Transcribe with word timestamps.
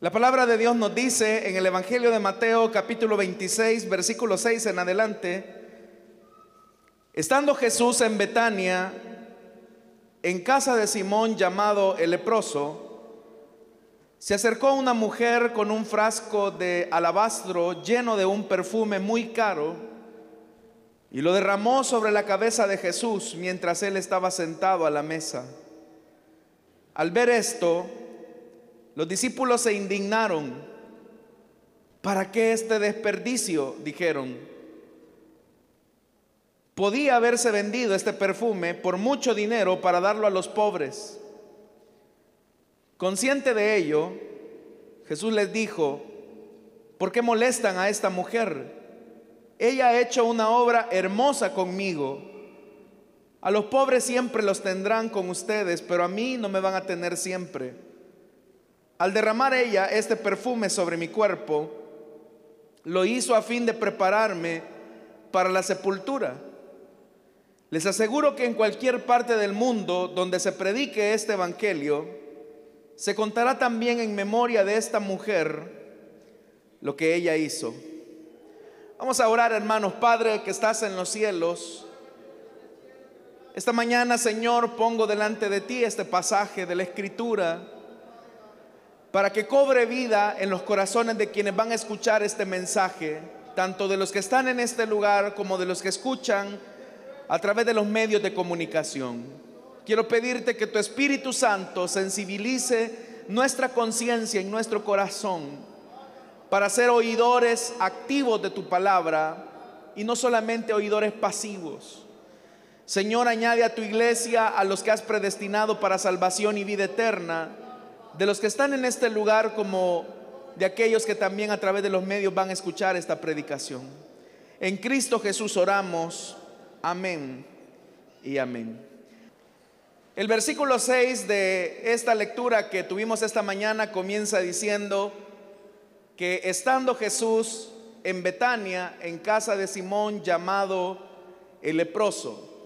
La 0.00 0.12
palabra 0.12 0.46
de 0.46 0.56
Dios 0.56 0.76
nos 0.76 0.94
dice 0.94 1.48
en 1.48 1.56
el 1.56 1.66
Evangelio 1.66 2.12
de 2.12 2.20
Mateo 2.20 2.70
capítulo 2.70 3.16
26, 3.16 3.88
versículo 3.88 4.38
6 4.38 4.66
en 4.66 4.78
adelante, 4.78 5.44
estando 7.12 7.52
Jesús 7.56 8.00
en 8.02 8.16
Betania, 8.16 8.92
en 10.22 10.40
casa 10.44 10.76
de 10.76 10.86
Simón 10.86 11.34
llamado 11.34 11.96
el 11.98 12.12
leproso, 12.12 13.02
se 14.18 14.34
acercó 14.34 14.72
una 14.74 14.94
mujer 14.94 15.52
con 15.52 15.72
un 15.72 15.84
frasco 15.84 16.52
de 16.52 16.86
alabastro 16.92 17.82
lleno 17.82 18.16
de 18.16 18.24
un 18.24 18.44
perfume 18.46 19.00
muy 19.00 19.30
caro 19.30 19.74
y 21.10 21.22
lo 21.22 21.32
derramó 21.32 21.82
sobre 21.82 22.12
la 22.12 22.24
cabeza 22.24 22.68
de 22.68 22.78
Jesús 22.78 23.34
mientras 23.36 23.82
él 23.82 23.96
estaba 23.96 24.30
sentado 24.30 24.86
a 24.86 24.90
la 24.90 25.02
mesa. 25.02 25.44
Al 26.94 27.10
ver 27.10 27.30
esto, 27.30 27.86
los 28.98 29.06
discípulos 29.06 29.60
se 29.60 29.74
indignaron. 29.74 30.52
¿Para 32.00 32.32
qué 32.32 32.50
este 32.50 32.80
desperdicio? 32.80 33.76
dijeron. 33.84 34.36
Podía 36.74 37.14
haberse 37.14 37.52
vendido 37.52 37.94
este 37.94 38.12
perfume 38.12 38.74
por 38.74 38.96
mucho 38.96 39.36
dinero 39.36 39.80
para 39.80 40.00
darlo 40.00 40.26
a 40.26 40.30
los 40.30 40.48
pobres. 40.48 41.20
Consciente 42.96 43.54
de 43.54 43.76
ello, 43.76 44.14
Jesús 45.06 45.32
les 45.32 45.52
dijo, 45.52 46.02
¿por 46.98 47.12
qué 47.12 47.22
molestan 47.22 47.78
a 47.78 47.88
esta 47.88 48.10
mujer? 48.10 48.72
Ella 49.60 49.90
ha 49.90 50.00
hecho 50.00 50.24
una 50.24 50.48
obra 50.48 50.88
hermosa 50.90 51.54
conmigo. 51.54 52.20
A 53.42 53.52
los 53.52 53.66
pobres 53.66 54.02
siempre 54.02 54.42
los 54.42 54.60
tendrán 54.60 55.08
con 55.08 55.30
ustedes, 55.30 55.82
pero 55.82 56.02
a 56.02 56.08
mí 56.08 56.36
no 56.36 56.48
me 56.48 56.58
van 56.58 56.74
a 56.74 56.84
tener 56.84 57.16
siempre. 57.16 57.87
Al 58.98 59.14
derramar 59.14 59.54
ella 59.54 59.86
este 59.86 60.16
perfume 60.16 60.68
sobre 60.68 60.96
mi 60.96 61.06
cuerpo, 61.06 61.70
lo 62.82 63.04
hizo 63.04 63.36
a 63.36 63.42
fin 63.42 63.64
de 63.64 63.72
prepararme 63.72 64.62
para 65.30 65.48
la 65.48 65.62
sepultura. 65.62 66.34
Les 67.70 67.86
aseguro 67.86 68.34
que 68.34 68.44
en 68.44 68.54
cualquier 68.54 69.04
parte 69.06 69.36
del 69.36 69.52
mundo 69.52 70.08
donde 70.08 70.40
se 70.40 70.50
predique 70.50 71.14
este 71.14 71.34
evangelio, 71.34 72.06
se 72.96 73.14
contará 73.14 73.58
también 73.58 74.00
en 74.00 74.16
memoria 74.16 74.64
de 74.64 74.76
esta 74.76 74.98
mujer 74.98 75.78
lo 76.80 76.96
que 76.96 77.14
ella 77.14 77.36
hizo. 77.36 77.74
Vamos 78.98 79.20
a 79.20 79.28
orar, 79.28 79.52
hermanos, 79.52 79.92
Padre 79.94 80.42
que 80.42 80.50
estás 80.50 80.82
en 80.82 80.96
los 80.96 81.08
cielos. 81.08 81.86
Esta 83.54 83.72
mañana, 83.72 84.18
Señor, 84.18 84.74
pongo 84.74 85.06
delante 85.06 85.48
de 85.48 85.60
ti 85.60 85.84
este 85.84 86.04
pasaje 86.04 86.66
de 86.66 86.74
la 86.74 86.82
Escritura 86.82 87.77
para 89.10 89.32
que 89.32 89.46
cobre 89.46 89.86
vida 89.86 90.36
en 90.38 90.50
los 90.50 90.62
corazones 90.62 91.16
de 91.16 91.30
quienes 91.30 91.56
van 91.56 91.72
a 91.72 91.74
escuchar 91.74 92.22
este 92.22 92.44
mensaje, 92.44 93.20
tanto 93.54 93.88
de 93.88 93.96
los 93.96 94.12
que 94.12 94.18
están 94.18 94.48
en 94.48 94.60
este 94.60 94.86
lugar 94.86 95.34
como 95.34 95.56
de 95.56 95.66
los 95.66 95.82
que 95.82 95.88
escuchan 95.88 96.58
a 97.28 97.38
través 97.38 97.66
de 97.66 97.74
los 97.74 97.86
medios 97.86 98.22
de 98.22 98.34
comunicación. 98.34 99.24
Quiero 99.84 100.06
pedirte 100.06 100.56
que 100.56 100.66
tu 100.66 100.78
Espíritu 100.78 101.32
Santo 101.32 101.88
sensibilice 101.88 103.24
nuestra 103.28 103.70
conciencia 103.70 104.40
en 104.40 104.50
nuestro 104.50 104.84
corazón 104.84 105.42
para 106.50 106.68
ser 106.68 106.90
oidores 106.90 107.74
activos 107.78 108.40
de 108.42 108.50
tu 108.50 108.68
palabra 108.68 109.44
y 109.96 110.04
no 110.04 110.16
solamente 110.16 110.72
oidores 110.72 111.12
pasivos. 111.12 112.04
Señor, 112.86 113.28
añade 113.28 113.64
a 113.64 113.74
tu 113.74 113.82
iglesia 113.82 114.48
a 114.48 114.64
los 114.64 114.82
que 114.82 114.90
has 114.90 115.02
predestinado 115.02 115.78
para 115.78 115.98
salvación 115.98 116.56
y 116.56 116.64
vida 116.64 116.84
eterna, 116.84 117.50
de 118.18 118.26
los 118.26 118.40
que 118.40 118.48
están 118.48 118.74
en 118.74 118.84
este 118.84 119.08
lugar 119.08 119.54
como 119.54 120.04
de 120.56 120.64
aquellos 120.64 121.06
que 121.06 121.14
también 121.14 121.52
a 121.52 121.60
través 121.60 121.84
de 121.84 121.88
los 121.88 122.04
medios 122.04 122.34
van 122.34 122.50
a 122.50 122.52
escuchar 122.52 122.96
esta 122.96 123.20
predicación. 123.20 123.82
En 124.58 124.76
Cristo 124.76 125.20
Jesús 125.20 125.56
oramos. 125.56 126.36
Amén 126.82 127.46
y 128.24 128.38
amén. 128.38 128.84
El 130.16 130.26
versículo 130.26 130.80
6 130.80 131.28
de 131.28 131.92
esta 131.92 132.12
lectura 132.12 132.70
que 132.70 132.82
tuvimos 132.82 133.22
esta 133.22 133.40
mañana 133.40 133.92
comienza 133.92 134.40
diciendo 134.40 135.12
que 136.16 136.40
estando 136.42 136.96
Jesús 136.96 137.70
en 138.02 138.24
Betania, 138.24 138.96
en 139.00 139.18
casa 139.18 139.56
de 139.56 139.68
Simón 139.68 140.24
llamado 140.24 140.98
el 141.62 141.76
leproso. 141.76 142.57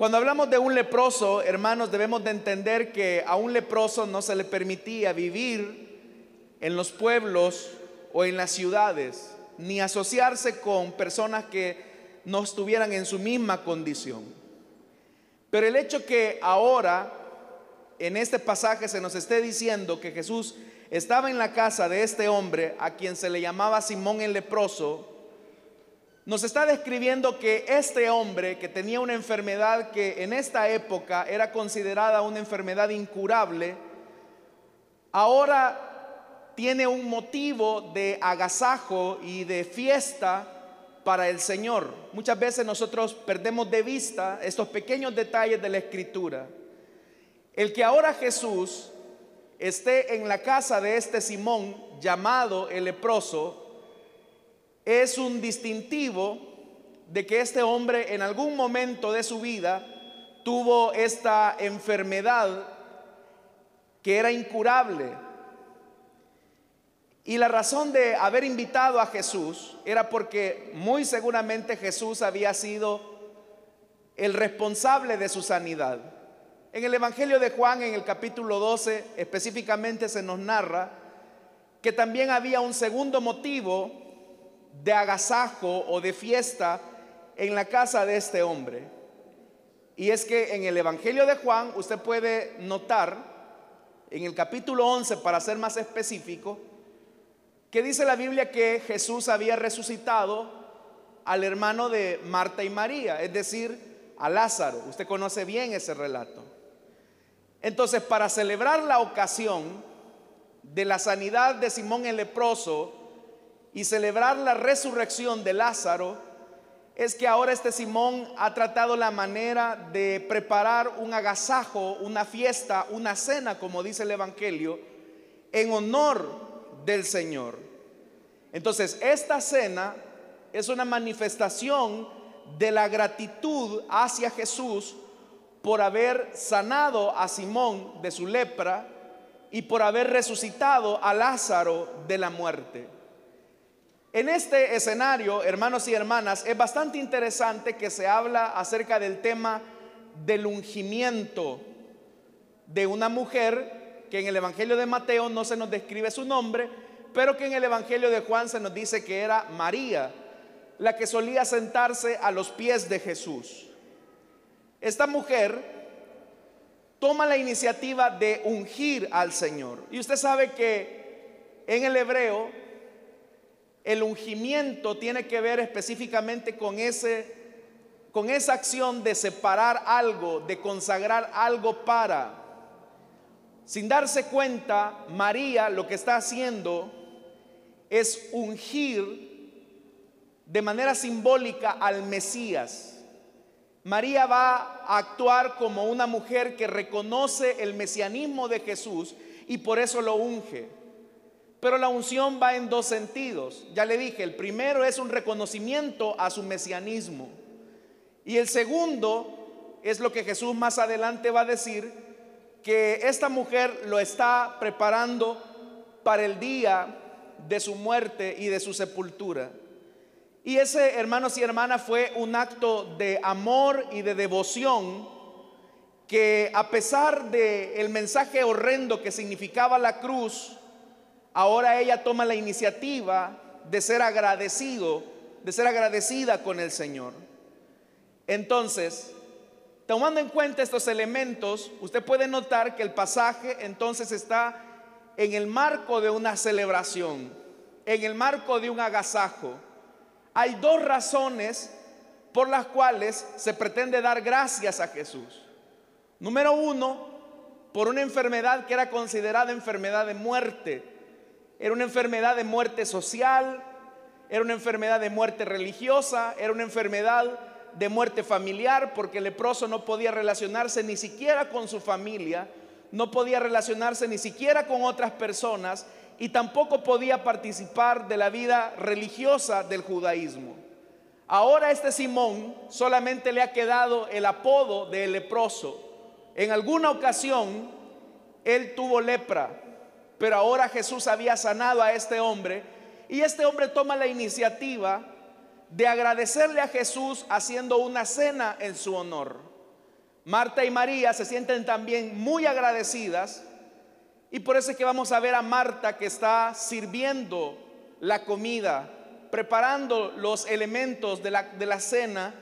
Cuando 0.00 0.16
hablamos 0.16 0.48
de 0.48 0.56
un 0.56 0.74
leproso, 0.74 1.42
hermanos, 1.42 1.92
debemos 1.92 2.24
de 2.24 2.30
entender 2.30 2.90
que 2.90 3.22
a 3.26 3.36
un 3.36 3.52
leproso 3.52 4.06
no 4.06 4.22
se 4.22 4.34
le 4.34 4.44
permitía 4.44 5.12
vivir 5.12 6.56
en 6.58 6.74
los 6.74 6.90
pueblos 6.90 7.72
o 8.14 8.24
en 8.24 8.38
las 8.38 8.50
ciudades, 8.50 9.32
ni 9.58 9.78
asociarse 9.78 10.58
con 10.60 10.92
personas 10.92 11.44
que 11.44 11.76
no 12.24 12.42
estuvieran 12.42 12.94
en 12.94 13.04
su 13.04 13.18
misma 13.18 13.62
condición. 13.62 14.24
Pero 15.50 15.66
el 15.66 15.76
hecho 15.76 16.06
que 16.06 16.38
ahora 16.40 17.12
en 17.98 18.16
este 18.16 18.38
pasaje 18.38 18.88
se 18.88 19.02
nos 19.02 19.14
esté 19.14 19.42
diciendo 19.42 20.00
que 20.00 20.12
Jesús 20.12 20.54
estaba 20.90 21.30
en 21.30 21.36
la 21.36 21.52
casa 21.52 21.90
de 21.90 22.04
este 22.04 22.26
hombre 22.26 22.74
a 22.78 22.92
quien 22.92 23.16
se 23.16 23.28
le 23.28 23.42
llamaba 23.42 23.82
Simón 23.82 24.22
el 24.22 24.32
leproso, 24.32 25.09
nos 26.30 26.44
está 26.44 26.64
describiendo 26.64 27.40
que 27.40 27.64
este 27.66 28.08
hombre 28.08 28.56
que 28.56 28.68
tenía 28.68 29.00
una 29.00 29.14
enfermedad 29.14 29.90
que 29.90 30.22
en 30.22 30.32
esta 30.32 30.68
época 30.68 31.26
era 31.28 31.50
considerada 31.50 32.22
una 32.22 32.38
enfermedad 32.38 32.88
incurable, 32.90 33.74
ahora 35.10 36.52
tiene 36.54 36.86
un 36.86 37.04
motivo 37.06 37.90
de 37.92 38.16
agasajo 38.22 39.18
y 39.24 39.42
de 39.42 39.64
fiesta 39.64 40.46
para 41.02 41.28
el 41.28 41.40
Señor. 41.40 41.92
Muchas 42.12 42.38
veces 42.38 42.64
nosotros 42.64 43.12
perdemos 43.12 43.68
de 43.68 43.82
vista 43.82 44.38
estos 44.40 44.68
pequeños 44.68 45.12
detalles 45.16 45.60
de 45.60 45.68
la 45.68 45.78
escritura. 45.78 46.46
El 47.54 47.72
que 47.72 47.82
ahora 47.82 48.14
Jesús 48.14 48.92
esté 49.58 50.14
en 50.14 50.28
la 50.28 50.38
casa 50.38 50.80
de 50.80 50.96
este 50.96 51.20
Simón 51.20 51.74
llamado 52.00 52.70
el 52.70 52.84
leproso 52.84 53.59
es 54.84 55.18
un 55.18 55.40
distintivo 55.40 56.38
de 57.08 57.26
que 57.26 57.40
este 57.40 57.62
hombre 57.62 58.14
en 58.14 58.22
algún 58.22 58.56
momento 58.56 59.12
de 59.12 59.22
su 59.22 59.40
vida 59.40 59.86
tuvo 60.44 60.92
esta 60.92 61.56
enfermedad 61.58 62.66
que 64.02 64.16
era 64.16 64.32
incurable 64.32 65.12
y 67.24 67.38
la 67.38 67.48
razón 67.48 67.92
de 67.92 68.14
haber 68.14 68.44
invitado 68.44 68.98
a 68.98 69.06
Jesús 69.06 69.76
era 69.84 70.08
porque 70.08 70.70
muy 70.74 71.04
seguramente 71.04 71.76
Jesús 71.76 72.22
había 72.22 72.54
sido 72.54 73.00
el 74.16 74.34
responsable 74.34 75.16
de 75.16 75.28
su 75.28 75.42
sanidad. 75.42 75.98
En 76.72 76.84
el 76.84 76.94
Evangelio 76.94 77.38
de 77.38 77.50
Juan, 77.50 77.82
en 77.82 77.94
el 77.94 78.04
capítulo 78.04 78.58
12, 78.58 79.04
específicamente 79.16 80.08
se 80.08 80.22
nos 80.22 80.38
narra 80.38 80.90
que 81.82 81.92
también 81.92 82.30
había 82.30 82.60
un 82.60 82.74
segundo 82.74 83.20
motivo 83.20 83.99
de 84.82 84.92
agasajo 84.92 85.84
o 85.88 86.00
de 86.00 86.12
fiesta 86.12 86.80
en 87.36 87.54
la 87.54 87.64
casa 87.64 88.04
de 88.06 88.16
este 88.16 88.42
hombre. 88.42 88.88
Y 89.96 90.10
es 90.10 90.24
que 90.24 90.54
en 90.54 90.64
el 90.64 90.76
Evangelio 90.76 91.26
de 91.26 91.36
Juan 91.36 91.72
usted 91.76 91.98
puede 91.98 92.56
notar, 92.60 93.30
en 94.10 94.24
el 94.24 94.34
capítulo 94.34 94.86
11, 94.86 95.18
para 95.18 95.40
ser 95.40 95.56
más 95.58 95.76
específico, 95.76 96.58
que 97.70 97.82
dice 97.82 98.04
la 98.04 98.16
Biblia 98.16 98.50
que 98.50 98.82
Jesús 98.84 99.28
había 99.28 99.56
resucitado 99.56 100.50
al 101.24 101.44
hermano 101.44 101.88
de 101.88 102.20
Marta 102.24 102.64
y 102.64 102.70
María, 102.70 103.22
es 103.22 103.32
decir, 103.32 104.14
a 104.18 104.28
Lázaro. 104.28 104.82
Usted 104.88 105.06
conoce 105.06 105.44
bien 105.44 105.72
ese 105.72 105.94
relato. 105.94 106.44
Entonces, 107.62 108.02
para 108.02 108.28
celebrar 108.28 108.82
la 108.82 109.00
ocasión 109.00 109.84
de 110.62 110.84
la 110.84 110.98
sanidad 110.98 111.56
de 111.56 111.70
Simón 111.70 112.06
el 112.06 112.16
leproso 112.16 112.99
y 113.72 113.84
celebrar 113.84 114.36
la 114.36 114.54
resurrección 114.54 115.44
de 115.44 115.52
Lázaro, 115.52 116.18
es 116.96 117.14
que 117.14 117.26
ahora 117.26 117.52
este 117.52 117.72
Simón 117.72 118.28
ha 118.36 118.52
tratado 118.52 118.96
la 118.96 119.10
manera 119.10 119.88
de 119.90 120.20
preparar 120.28 120.88
un 120.98 121.14
agasajo, 121.14 121.92
una 122.00 122.24
fiesta, 122.24 122.86
una 122.90 123.16
cena, 123.16 123.58
como 123.58 123.82
dice 123.82 124.02
el 124.02 124.10
Evangelio, 124.10 124.78
en 125.52 125.72
honor 125.72 126.28
del 126.84 127.04
Señor. 127.04 127.58
Entonces, 128.52 128.98
esta 129.00 129.40
cena 129.40 129.94
es 130.52 130.68
una 130.68 130.84
manifestación 130.84 132.08
de 132.58 132.70
la 132.70 132.88
gratitud 132.88 133.82
hacia 133.88 134.30
Jesús 134.30 134.96
por 135.62 135.80
haber 135.80 136.30
sanado 136.34 137.16
a 137.16 137.28
Simón 137.28 138.02
de 138.02 138.10
su 138.10 138.26
lepra 138.26 138.88
y 139.50 139.62
por 139.62 139.82
haber 139.82 140.10
resucitado 140.10 141.02
a 141.02 141.14
Lázaro 141.14 141.88
de 142.06 142.18
la 142.18 142.30
muerte. 142.30 142.99
En 144.12 144.28
este 144.28 144.74
escenario, 144.74 145.44
hermanos 145.44 145.86
y 145.86 145.94
hermanas, 145.94 146.44
es 146.44 146.56
bastante 146.56 146.98
interesante 146.98 147.76
que 147.76 147.90
se 147.90 148.08
habla 148.08 148.46
acerca 148.46 148.98
del 148.98 149.20
tema 149.20 149.62
del 150.24 150.46
ungimiento 150.46 151.60
de 152.66 152.88
una 152.88 153.08
mujer 153.08 154.06
que 154.10 154.18
en 154.18 154.26
el 154.26 154.36
Evangelio 154.36 154.76
de 154.76 154.86
Mateo 154.86 155.28
no 155.28 155.44
se 155.44 155.56
nos 155.56 155.70
describe 155.70 156.10
su 156.10 156.24
nombre, 156.24 156.68
pero 157.14 157.36
que 157.36 157.46
en 157.46 157.52
el 157.52 157.62
Evangelio 157.62 158.10
de 158.10 158.20
Juan 158.22 158.48
se 158.48 158.58
nos 158.58 158.74
dice 158.74 159.04
que 159.04 159.20
era 159.20 159.44
María, 159.56 160.12
la 160.78 160.96
que 160.96 161.06
solía 161.06 161.44
sentarse 161.44 162.16
a 162.20 162.32
los 162.32 162.50
pies 162.50 162.88
de 162.88 162.98
Jesús. 162.98 163.68
Esta 164.80 165.06
mujer 165.06 165.78
toma 166.98 167.26
la 167.26 167.36
iniciativa 167.36 168.10
de 168.10 168.40
ungir 168.44 169.08
al 169.12 169.32
Señor. 169.32 169.84
Y 169.92 170.00
usted 170.00 170.16
sabe 170.16 170.50
que 170.50 171.62
en 171.68 171.84
el 171.84 171.96
hebreo 171.96 172.50
el 173.84 174.02
ungimiento 174.02 174.96
tiene 174.96 175.26
que 175.26 175.40
ver 175.40 175.60
específicamente 175.60 176.56
con 176.56 176.78
ese 176.78 177.40
con 178.12 178.28
esa 178.28 178.54
acción 178.54 179.04
de 179.04 179.14
separar 179.14 179.82
algo, 179.86 180.40
de 180.40 180.58
consagrar 180.58 181.30
algo 181.32 181.84
para. 181.84 182.34
Sin 183.64 183.88
darse 183.88 184.24
cuenta, 184.24 185.04
María 185.10 185.70
lo 185.70 185.86
que 185.86 185.94
está 185.94 186.16
haciendo 186.16 186.92
es 187.88 188.28
ungir 188.32 189.30
de 190.44 190.62
manera 190.62 190.94
simbólica 190.94 191.70
al 191.70 192.02
Mesías. 192.02 192.96
María 193.84 194.26
va 194.26 194.82
a 194.84 194.98
actuar 194.98 195.56
como 195.56 195.84
una 195.84 196.06
mujer 196.06 196.56
que 196.56 196.66
reconoce 196.66 197.62
el 197.62 197.74
mesianismo 197.74 198.48
de 198.48 198.60
Jesús 198.60 199.14
y 199.46 199.58
por 199.58 199.78
eso 199.78 200.02
lo 200.02 200.16
unge. 200.16 200.68
Pero 201.60 201.76
la 201.76 201.88
unción 201.88 202.40
va 202.42 202.56
en 202.56 202.70
dos 202.70 202.86
sentidos. 202.86 203.66
Ya 203.74 203.84
le 203.84 203.98
dije, 203.98 204.22
el 204.22 204.34
primero 204.34 204.84
es 204.84 204.98
un 204.98 205.10
reconocimiento 205.10 206.18
a 206.18 206.30
su 206.30 206.42
mesianismo. 206.42 207.28
Y 208.24 208.38
el 208.38 208.48
segundo 208.48 209.78
es 209.82 210.00
lo 210.00 210.12
que 210.12 210.24
Jesús 210.24 210.54
más 210.54 210.78
adelante 210.78 211.30
va 211.30 211.42
a 211.42 211.44
decir, 211.44 211.92
que 212.62 213.00
esta 213.04 213.28
mujer 213.28 213.84
lo 213.86 213.98
está 213.98 214.56
preparando 214.60 215.42
para 216.02 216.24
el 216.24 216.38
día 216.38 216.96
de 217.48 217.60
su 217.60 217.74
muerte 217.74 218.36
y 218.38 218.48
de 218.48 218.60
su 218.60 218.74
sepultura. 218.74 219.50
Y 220.44 220.56
ese, 220.56 220.94
hermanos 220.94 221.36
y 221.36 221.42
hermanas, 221.42 221.82
fue 221.82 222.12
un 222.16 222.34
acto 222.34 222.96
de 222.96 223.20
amor 223.22 223.86
y 223.92 224.02
de 224.02 224.14
devoción 224.14 225.08
que 226.06 226.50
a 226.54 226.70
pesar 226.70 227.30
de 227.30 227.80
el 227.80 227.88
mensaje 227.88 228.42
horrendo 228.42 229.02
que 229.02 229.12
significaba 229.12 229.78
la 229.78 230.00
cruz, 230.00 230.56
ahora 231.32 231.80
ella 231.80 232.02
toma 232.02 232.24
la 232.24 232.34
iniciativa 232.34 233.36
de 233.68 233.80
ser 233.80 234.02
agradecido, 234.02 235.02
de 235.42 235.52
ser 235.52 235.66
agradecida 235.66 236.42
con 236.42 236.60
el 236.60 236.70
Señor. 236.70 237.12
Entonces, 238.26 239.12
tomando 239.86 240.20
en 240.20 240.28
cuenta 240.28 240.62
estos 240.62 240.86
elementos, 240.88 241.70
usted 241.80 242.04
puede 242.04 242.28
notar 242.28 242.76
que 242.76 242.82
el 242.82 242.92
pasaje 242.92 243.56
entonces 243.60 244.12
está 244.12 244.62
en 245.16 245.34
el 245.34 245.46
marco 245.46 246.00
de 246.00 246.10
una 246.10 246.36
celebración, 246.36 247.32
en 247.86 248.04
el 248.04 248.14
marco 248.14 248.60
de 248.60 248.70
un 248.70 248.80
agasajo. 248.80 249.54
Hay 250.32 250.54
dos 250.56 250.82
razones 250.82 251.70
por 252.32 252.48
las 252.48 252.66
cuales 252.66 253.26
se 253.36 253.54
pretende 253.54 254.00
dar 254.00 254.22
gracias 254.22 254.80
a 254.80 254.88
Jesús. 254.88 255.42
Número 256.20 256.52
uno, 256.52 257.08
por 257.72 257.88
una 257.88 258.02
enfermedad 258.02 258.66
que 258.66 258.74
era 258.74 258.90
considerada 258.90 259.52
enfermedad 259.52 260.06
de 260.06 260.14
muerte. 260.14 260.84
Era 261.60 261.74
una 261.74 261.84
enfermedad 261.84 262.36
de 262.36 262.44
muerte 262.44 262.86
social, 262.86 263.62
era 264.30 264.40
una 264.40 264.54
enfermedad 264.54 264.98
de 264.98 265.10
muerte 265.10 265.44
religiosa, 265.44 266.34
era 266.38 266.52
una 266.52 266.62
enfermedad 266.62 267.38
de 267.74 267.88
muerte 267.90 268.24
familiar, 268.24 268.94
porque 268.94 269.18
el 269.18 269.24
leproso 269.24 269.68
no 269.68 269.84
podía 269.84 270.10
relacionarse 270.10 270.82
ni 270.82 270.96
siquiera 270.96 271.50
con 271.50 271.68
su 271.68 271.78
familia, 271.78 272.48
no 272.92 273.10
podía 273.10 273.40
relacionarse 273.40 274.08
ni 274.08 274.16
siquiera 274.16 274.66
con 274.66 274.82
otras 274.84 275.10
personas 275.12 275.86
y 276.18 276.30
tampoco 276.30 276.82
podía 276.82 277.22
participar 277.22 278.08
de 278.08 278.16
la 278.16 278.30
vida 278.30 278.74
religiosa 278.78 279.62
del 279.62 279.82
judaísmo. 279.82 280.56
Ahora 281.28 281.70
este 281.70 281.92
Simón 281.92 282.54
solamente 282.70 283.32
le 283.32 283.42
ha 283.42 283.52
quedado 283.52 284.08
el 284.08 284.24
apodo 284.24 284.86
de 284.86 285.06
leproso. 285.06 285.78
En 286.34 286.52
alguna 286.52 286.90
ocasión 286.90 287.70
él 288.46 288.74
tuvo 288.74 289.02
lepra, 289.02 289.69
pero 290.20 290.36
ahora 290.36 290.68
Jesús 290.68 291.06
había 291.06 291.34
sanado 291.38 291.80
a 291.80 291.94
este 291.94 292.20
hombre 292.20 292.62
y 293.08 293.22
este 293.22 293.46
hombre 293.46 293.68
toma 293.68 293.96
la 293.96 294.06
iniciativa 294.06 295.00
de 295.70 295.88
agradecerle 295.88 296.60
a 296.60 296.68
Jesús 296.68 297.24
haciendo 297.30 297.78
una 297.78 298.04
cena 298.04 298.54
en 298.60 298.76
su 298.76 298.94
honor. 298.94 299.38
Marta 300.26 300.62
y 300.62 300.70
María 300.70 301.14
se 301.14 301.24
sienten 301.24 301.64
también 301.64 302.20
muy 302.20 302.44
agradecidas 302.44 303.44
y 304.30 304.40
por 304.40 304.58
eso 304.58 304.72
es 304.72 304.76
que 304.76 304.84
vamos 304.84 305.10
a 305.10 305.20
ver 305.20 305.34
a 305.34 305.40
Marta 305.40 305.96
que 305.96 306.04
está 306.04 306.52
sirviendo 306.54 307.56
la 308.00 308.26
comida, 308.26 308.90
preparando 309.30 310.12
los 310.18 310.44
elementos 310.44 311.22
de 311.22 311.30
la, 311.30 311.44
de 311.44 311.64
la 311.64 311.80
cena, 311.80 312.34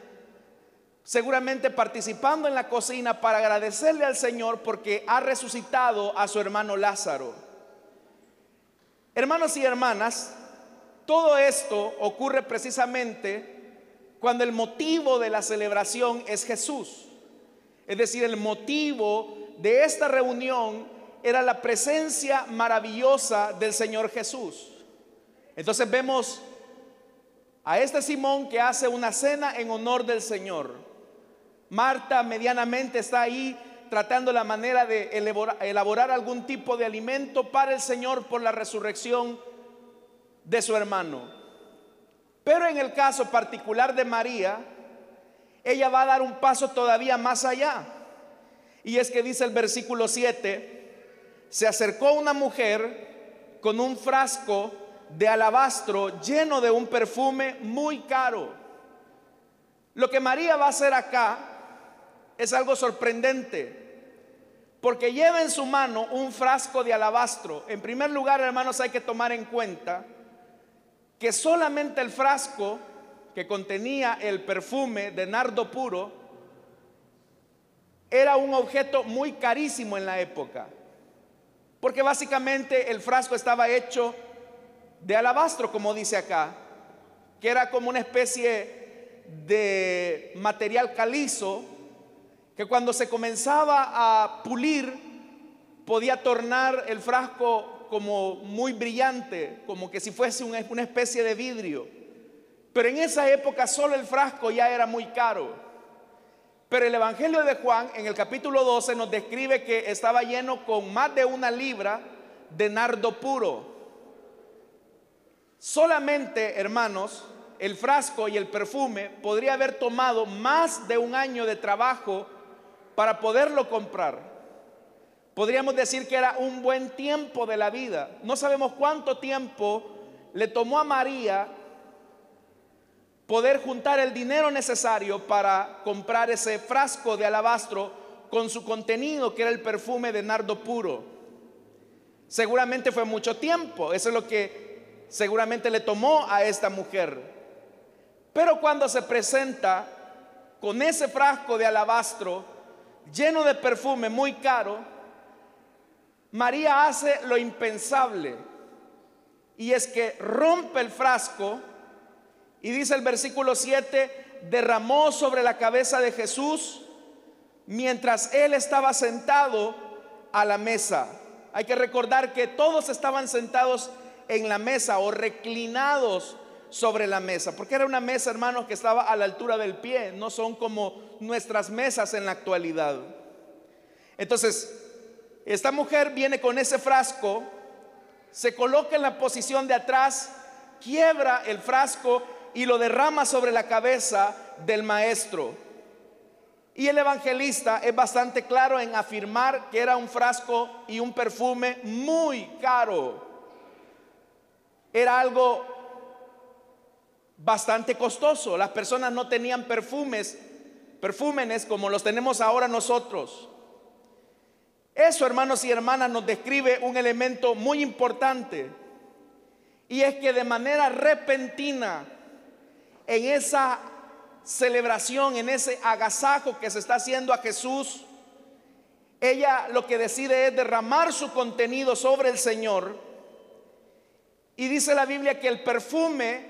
seguramente 1.04 1.70
participando 1.70 2.48
en 2.48 2.56
la 2.56 2.69
cocina 2.69 3.20
para 3.20 3.38
agradecerle 3.38 4.04
al 4.04 4.16
Señor 4.16 4.64
porque 4.64 5.04
ha 5.06 5.20
resucitado 5.20 6.19
a 6.19 6.26
su 6.26 6.40
hermano 6.40 6.76
Lázaro. 6.76 7.46
Hermanos 9.18 9.56
y 9.56 9.64
hermanas, 9.64 10.32
todo 11.04 11.36
esto 11.36 11.92
ocurre 11.98 12.44
precisamente 12.44 14.14
cuando 14.20 14.44
el 14.44 14.52
motivo 14.52 15.18
de 15.18 15.28
la 15.28 15.42
celebración 15.42 16.22
es 16.28 16.44
Jesús. 16.44 17.08
Es 17.88 17.98
decir, 17.98 18.22
el 18.22 18.36
motivo 18.36 19.36
de 19.58 19.82
esta 19.82 20.06
reunión 20.06 20.86
era 21.24 21.42
la 21.42 21.60
presencia 21.60 22.46
maravillosa 22.46 23.52
del 23.54 23.74
Señor 23.74 24.08
Jesús. 24.08 24.70
Entonces 25.56 25.90
vemos 25.90 26.40
a 27.64 27.80
este 27.80 28.00
Simón 28.02 28.48
que 28.48 28.60
hace 28.60 28.86
una 28.86 29.10
cena 29.10 29.56
en 29.56 29.68
honor 29.72 30.06
del 30.06 30.22
Señor. 30.22 30.74
Marta 31.70 32.22
medianamente 32.22 33.00
está 33.00 33.22
ahí 33.22 33.58
tratando 33.88 34.32
la 34.32 34.44
manera 34.44 34.87
de 34.87 35.11
elaborar, 35.12 36.11
algún 36.11 36.46
tipo 36.46 36.76
de 36.76 36.85
alimento 36.85 37.50
para 37.50 37.75
el 37.75 37.81
Señor 37.81 38.26
por 38.26 38.43
la 38.43 38.52
resurrección 38.52 39.40
de 40.44 40.62
su 40.62 40.76
hermano. 40.76 41.31
Pero 42.44 42.67
en 42.67 42.79
el 42.79 42.93
caso 42.93 43.31
particular 43.31 43.94
de 43.94 44.05
María, 44.05 44.58
ella 45.64 45.88
va 45.88 46.02
a 46.02 46.06
dar 46.06 46.23
un 46.23 46.40
paso 46.40 46.70
todavía 46.70 47.19
más 47.19 47.44
allá. 47.44 47.85
Y 48.85 48.99
es 48.99 49.11
que 49.11 49.23
dice 49.23 49.44
el 49.44 49.50
versículo 49.50 50.08
7, 50.08 51.46
se 51.50 51.67
acercó 51.67 52.12
una 52.12 52.32
mujer 52.32 53.58
con 53.61 53.81
un 53.81 53.96
frasco 53.96 54.73
de 55.11 55.28
alabastro 55.28 56.21
lleno 56.21 56.61
de 56.61 56.71
un 56.71 56.87
perfume 56.87 57.57
muy 57.61 58.00
caro. 58.00 58.52
Lo 59.95 60.09
que 60.11 60.21
María 60.21 60.57
va 60.57 60.66
a 60.66 60.71
hacer 60.71 60.95
acá 60.95 61.38
es 62.37 62.52
algo 62.52 62.76
sorprendente, 62.76 63.77
porque 64.80 65.12
lleva 65.12 65.42
en 65.42 65.50
su 65.50 65.66
mano 65.66 66.06
un 66.12 66.32
frasco 66.32 66.85
de 66.85 66.92
alabastro. 66.92 67.64
En 67.68 67.80
primer 67.80 68.11
lugar, 68.11 68.40
hermanos, 68.40 68.80
hay 68.80 68.90
que 68.90 69.00
tomar 69.00 69.32
en 69.32 69.44
cuenta 69.47 70.04
que 71.18 71.32
solamente 71.32 72.00
el 72.00 72.11
frasco 72.11 72.78
que 73.35 73.47
contenía 73.47 74.18
el 74.20 74.42
perfume 74.42 75.11
de 75.11 75.26
nardo 75.26 75.70
puro 75.70 76.12
era 78.11 78.37
un 78.37 78.54
objeto 78.54 79.02
muy 79.02 79.32
carísimo 79.32 79.99
en 79.99 80.06
la 80.06 80.20
época, 80.20 80.68
porque 81.80 82.02
básicamente 82.02 82.90
el 82.90 83.00
frasco 83.00 83.35
estaba 83.35 83.68
hecho 83.68 84.14
de 85.00 85.16
alabastro, 85.16 85.70
como 85.70 85.92
dice 85.92 86.16
acá, 86.16 86.54
que 87.40 87.49
era 87.49 87.68
como 87.70 87.90
una 87.90 87.99
especie 87.99 89.23
de 89.47 90.32
material 90.37 90.94
calizo 90.94 91.64
que 92.58 92.66
cuando 92.66 92.92
se 92.92 93.08
comenzaba 93.08 93.92
a 93.94 94.42
pulir 94.42 94.92
podía 95.86 96.20
tornar 96.24 96.86
el 96.88 96.98
frasco 96.98 97.86
como 97.88 98.34
muy 98.34 98.72
brillante, 98.72 99.62
como 99.64 99.88
que 99.88 100.00
si 100.00 100.10
fuese 100.10 100.42
una 100.42 100.82
especie 100.82 101.22
de 101.22 101.36
vidrio. 101.36 101.86
Pero 102.72 102.88
en 102.88 102.98
esa 102.98 103.30
época 103.30 103.68
solo 103.68 103.94
el 103.94 104.04
frasco 104.04 104.50
ya 104.50 104.70
era 104.70 104.86
muy 104.86 105.06
caro. 105.06 105.54
Pero 106.68 106.84
el 106.84 106.96
Evangelio 106.96 107.44
de 107.44 107.54
Juan 107.54 107.92
en 107.94 108.08
el 108.08 108.14
capítulo 108.14 108.64
12 108.64 108.96
nos 108.96 109.08
describe 109.08 109.62
que 109.62 109.88
estaba 109.88 110.24
lleno 110.24 110.66
con 110.66 110.92
más 110.92 111.14
de 111.14 111.24
una 111.24 111.52
libra 111.52 112.00
de 112.50 112.68
nardo 112.68 113.20
puro. 113.20 113.76
Solamente, 115.60 116.58
hermanos, 116.58 117.24
el 117.60 117.76
frasco 117.76 118.26
y 118.26 118.36
el 118.36 118.48
perfume 118.48 119.10
podría 119.22 119.54
haber 119.54 119.78
tomado 119.78 120.26
más 120.26 120.88
de 120.88 120.98
un 120.98 121.14
año 121.14 121.46
de 121.46 121.54
trabajo 121.54 122.26
para 122.99 123.21
poderlo 123.21 123.69
comprar. 123.69 124.19
Podríamos 125.33 125.76
decir 125.76 126.09
que 126.09 126.17
era 126.17 126.35
un 126.37 126.62
buen 126.62 126.90
tiempo 126.90 127.47
de 127.47 127.57
la 127.57 127.71
vida. 127.71 128.11
No 128.25 128.35
sabemos 128.35 128.73
cuánto 128.73 129.19
tiempo 129.19 129.85
le 130.33 130.49
tomó 130.49 130.81
a 130.81 130.83
María 130.83 131.47
poder 133.28 133.62
juntar 133.62 134.00
el 134.00 134.12
dinero 134.12 134.50
necesario 134.50 135.28
para 135.28 135.78
comprar 135.85 136.28
ese 136.28 136.59
frasco 136.59 137.17
de 137.17 137.25
alabastro 137.25 137.93
con 138.31 138.50
su 138.50 138.64
contenido, 138.64 139.33
que 139.33 139.43
era 139.43 139.52
el 139.52 139.62
perfume 139.62 140.11
de 140.11 140.25
nardo 140.25 140.59
puro. 140.64 141.05
Seguramente 142.26 142.90
fue 142.90 143.05
mucho 143.05 143.37
tiempo, 143.37 143.93
eso 143.93 144.09
es 144.09 144.14
lo 144.17 144.26
que 144.26 145.07
seguramente 145.09 145.71
le 145.71 145.78
tomó 145.78 146.26
a 146.28 146.43
esta 146.43 146.69
mujer. 146.69 147.17
Pero 148.33 148.61
cuando 148.61 148.88
se 148.88 149.02
presenta 149.02 149.87
con 150.61 150.83
ese 150.83 151.07
frasco 151.07 151.57
de 151.57 151.64
alabastro 151.64 152.57
lleno 153.12 153.44
de 153.44 153.54
perfume 153.54 154.08
muy 154.08 154.34
caro, 154.34 154.78
María 156.32 156.86
hace 156.86 157.20
lo 157.24 157.36
impensable. 157.36 158.36
Y 159.56 159.72
es 159.72 159.86
que 159.86 160.16
rompe 160.20 160.80
el 160.80 160.90
frasco 160.90 161.60
y 162.62 162.70
dice 162.70 162.94
el 162.94 163.02
versículo 163.02 163.54
7, 163.54 164.40
derramó 164.50 165.12
sobre 165.12 165.42
la 165.42 165.58
cabeza 165.58 166.00
de 166.00 166.12
Jesús 166.12 166.82
mientras 167.66 168.32
él 168.32 168.54
estaba 168.54 168.94
sentado 168.94 169.74
a 170.32 170.44
la 170.44 170.58
mesa. 170.58 171.08
Hay 171.52 171.64
que 171.64 171.74
recordar 171.74 172.32
que 172.32 172.46
todos 172.46 172.88
estaban 172.88 173.28
sentados 173.28 173.90
en 174.28 174.48
la 174.48 174.58
mesa 174.58 174.98
o 174.98 175.10
reclinados 175.10 176.36
sobre 176.70 177.06
la 177.06 177.20
mesa, 177.20 177.56
porque 177.56 177.75
era 177.75 177.87
una 177.87 178.00
mesa, 178.00 178.30
hermanos, 178.30 178.66
que 178.66 178.75
estaba 178.75 179.02
a 179.02 179.16
la 179.16 179.25
altura 179.25 179.56
del 179.56 179.76
pie, 179.76 180.12
no 180.12 180.30
son 180.30 180.54
como 180.54 181.00
nuestras 181.20 181.70
mesas 181.70 182.14
en 182.14 182.26
la 182.26 182.32
actualidad. 182.32 182.96
Entonces, 184.16 184.75
esta 185.46 185.72
mujer 185.72 186.10
viene 186.10 186.40
con 186.40 186.58
ese 186.58 186.78
frasco, 186.78 187.42
se 188.30 188.54
coloca 188.54 188.96
en 188.96 189.02
la 189.02 189.18
posición 189.18 189.66
de 189.66 189.75
atrás, 189.75 190.30
quiebra 190.80 191.42
el 191.46 191.58
frasco 191.58 192.22
y 192.52 192.66
lo 192.66 192.78
derrama 192.78 193.25
sobre 193.25 193.52
la 193.52 193.64
cabeza 193.64 194.34
del 194.66 194.82
maestro. 194.82 195.54
Y 196.75 196.87
el 196.87 196.98
evangelista 196.98 197.78
es 197.78 197.94
bastante 197.94 198.44
claro 198.44 198.78
en 198.78 198.94
afirmar 198.94 199.70
que 199.70 199.80
era 199.80 199.96
un 199.96 200.08
frasco 200.08 200.70
y 200.87 201.00
un 201.00 201.12
perfume 201.12 201.80
muy 201.82 202.44
caro. 202.60 203.26
Era 204.92 205.18
algo 205.18 205.77
bastante 207.38 207.95
costoso. 207.95 208.57
Las 208.59 208.71
personas 208.71 209.12
no 209.12 209.28
tenían 209.28 209.64
perfumes, 209.64 210.37
perfúmenes 211.00 211.64
como 211.64 211.88
los 211.88 212.02
tenemos 212.02 212.40
ahora 212.40 212.68
nosotros. 212.68 213.49
Eso, 214.95 215.25
hermanos 215.25 215.64
y 215.64 215.71
hermanas, 215.71 216.11
nos 216.11 216.26
describe 216.26 216.80
un 216.83 216.97
elemento 216.97 217.54
muy 217.54 217.83
importante. 217.83 218.68
Y 219.88 220.02
es 220.02 220.16
que 220.16 220.33
de 220.33 220.45
manera 220.45 220.88
repentina, 220.88 222.04
en 223.07 223.25
esa 223.25 223.78
celebración, 224.42 225.37
en 225.37 225.49
ese 225.49 225.78
agasajo 225.83 226.59
que 226.59 226.71
se 226.71 226.80
está 226.80 226.97
haciendo 226.97 227.33
a 227.33 227.38
Jesús, 227.38 228.04
ella 229.21 229.68
lo 229.68 229.87
que 229.87 229.99
decide 229.99 230.49
es 230.49 230.57
derramar 230.57 231.12
su 231.12 231.33
contenido 231.33 231.97
sobre 231.97 232.28
el 232.28 232.38
Señor. 232.38 232.99
Y 234.57 234.68
dice 234.68 234.95
la 234.95 235.07
Biblia 235.07 235.38
que 235.38 235.49
el 235.49 235.62
perfume 235.62 236.48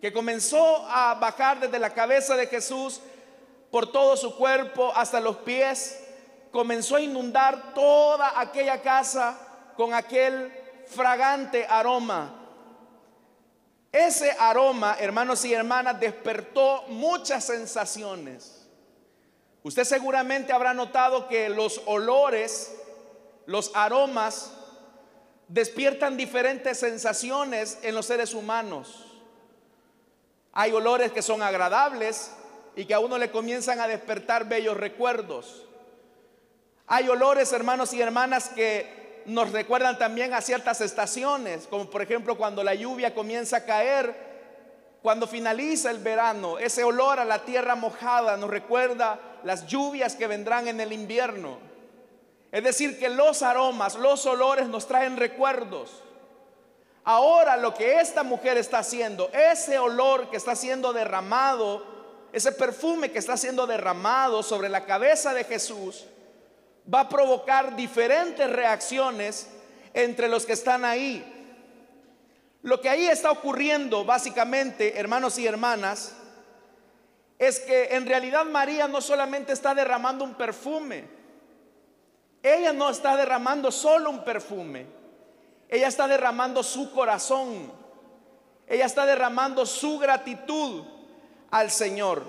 que 0.00 0.12
comenzó 0.12 0.86
a 0.88 1.14
bajar 1.14 1.60
desde 1.60 1.78
la 1.78 1.92
cabeza 1.94 2.36
de 2.36 2.46
Jesús 2.46 3.00
por 3.70 3.90
todo 3.90 4.16
su 4.16 4.36
cuerpo 4.36 4.92
hasta 4.94 5.20
los 5.20 5.36
pies, 5.38 6.00
comenzó 6.50 6.96
a 6.96 7.00
inundar 7.00 7.74
toda 7.74 8.38
aquella 8.40 8.80
casa 8.80 9.38
con 9.76 9.92
aquel 9.94 10.52
fragante 10.86 11.66
aroma. 11.68 12.34
Ese 13.92 14.30
aroma, 14.38 14.96
hermanos 15.00 15.44
y 15.44 15.54
hermanas, 15.54 15.98
despertó 15.98 16.84
muchas 16.88 17.44
sensaciones. 17.44 18.66
Usted 19.62 19.84
seguramente 19.84 20.52
habrá 20.52 20.74
notado 20.74 21.28
que 21.28 21.48
los 21.48 21.80
olores, 21.86 22.72
los 23.46 23.72
aromas, 23.74 24.52
despiertan 25.48 26.16
diferentes 26.16 26.78
sensaciones 26.78 27.78
en 27.82 27.94
los 27.94 28.06
seres 28.06 28.34
humanos. 28.34 29.05
Hay 30.58 30.72
olores 30.72 31.12
que 31.12 31.20
son 31.20 31.42
agradables 31.42 32.30
y 32.76 32.86
que 32.86 32.94
a 32.94 32.98
uno 32.98 33.18
le 33.18 33.30
comienzan 33.30 33.78
a 33.78 33.86
despertar 33.86 34.48
bellos 34.48 34.74
recuerdos. 34.74 35.66
Hay 36.86 37.10
olores, 37.10 37.52
hermanos 37.52 37.92
y 37.92 38.00
hermanas, 38.00 38.48
que 38.48 39.22
nos 39.26 39.52
recuerdan 39.52 39.98
también 39.98 40.32
a 40.32 40.40
ciertas 40.40 40.80
estaciones, 40.80 41.66
como 41.66 41.90
por 41.90 42.00
ejemplo 42.00 42.38
cuando 42.38 42.64
la 42.64 42.74
lluvia 42.74 43.14
comienza 43.14 43.58
a 43.58 43.64
caer, 43.66 44.16
cuando 45.02 45.26
finaliza 45.26 45.90
el 45.90 45.98
verano, 45.98 46.58
ese 46.58 46.84
olor 46.84 47.20
a 47.20 47.26
la 47.26 47.44
tierra 47.44 47.74
mojada 47.74 48.38
nos 48.38 48.48
recuerda 48.48 49.20
las 49.44 49.66
lluvias 49.66 50.14
que 50.14 50.26
vendrán 50.26 50.68
en 50.68 50.80
el 50.80 50.90
invierno. 50.94 51.58
Es 52.50 52.64
decir, 52.64 52.98
que 52.98 53.10
los 53.10 53.42
aromas, 53.42 53.96
los 53.96 54.24
olores 54.24 54.68
nos 54.68 54.88
traen 54.88 55.18
recuerdos. 55.18 56.02
Ahora 57.08 57.56
lo 57.56 57.72
que 57.72 58.00
esta 58.00 58.24
mujer 58.24 58.58
está 58.58 58.80
haciendo, 58.80 59.30
ese 59.32 59.78
olor 59.78 60.28
que 60.28 60.36
está 60.36 60.56
siendo 60.56 60.92
derramado, 60.92 61.86
ese 62.32 62.50
perfume 62.50 63.12
que 63.12 63.20
está 63.20 63.36
siendo 63.36 63.64
derramado 63.64 64.42
sobre 64.42 64.68
la 64.68 64.84
cabeza 64.84 65.32
de 65.32 65.44
Jesús, 65.44 66.04
va 66.92 67.02
a 67.02 67.08
provocar 67.08 67.76
diferentes 67.76 68.50
reacciones 68.50 69.48
entre 69.94 70.26
los 70.26 70.44
que 70.46 70.54
están 70.54 70.84
ahí. 70.84 71.24
Lo 72.62 72.80
que 72.80 72.88
ahí 72.88 73.06
está 73.06 73.30
ocurriendo 73.30 74.04
básicamente, 74.04 74.98
hermanos 74.98 75.38
y 75.38 75.46
hermanas, 75.46 76.12
es 77.38 77.60
que 77.60 77.94
en 77.94 78.04
realidad 78.06 78.44
María 78.46 78.88
no 78.88 79.00
solamente 79.00 79.52
está 79.52 79.76
derramando 79.76 80.24
un 80.24 80.34
perfume, 80.34 81.04
ella 82.42 82.72
no 82.72 82.90
está 82.90 83.16
derramando 83.16 83.70
solo 83.70 84.10
un 84.10 84.24
perfume, 84.24 84.95
ella 85.68 85.88
está 85.88 86.06
derramando 86.06 86.62
su 86.62 86.92
corazón. 86.92 87.72
Ella 88.66 88.86
está 88.86 89.06
derramando 89.06 89.64
su 89.64 89.98
gratitud 89.98 90.84
al 91.50 91.70
Señor. 91.70 92.22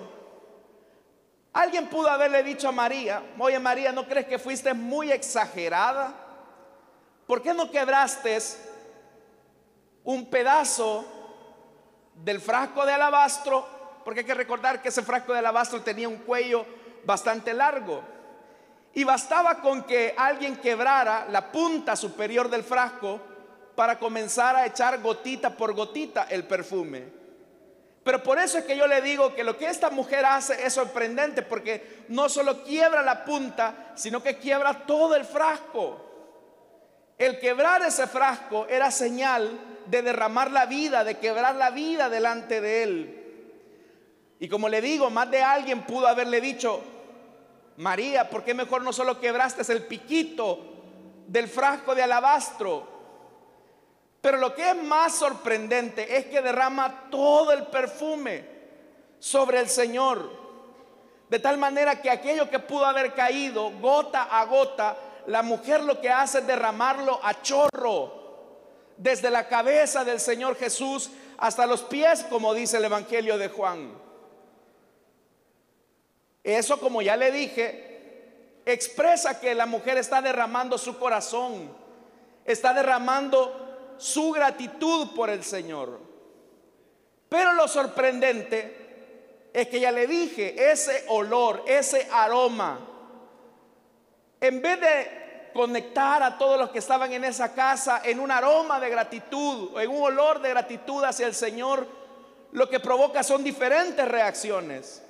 Alguien 1.54 1.88
pudo 1.88 2.10
haberle 2.10 2.44
dicho 2.44 2.70
a 2.70 2.72
María, 2.72 3.24
oye 3.40 3.60
María, 3.60 3.92
¿no 3.92 4.08
crees 4.08 4.28
que 4.28 4.38
fuiste 4.38 4.74
muy 4.76 5.12
exagerada? 5.12 6.14
¿Por 7.26 7.42
qué 7.42 7.54
no 7.54 7.72
quebraste 7.72 8.38
un 10.04 10.30
pedazo 10.30 11.04
del 12.14 12.40
frasco 12.40 12.86
de 12.86 12.94
alabastro? 12.94 13.68
Porque 14.06 14.20
hay 14.20 14.26
que 14.26 14.36
recordar 14.36 14.82
que 14.82 14.90
ese 14.90 15.02
frasco 15.02 15.34
de 15.34 15.40
alabastro 15.40 15.82
tenía 15.82 16.08
un 16.08 16.18
cuello 16.18 16.66
bastante 17.04 17.54
largo. 17.54 18.04
Y 18.94 19.04
bastaba 19.04 19.62
con 19.62 19.84
que 19.84 20.14
alguien 20.18 20.58
quebrara 20.58 21.28
la 21.30 21.52
punta 21.52 21.96
superior 21.96 22.50
del 22.50 22.64
frasco 22.64 23.22
para 23.76 24.00
comenzar 24.00 24.56
a 24.56 24.66
echar 24.66 25.02
gotita 25.02 25.56
por 25.56 25.74
gotita 25.74 26.28
el 26.30 26.46
perfume. 26.46 27.18
Pero 28.04 28.24
por 28.24 28.40
eso 28.40 28.58
es 28.58 28.64
que 28.64 28.78
yo 28.78 28.88
le 28.88 29.02
digo 29.02 29.36
que 29.36 29.44
lo 29.44 29.58
que 29.58 29.68
esta 29.68 29.90
mujer 29.90 30.26
hace 30.26 30.66
es 30.66 30.74
sorprendente 30.74 31.42
porque 31.42 32.06
no 32.08 32.30
solo 32.30 32.64
quiebra 32.64 33.02
la 33.02 33.26
punta, 33.26 33.92
sino 33.96 34.24
que 34.24 34.38
quiebra 34.38 34.86
todo 34.86 35.14
el 35.14 35.26
frasco. 35.26 36.06
El 37.18 37.38
quebrar 37.38 37.82
ese 37.82 38.08
frasco 38.08 38.66
era 38.70 38.92
señal 38.92 39.60
de 39.88 40.02
derramar 40.02 40.52
la 40.52 40.66
vida, 40.66 41.04
de 41.04 41.18
quebrar 41.18 41.56
la 41.56 41.70
vida 41.70 42.10
delante 42.10 42.62
de 42.62 42.84
él. 42.84 43.18
Y 44.40 44.48
como 44.48 44.70
le 44.70 44.82
digo, 44.82 45.10
más 45.10 45.30
de 45.30 45.42
alguien 45.42 45.86
pudo 45.86 46.08
haberle 46.08 46.40
dicho, 46.40 46.82
María, 47.78 48.30
¿por 48.30 48.44
qué 48.44 48.54
mejor 48.54 48.82
no 48.82 48.92
solo 48.92 49.20
quebraste 49.20 49.72
el 49.72 49.86
piquito 49.86 50.60
del 51.28 51.48
frasco 51.48 51.94
de 51.94 52.04
alabastro? 52.04 52.88
Pero 54.20 54.38
lo 54.38 54.56
que 54.56 54.72
es 54.72 54.76
más 54.76 55.14
sorprendente 55.14 56.18
es 56.18 56.26
que 56.26 56.42
derrama 56.42 57.10
todo 57.12 57.52
el 57.52 57.68
perfume 57.68 58.46
sobre 59.20 59.60
el 59.60 59.70
Señor. 59.70 60.30
De 61.30 61.40
tal 61.40 61.58
manera 61.58 62.02
que 62.02 62.10
aquello 62.10 62.50
que 62.50 62.60
pudo 62.60 62.86
haber 62.86 63.14
caído 63.14 63.70
gota 63.80 64.24
a 64.24 64.46
gota, 64.46 64.98
la 65.28 65.44
mujer 65.44 65.84
lo 65.84 66.02
que 66.02 66.10
hace 66.10 66.40
es 66.40 66.48
derramarlo 66.48 67.20
a 67.22 67.42
chorro. 67.42 68.26
Desde 68.98 69.30
la 69.30 69.48
cabeza 69.48 70.04
del 70.04 70.20
Señor 70.20 70.56
Jesús 70.56 71.12
hasta 71.38 71.68
los 71.68 71.84
pies, 71.84 72.24
como 72.24 72.56
dice 72.56 72.78
el 72.78 72.86
Evangelio 72.86 73.38
de 73.38 73.50
Juan. 73.50 74.07
Eso, 76.48 76.80
como 76.80 77.02
ya 77.02 77.18
le 77.18 77.30
dije, 77.30 78.62
expresa 78.66 79.38
que 79.38 79.54
la 79.54 79.66
mujer 79.66 79.98
está 79.98 80.22
derramando 80.22 80.78
su 80.78 80.98
corazón, 80.98 81.70
está 82.46 82.74
derramando 82.74 83.96
su 83.98 84.32
gratitud 84.32 85.14
por 85.14 85.30
el 85.30 85.44
Señor. 85.44 86.00
Pero 87.28 87.52
lo 87.52 87.68
sorprendente 87.68 89.50
es 89.52 89.68
que 89.68 89.82
ya 89.82 89.92
le 89.92 90.08
dije, 90.08 90.72
ese 90.72 91.04
olor, 91.10 91.66
ese 91.68 92.08
aroma, 92.14 92.80
en 94.40 94.62
vez 94.62 94.80
de 94.80 95.50
conectar 95.54 96.24
a 96.24 96.38
todos 96.38 96.58
los 96.58 96.70
que 96.70 96.80
estaban 96.80 97.12
en 97.12 97.26
esa 97.26 97.54
casa 97.54 98.02
en 98.06 98.22
un 98.22 98.32
aroma 98.32 98.80
de 98.80 98.90
gratitud, 98.90 99.78
en 99.82 99.90
un 99.90 100.02
olor 100.02 100.42
de 100.42 100.52
gratitud 100.52 101.04
hacia 101.04 101.28
el 101.28 101.36
Señor, 101.36 101.86
lo 102.54 102.70
que 102.70 102.80
provoca 102.80 103.22
son 103.22 103.44
diferentes 103.44 104.08
reacciones. 104.08 105.04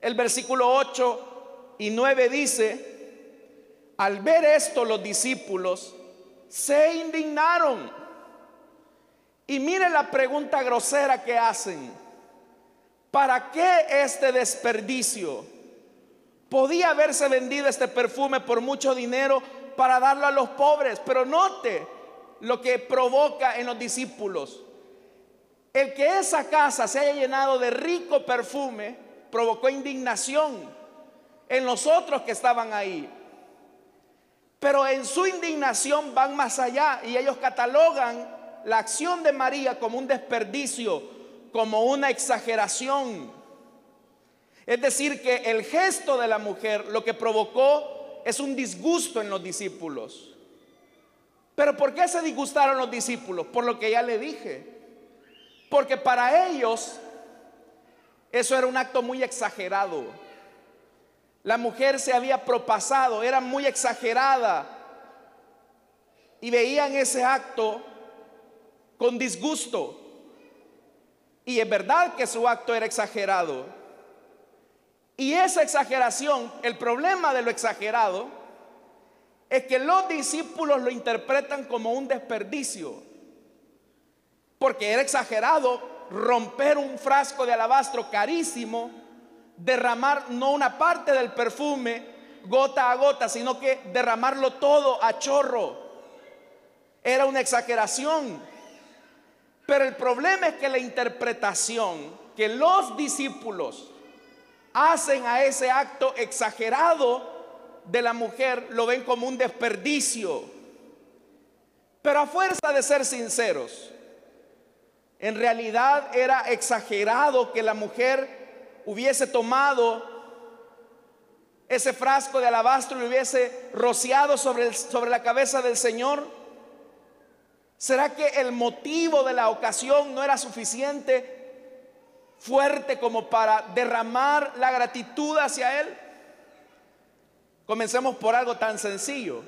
El 0.00 0.14
versículo 0.14 0.72
8 0.72 1.74
y 1.78 1.90
9 1.90 2.28
dice, 2.28 2.90
al 3.98 4.20
ver 4.20 4.44
esto 4.44 4.84
los 4.84 5.02
discípulos 5.02 5.94
se 6.48 6.94
indignaron. 6.94 7.90
Y 9.46 9.60
miren 9.60 9.92
la 9.92 10.10
pregunta 10.10 10.62
grosera 10.62 11.22
que 11.22 11.36
hacen. 11.36 11.92
¿Para 13.10 13.50
qué 13.50 13.86
este 13.90 14.32
desperdicio? 14.32 15.44
Podía 16.48 16.90
haberse 16.90 17.28
vendido 17.28 17.68
este 17.68 17.88
perfume 17.88 18.40
por 18.40 18.60
mucho 18.60 18.94
dinero 18.94 19.42
para 19.76 20.00
darlo 20.00 20.26
a 20.26 20.30
los 20.30 20.48
pobres, 20.50 21.00
pero 21.04 21.24
note 21.26 21.86
lo 22.40 22.60
que 22.60 22.78
provoca 22.78 23.58
en 23.58 23.66
los 23.66 23.78
discípulos. 23.78 24.62
El 25.72 25.92
que 25.92 26.18
esa 26.18 26.48
casa 26.48 26.88
se 26.88 27.00
haya 27.00 27.12
llenado 27.12 27.58
de 27.58 27.70
rico 27.70 28.24
perfume 28.24 29.09
provocó 29.30 29.68
indignación 29.68 30.70
en 31.48 31.64
los 31.64 31.86
otros 31.86 32.22
que 32.22 32.32
estaban 32.32 32.72
ahí. 32.72 33.08
Pero 34.58 34.86
en 34.86 35.04
su 35.04 35.26
indignación 35.26 36.14
van 36.14 36.36
más 36.36 36.58
allá 36.58 37.00
y 37.04 37.16
ellos 37.16 37.38
catalogan 37.38 38.28
la 38.64 38.78
acción 38.78 39.22
de 39.22 39.32
María 39.32 39.78
como 39.78 39.98
un 39.98 40.06
desperdicio, 40.06 41.02
como 41.52 41.84
una 41.84 42.10
exageración. 42.10 43.32
Es 44.66 44.80
decir, 44.80 45.22
que 45.22 45.36
el 45.50 45.64
gesto 45.64 46.18
de 46.18 46.28
la 46.28 46.38
mujer 46.38 46.86
lo 46.86 47.02
que 47.02 47.14
provocó 47.14 48.22
es 48.24 48.38
un 48.38 48.54
disgusto 48.54 49.20
en 49.20 49.30
los 49.30 49.42
discípulos. 49.42 50.34
Pero 51.54 51.76
¿por 51.76 51.94
qué 51.94 52.06
se 52.06 52.22
disgustaron 52.22 52.76
los 52.78 52.90
discípulos? 52.90 53.46
Por 53.46 53.64
lo 53.64 53.78
que 53.78 53.90
ya 53.90 54.02
le 54.02 54.18
dije. 54.18 54.78
Porque 55.68 55.96
para 55.96 56.48
ellos 56.48 57.00
eso 58.32 58.56
era 58.56 58.66
un 58.66 58.76
acto 58.76 59.02
muy 59.02 59.22
exagerado. 59.22 60.04
La 61.42 61.56
mujer 61.56 61.98
se 61.98 62.12
había 62.12 62.44
propasado, 62.44 63.22
era 63.22 63.40
muy 63.40 63.66
exagerada. 63.66 64.66
Y 66.40 66.50
veían 66.50 66.94
ese 66.94 67.24
acto 67.24 67.82
con 68.98 69.18
disgusto. 69.18 69.98
Y 71.44 71.58
es 71.58 71.68
verdad 71.68 72.14
que 72.14 72.26
su 72.26 72.46
acto 72.46 72.74
era 72.74 72.86
exagerado. 72.86 73.66
Y 75.16 75.32
esa 75.32 75.62
exageración, 75.62 76.52
el 76.62 76.78
problema 76.78 77.34
de 77.34 77.42
lo 77.42 77.50
exagerado, 77.50 78.28
es 79.48 79.64
que 79.64 79.78
los 79.78 80.08
discípulos 80.08 80.80
lo 80.80 80.90
interpretan 80.90 81.64
como 81.64 81.92
un 81.92 82.06
desperdicio. 82.06 83.02
Porque 84.58 84.90
era 84.90 85.02
exagerado 85.02 85.99
romper 86.10 86.76
un 86.78 86.98
frasco 86.98 87.46
de 87.46 87.52
alabastro 87.52 88.10
carísimo, 88.10 88.90
derramar 89.56 90.30
no 90.30 90.50
una 90.52 90.76
parte 90.76 91.12
del 91.12 91.32
perfume 91.32 92.04
gota 92.44 92.90
a 92.90 92.96
gota, 92.96 93.28
sino 93.28 93.58
que 93.58 93.80
derramarlo 93.92 94.54
todo 94.54 95.02
a 95.02 95.18
chorro. 95.18 95.78
Era 97.02 97.26
una 97.26 97.40
exageración. 97.40 98.42
Pero 99.66 99.84
el 99.84 99.94
problema 99.94 100.48
es 100.48 100.54
que 100.56 100.68
la 100.68 100.78
interpretación 100.78 102.18
que 102.34 102.48
los 102.48 102.96
discípulos 102.96 103.90
hacen 104.72 105.26
a 105.26 105.44
ese 105.44 105.70
acto 105.70 106.14
exagerado 106.16 107.40
de 107.84 108.02
la 108.02 108.12
mujer 108.12 108.68
lo 108.70 108.86
ven 108.86 109.04
como 109.04 109.26
un 109.26 109.38
desperdicio. 109.38 110.44
Pero 112.02 112.20
a 112.20 112.26
fuerza 112.26 112.72
de 112.72 112.82
ser 112.82 113.04
sinceros, 113.04 113.90
en 115.20 115.34
realidad 115.36 116.16
era 116.16 116.40
exagerado 116.50 117.52
que 117.52 117.62
la 117.62 117.74
mujer 117.74 118.82
hubiese 118.86 119.26
tomado 119.26 120.08
ese 121.68 121.92
frasco 121.92 122.40
de 122.40 122.48
alabastro 122.48 122.96
y 122.96 123.02
lo 123.02 123.06
hubiese 123.06 123.70
rociado 123.74 124.38
sobre, 124.38 124.72
sobre 124.72 125.10
la 125.10 125.22
cabeza 125.22 125.60
del 125.60 125.76
Señor. 125.76 126.26
¿Será 127.76 128.14
que 128.14 128.26
el 128.40 128.50
motivo 128.50 129.22
de 129.22 129.34
la 129.34 129.50
ocasión 129.50 130.14
no 130.14 130.22
era 130.22 130.36
suficiente 130.38 131.38
fuerte 132.38 132.98
como 132.98 133.28
para 133.28 133.62
derramar 133.74 134.54
la 134.56 134.70
gratitud 134.70 135.36
hacia 135.38 135.80
Él? 135.82 135.96
Comencemos 137.66 138.16
por 138.16 138.34
algo 138.34 138.56
tan 138.56 138.78
sencillo. 138.78 139.42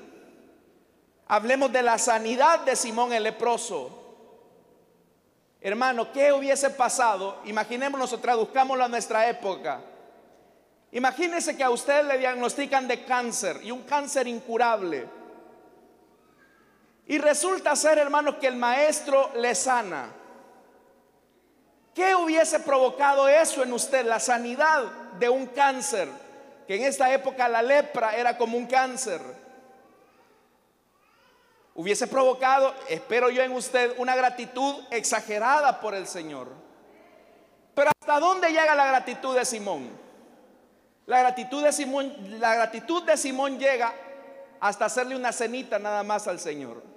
Hablemos 1.27 1.71
de 1.71 1.81
la 1.81 1.97
sanidad 1.97 2.59
de 2.59 2.75
Simón 2.75 3.11
el 3.11 3.23
leproso. 3.23 4.02
Hermano, 5.65 6.11
¿qué 6.11 6.33
hubiese 6.33 6.69
pasado? 6.71 7.39
Imaginémonos 7.45 8.11
o 8.11 8.19
traduzcámoslo 8.19 8.83
a 8.83 8.89
nuestra 8.89 9.29
época. 9.29 9.79
Imagínese 10.91 11.55
que 11.55 11.63
a 11.63 11.69
usted 11.69 12.05
le 12.05 12.17
diagnostican 12.17 12.85
de 12.85 13.05
cáncer 13.05 13.61
y 13.63 13.71
un 13.71 13.83
cáncer 13.83 14.27
incurable. 14.27 15.07
Y 17.07 17.17
resulta 17.17 17.77
ser, 17.77 17.97
hermanos, 17.97 18.35
que 18.41 18.47
el 18.47 18.57
maestro 18.57 19.31
le 19.35 19.55
sana. 19.55 20.09
¿Qué 21.95 22.13
hubiese 22.13 22.59
provocado 22.59 23.29
eso 23.29 23.63
en 23.63 23.71
usted? 23.71 24.05
La 24.05 24.19
sanidad 24.19 24.83
de 25.17 25.29
un 25.29 25.45
cáncer, 25.45 26.09
que 26.67 26.75
en 26.75 26.83
esta 26.83 27.13
época 27.13 27.47
la 27.47 27.61
lepra 27.61 28.17
era 28.17 28.37
como 28.37 28.57
un 28.57 28.67
cáncer. 28.67 29.21
Hubiese 31.75 32.07
provocado, 32.07 32.73
espero 32.87 33.29
yo 33.29 33.41
en 33.41 33.51
usted, 33.51 33.93
una 33.97 34.15
gratitud 34.15 34.75
exagerada 34.91 35.81
por 35.81 35.95
el 35.95 36.07
Señor. 36.07 36.49
Pero 37.73 37.89
¿hasta 37.99 38.19
dónde 38.19 38.49
llega 38.49 38.75
la 38.75 38.87
gratitud 38.87 39.35
de 39.35 39.45
Simón? 39.45 39.89
La 41.07 41.19
gratitud 41.19 41.63
de 41.63 43.17
Simón, 43.17 43.59
llega 43.59 43.93
hasta 44.59 44.85
hacerle 44.85 45.15
una 45.15 45.31
cenita 45.31 45.79
nada 45.79 46.03
más 46.03 46.27
al 46.27 46.39
Señor 46.39 46.93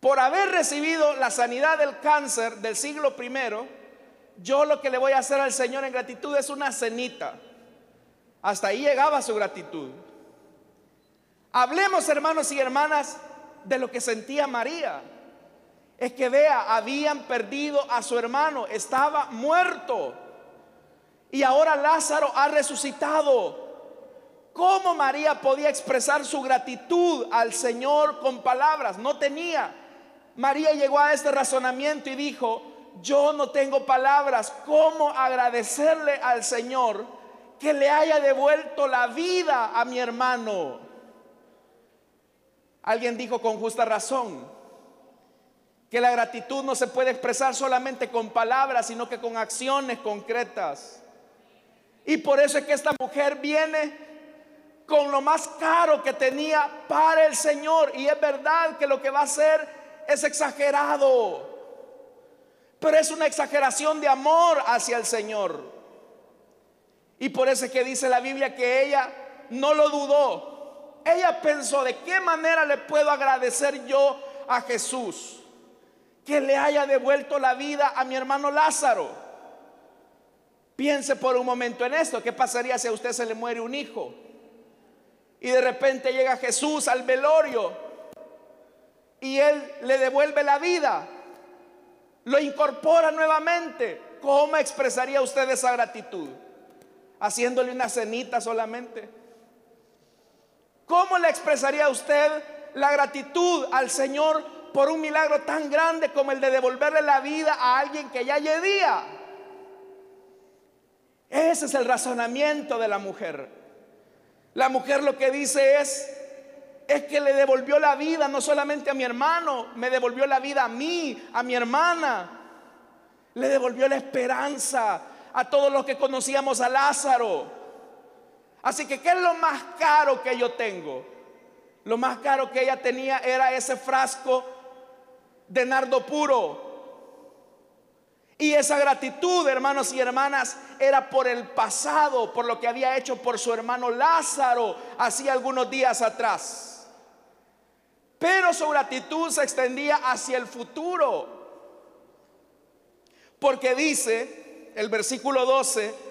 por 0.00 0.20
haber 0.20 0.50
recibido 0.50 1.16
la 1.16 1.30
sanidad 1.30 1.78
del 1.78 1.98
cáncer 1.98 2.56
del 2.56 2.76
siglo 2.76 3.16
primero, 3.16 3.66
yo 4.36 4.64
lo 4.64 4.80
que 4.80 4.90
le 4.90 4.98
voy 4.98 5.12
a 5.12 5.18
hacer 5.18 5.40
al 5.40 5.52
Señor 5.52 5.84
en 5.84 5.92
gratitud 5.92 6.36
es 6.36 6.50
una 6.50 6.70
cenita. 6.70 7.34
Hasta 8.40 8.68
ahí 8.68 8.82
llegaba 8.82 9.20
su 9.20 9.34
gratitud. 9.34 9.90
Hablemos, 11.50 12.08
hermanos 12.08 12.52
y 12.52 12.60
hermanas, 12.60 13.16
de 13.68 13.78
lo 13.78 13.90
que 13.90 14.00
sentía 14.00 14.46
María. 14.46 15.02
Es 15.98 16.12
que 16.12 16.28
vea, 16.28 16.74
habían 16.76 17.24
perdido 17.24 17.84
a 17.90 18.02
su 18.02 18.18
hermano, 18.18 18.66
estaba 18.66 19.26
muerto. 19.26 20.14
Y 21.30 21.42
ahora 21.42 21.76
Lázaro 21.76 22.32
ha 22.34 22.48
resucitado. 22.48 23.66
¿Cómo 24.52 24.94
María 24.94 25.40
podía 25.40 25.68
expresar 25.68 26.24
su 26.24 26.40
gratitud 26.40 27.26
al 27.30 27.52
Señor 27.52 28.20
con 28.20 28.42
palabras? 28.42 28.96
No 28.98 29.18
tenía. 29.18 29.74
María 30.36 30.72
llegó 30.72 30.98
a 30.98 31.12
este 31.12 31.30
razonamiento 31.30 32.10
y 32.10 32.14
dijo, 32.14 32.62
yo 33.02 33.32
no 33.32 33.50
tengo 33.50 33.84
palabras, 33.84 34.52
¿cómo 34.64 35.10
agradecerle 35.10 36.14
al 36.22 36.42
Señor 36.42 37.04
que 37.58 37.72
le 37.72 37.90
haya 37.90 38.20
devuelto 38.20 38.86
la 38.86 39.08
vida 39.08 39.72
a 39.74 39.84
mi 39.84 39.98
hermano? 39.98 40.87
Alguien 42.82 43.16
dijo 43.16 43.40
con 43.40 43.58
justa 43.58 43.84
razón 43.84 44.46
que 45.90 46.00
la 46.00 46.10
gratitud 46.10 46.62
no 46.64 46.74
se 46.74 46.86
puede 46.86 47.10
expresar 47.10 47.54
solamente 47.54 48.08
con 48.08 48.30
palabras, 48.30 48.86
sino 48.86 49.08
que 49.08 49.18
con 49.18 49.36
acciones 49.36 49.98
concretas. 49.98 51.02
Y 52.04 52.18
por 52.18 52.40
eso 52.40 52.58
es 52.58 52.64
que 52.64 52.72
esta 52.72 52.92
mujer 52.98 53.36
viene 53.36 54.08
con 54.86 55.10
lo 55.10 55.20
más 55.20 55.46
caro 55.60 56.02
que 56.02 56.14
tenía 56.14 56.68
para 56.88 57.26
el 57.26 57.36
Señor. 57.36 57.92
Y 57.94 58.06
es 58.06 58.20
verdad 58.20 58.78
que 58.78 58.86
lo 58.86 59.00
que 59.00 59.10
va 59.10 59.20
a 59.20 59.24
hacer 59.24 59.68
es 60.08 60.24
exagerado, 60.24 61.58
pero 62.80 62.96
es 62.96 63.10
una 63.10 63.26
exageración 63.26 64.00
de 64.00 64.08
amor 64.08 64.62
hacia 64.66 64.96
el 64.96 65.04
Señor. 65.04 65.62
Y 67.18 67.28
por 67.28 67.48
eso 67.48 67.66
es 67.66 67.70
que 67.70 67.84
dice 67.84 68.08
la 68.08 68.20
Biblia 68.20 68.54
que 68.54 68.86
ella 68.86 69.10
no 69.50 69.74
lo 69.74 69.90
dudó. 69.90 70.57
Ella 71.14 71.40
pensó, 71.40 71.84
¿de 71.84 71.96
qué 71.98 72.20
manera 72.20 72.64
le 72.64 72.78
puedo 72.78 73.10
agradecer 73.10 73.86
yo 73.86 74.18
a 74.46 74.60
Jesús 74.62 75.40
que 76.24 76.40
le 76.40 76.56
haya 76.56 76.86
devuelto 76.86 77.38
la 77.38 77.54
vida 77.54 77.92
a 77.94 78.04
mi 78.04 78.16
hermano 78.16 78.50
Lázaro? 78.50 79.08
Piense 80.76 81.16
por 81.16 81.36
un 81.36 81.46
momento 81.46 81.84
en 81.84 81.94
esto. 81.94 82.22
¿Qué 82.22 82.32
pasaría 82.32 82.78
si 82.78 82.88
a 82.88 82.92
usted 82.92 83.12
se 83.12 83.26
le 83.26 83.34
muere 83.34 83.60
un 83.60 83.74
hijo? 83.74 84.14
Y 85.40 85.50
de 85.50 85.60
repente 85.60 86.12
llega 86.12 86.36
Jesús 86.36 86.88
al 86.88 87.02
velorio 87.02 87.72
y 89.20 89.38
Él 89.38 89.72
le 89.82 89.98
devuelve 89.98 90.42
la 90.42 90.58
vida, 90.58 91.06
lo 92.24 92.38
incorpora 92.38 93.10
nuevamente. 93.10 94.00
¿Cómo 94.20 94.56
expresaría 94.56 95.22
usted 95.22 95.48
esa 95.50 95.72
gratitud? 95.72 96.28
Haciéndole 97.20 97.72
una 97.72 97.88
cenita 97.88 98.40
solamente. 98.40 99.08
¿Cómo 100.88 101.18
le 101.18 101.28
expresaría 101.28 101.88
usted 101.90 102.42
la 102.74 102.90
gratitud 102.90 103.66
al 103.72 103.90
Señor 103.90 104.42
por 104.72 104.90
un 104.90 105.00
milagro 105.00 105.42
tan 105.42 105.70
grande 105.70 106.12
como 106.12 106.32
el 106.32 106.40
de 106.40 106.50
devolverle 106.50 107.02
la 107.02 107.20
vida 107.20 107.54
a 107.54 107.78
alguien 107.78 108.10
que 108.10 108.24
ya 108.24 108.38
día 108.38 109.02
Ese 111.28 111.66
es 111.66 111.74
el 111.74 111.84
razonamiento 111.84 112.78
de 112.78 112.88
la 112.88 112.98
mujer. 112.98 113.48
La 114.54 114.68
mujer 114.68 115.02
lo 115.02 115.16
que 115.16 115.30
dice 115.30 115.80
es, 115.80 116.10
es 116.86 117.04
que 117.04 117.20
le 117.20 117.34
devolvió 117.34 117.78
la 117.78 117.94
vida 117.94 118.28
no 118.28 118.40
solamente 118.40 118.90
a 118.90 118.94
mi 118.94 119.04
hermano, 119.04 119.68
me 119.74 119.90
devolvió 119.90 120.26
la 120.26 120.40
vida 120.40 120.64
a 120.64 120.68
mí, 120.68 121.28
a 121.34 121.42
mi 121.42 121.54
hermana. 121.54 122.30
Le 123.34 123.48
devolvió 123.48 123.88
la 123.88 123.96
esperanza 123.96 125.02
a 125.32 125.50
todos 125.50 125.70
los 125.70 125.84
que 125.84 125.98
conocíamos 125.98 126.60
a 126.60 126.68
Lázaro. 126.68 127.57
Así 128.62 128.86
que, 128.86 129.00
¿qué 129.00 129.10
es 129.10 129.20
lo 129.20 129.34
más 129.34 129.62
caro 129.78 130.22
que 130.22 130.36
yo 130.36 130.52
tengo? 130.52 131.04
Lo 131.84 131.96
más 131.96 132.18
caro 132.18 132.50
que 132.50 132.62
ella 132.62 132.80
tenía 132.80 133.18
era 133.18 133.52
ese 133.52 133.76
frasco 133.76 134.44
de 135.46 135.64
nardo 135.64 136.04
puro. 136.04 136.68
Y 138.36 138.52
esa 138.52 138.78
gratitud, 138.78 139.48
hermanos 139.48 139.92
y 139.92 140.00
hermanas, 140.00 140.56
era 140.78 141.10
por 141.10 141.26
el 141.26 141.48
pasado, 141.48 142.32
por 142.32 142.44
lo 142.44 142.60
que 142.60 142.68
había 142.68 142.96
hecho 142.96 143.16
por 143.16 143.38
su 143.38 143.52
hermano 143.52 143.90
Lázaro 143.90 144.76
hacía 144.96 145.32
algunos 145.32 145.68
días 145.70 146.02
atrás. 146.02 146.86
Pero 148.18 148.52
su 148.52 148.68
gratitud 148.68 149.30
se 149.30 149.42
extendía 149.42 149.96
hacia 149.96 150.36
el 150.36 150.46
futuro. 150.46 151.36
Porque 153.38 153.74
dice 153.74 154.72
el 154.74 154.88
versículo 154.88 155.46
12 155.46 156.07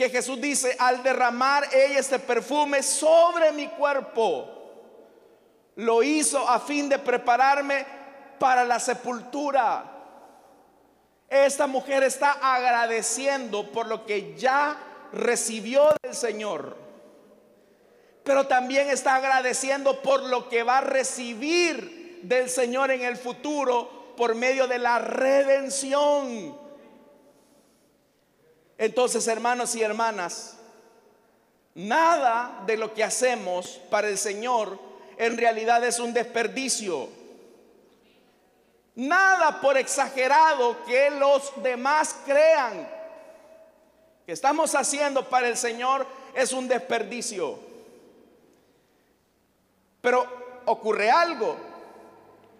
que 0.00 0.10
Jesús 0.10 0.40
dice, 0.40 0.74
al 0.78 1.02
derramar 1.02 1.68
ella 1.72 1.98
este 1.98 2.18
perfume 2.18 2.82
sobre 2.82 3.52
mi 3.52 3.68
cuerpo, 3.68 4.48
lo 5.76 6.02
hizo 6.02 6.48
a 6.48 6.58
fin 6.58 6.88
de 6.88 6.98
prepararme 6.98 7.86
para 8.38 8.64
la 8.64 8.80
sepultura. 8.80 9.84
Esta 11.28 11.66
mujer 11.66 12.02
está 12.02 12.32
agradeciendo 12.42 13.70
por 13.70 13.86
lo 13.86 14.06
que 14.06 14.34
ya 14.36 14.76
recibió 15.12 15.90
del 16.02 16.14
Señor 16.14 16.80
pero 18.30 18.46
también 18.46 18.88
está 18.90 19.16
agradeciendo 19.16 20.02
por 20.02 20.22
lo 20.22 20.48
que 20.48 20.62
va 20.62 20.78
a 20.78 20.82
recibir 20.82 22.20
del 22.22 22.50
Señor 22.50 22.90
en 22.90 23.02
el 23.02 23.16
futuro 23.16 24.14
por 24.16 24.34
medio 24.34 24.66
de 24.66 24.78
la 24.78 24.98
redención. 24.98 26.56
Entonces, 28.80 29.28
hermanos 29.28 29.74
y 29.74 29.82
hermanas, 29.82 30.56
nada 31.74 32.62
de 32.64 32.78
lo 32.78 32.94
que 32.94 33.04
hacemos 33.04 33.78
para 33.90 34.08
el 34.08 34.16
Señor 34.16 34.78
en 35.18 35.36
realidad 35.36 35.84
es 35.84 35.98
un 35.98 36.14
desperdicio. 36.14 37.10
Nada 38.94 39.60
por 39.60 39.76
exagerado 39.76 40.82
que 40.86 41.10
los 41.10 41.62
demás 41.62 42.16
crean 42.24 42.88
que 44.24 44.32
estamos 44.32 44.74
haciendo 44.74 45.28
para 45.28 45.48
el 45.48 45.58
Señor 45.58 46.06
es 46.32 46.50
un 46.54 46.66
desperdicio. 46.66 47.58
Pero 50.00 50.62
ocurre 50.64 51.10
algo. 51.10 51.54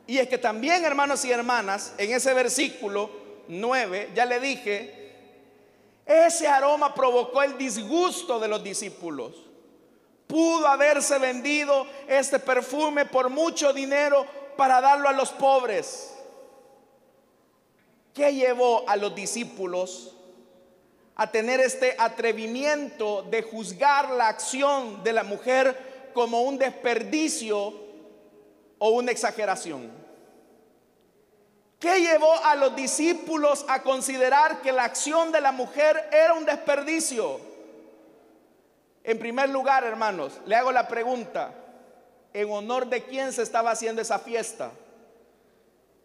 Y 0.07 0.19
es 0.19 0.29
que 0.29 0.37
también, 0.37 0.85
hermanos 0.85 1.25
y 1.25 1.33
hermanas, 1.33 1.95
en 1.97 2.13
ese 2.13 2.35
versículo 2.35 3.09
9, 3.49 4.11
ya 4.15 4.27
le 4.27 4.39
dije, 4.39 5.00
ese 6.11 6.49
aroma 6.49 6.95
provocó 6.95 7.43
el 7.43 7.57
disgusto 7.57 8.41
de 8.41 8.49
los 8.49 8.63
discípulos. 8.63 9.35
Pudo 10.27 10.67
haberse 10.67 11.19
vendido 11.19 11.87
este 12.09 12.39
perfume 12.39 13.07
por 13.07 13.31
mucho 13.31 13.73
dinero 13.73 14.27
para 14.57 14.81
darlo 14.81 15.09
a 15.09 15.13
los 15.13 15.31
pobres. 15.31 16.15
¿Qué 18.15 18.35
llevó 18.35 18.85
a 18.89 18.97
los 18.97 19.15
discípulos 19.15 20.15
a 21.21 21.31
tener 21.31 21.61
este 21.61 21.95
atrevimiento 21.99 23.23
de 23.23 23.43
juzgar 23.43 24.11
la 24.11 24.29
acción 24.29 25.05
de 25.05 25.13
la 25.13 25.23
mujer 25.23 26.11
como 26.15 26.41
un 26.43 26.57
desperdicio 26.57 27.75
o 28.79 28.91
una 28.91 29.13
exageración. 29.13 30.00
¿Qué 31.81 31.99
llevó 31.99 32.35
a 32.45 32.55
los 32.57 32.77
discípulos 32.77 33.65
a 33.67 33.83
considerar 33.83 34.61
que 34.61 34.71
la 34.71 34.85
acción 34.85 35.33
de 35.33 35.41
la 35.41 35.51
mujer 35.51 36.11
era 36.13 36.35
un 36.35 36.45
desperdicio? 36.45 37.41
En 39.03 39.19
primer 39.19 39.49
lugar, 39.49 39.83
hermanos, 39.85 40.39
le 40.45 40.57
hago 40.57 40.73
la 40.73 40.87
pregunta, 40.87 41.55
¿en 42.35 42.53
honor 42.53 42.87
de 42.87 43.05
quién 43.05 43.33
se 43.33 43.43
estaba 43.43 43.71
haciendo 43.71 44.03
esa 44.03 44.19
fiesta? 44.19 44.73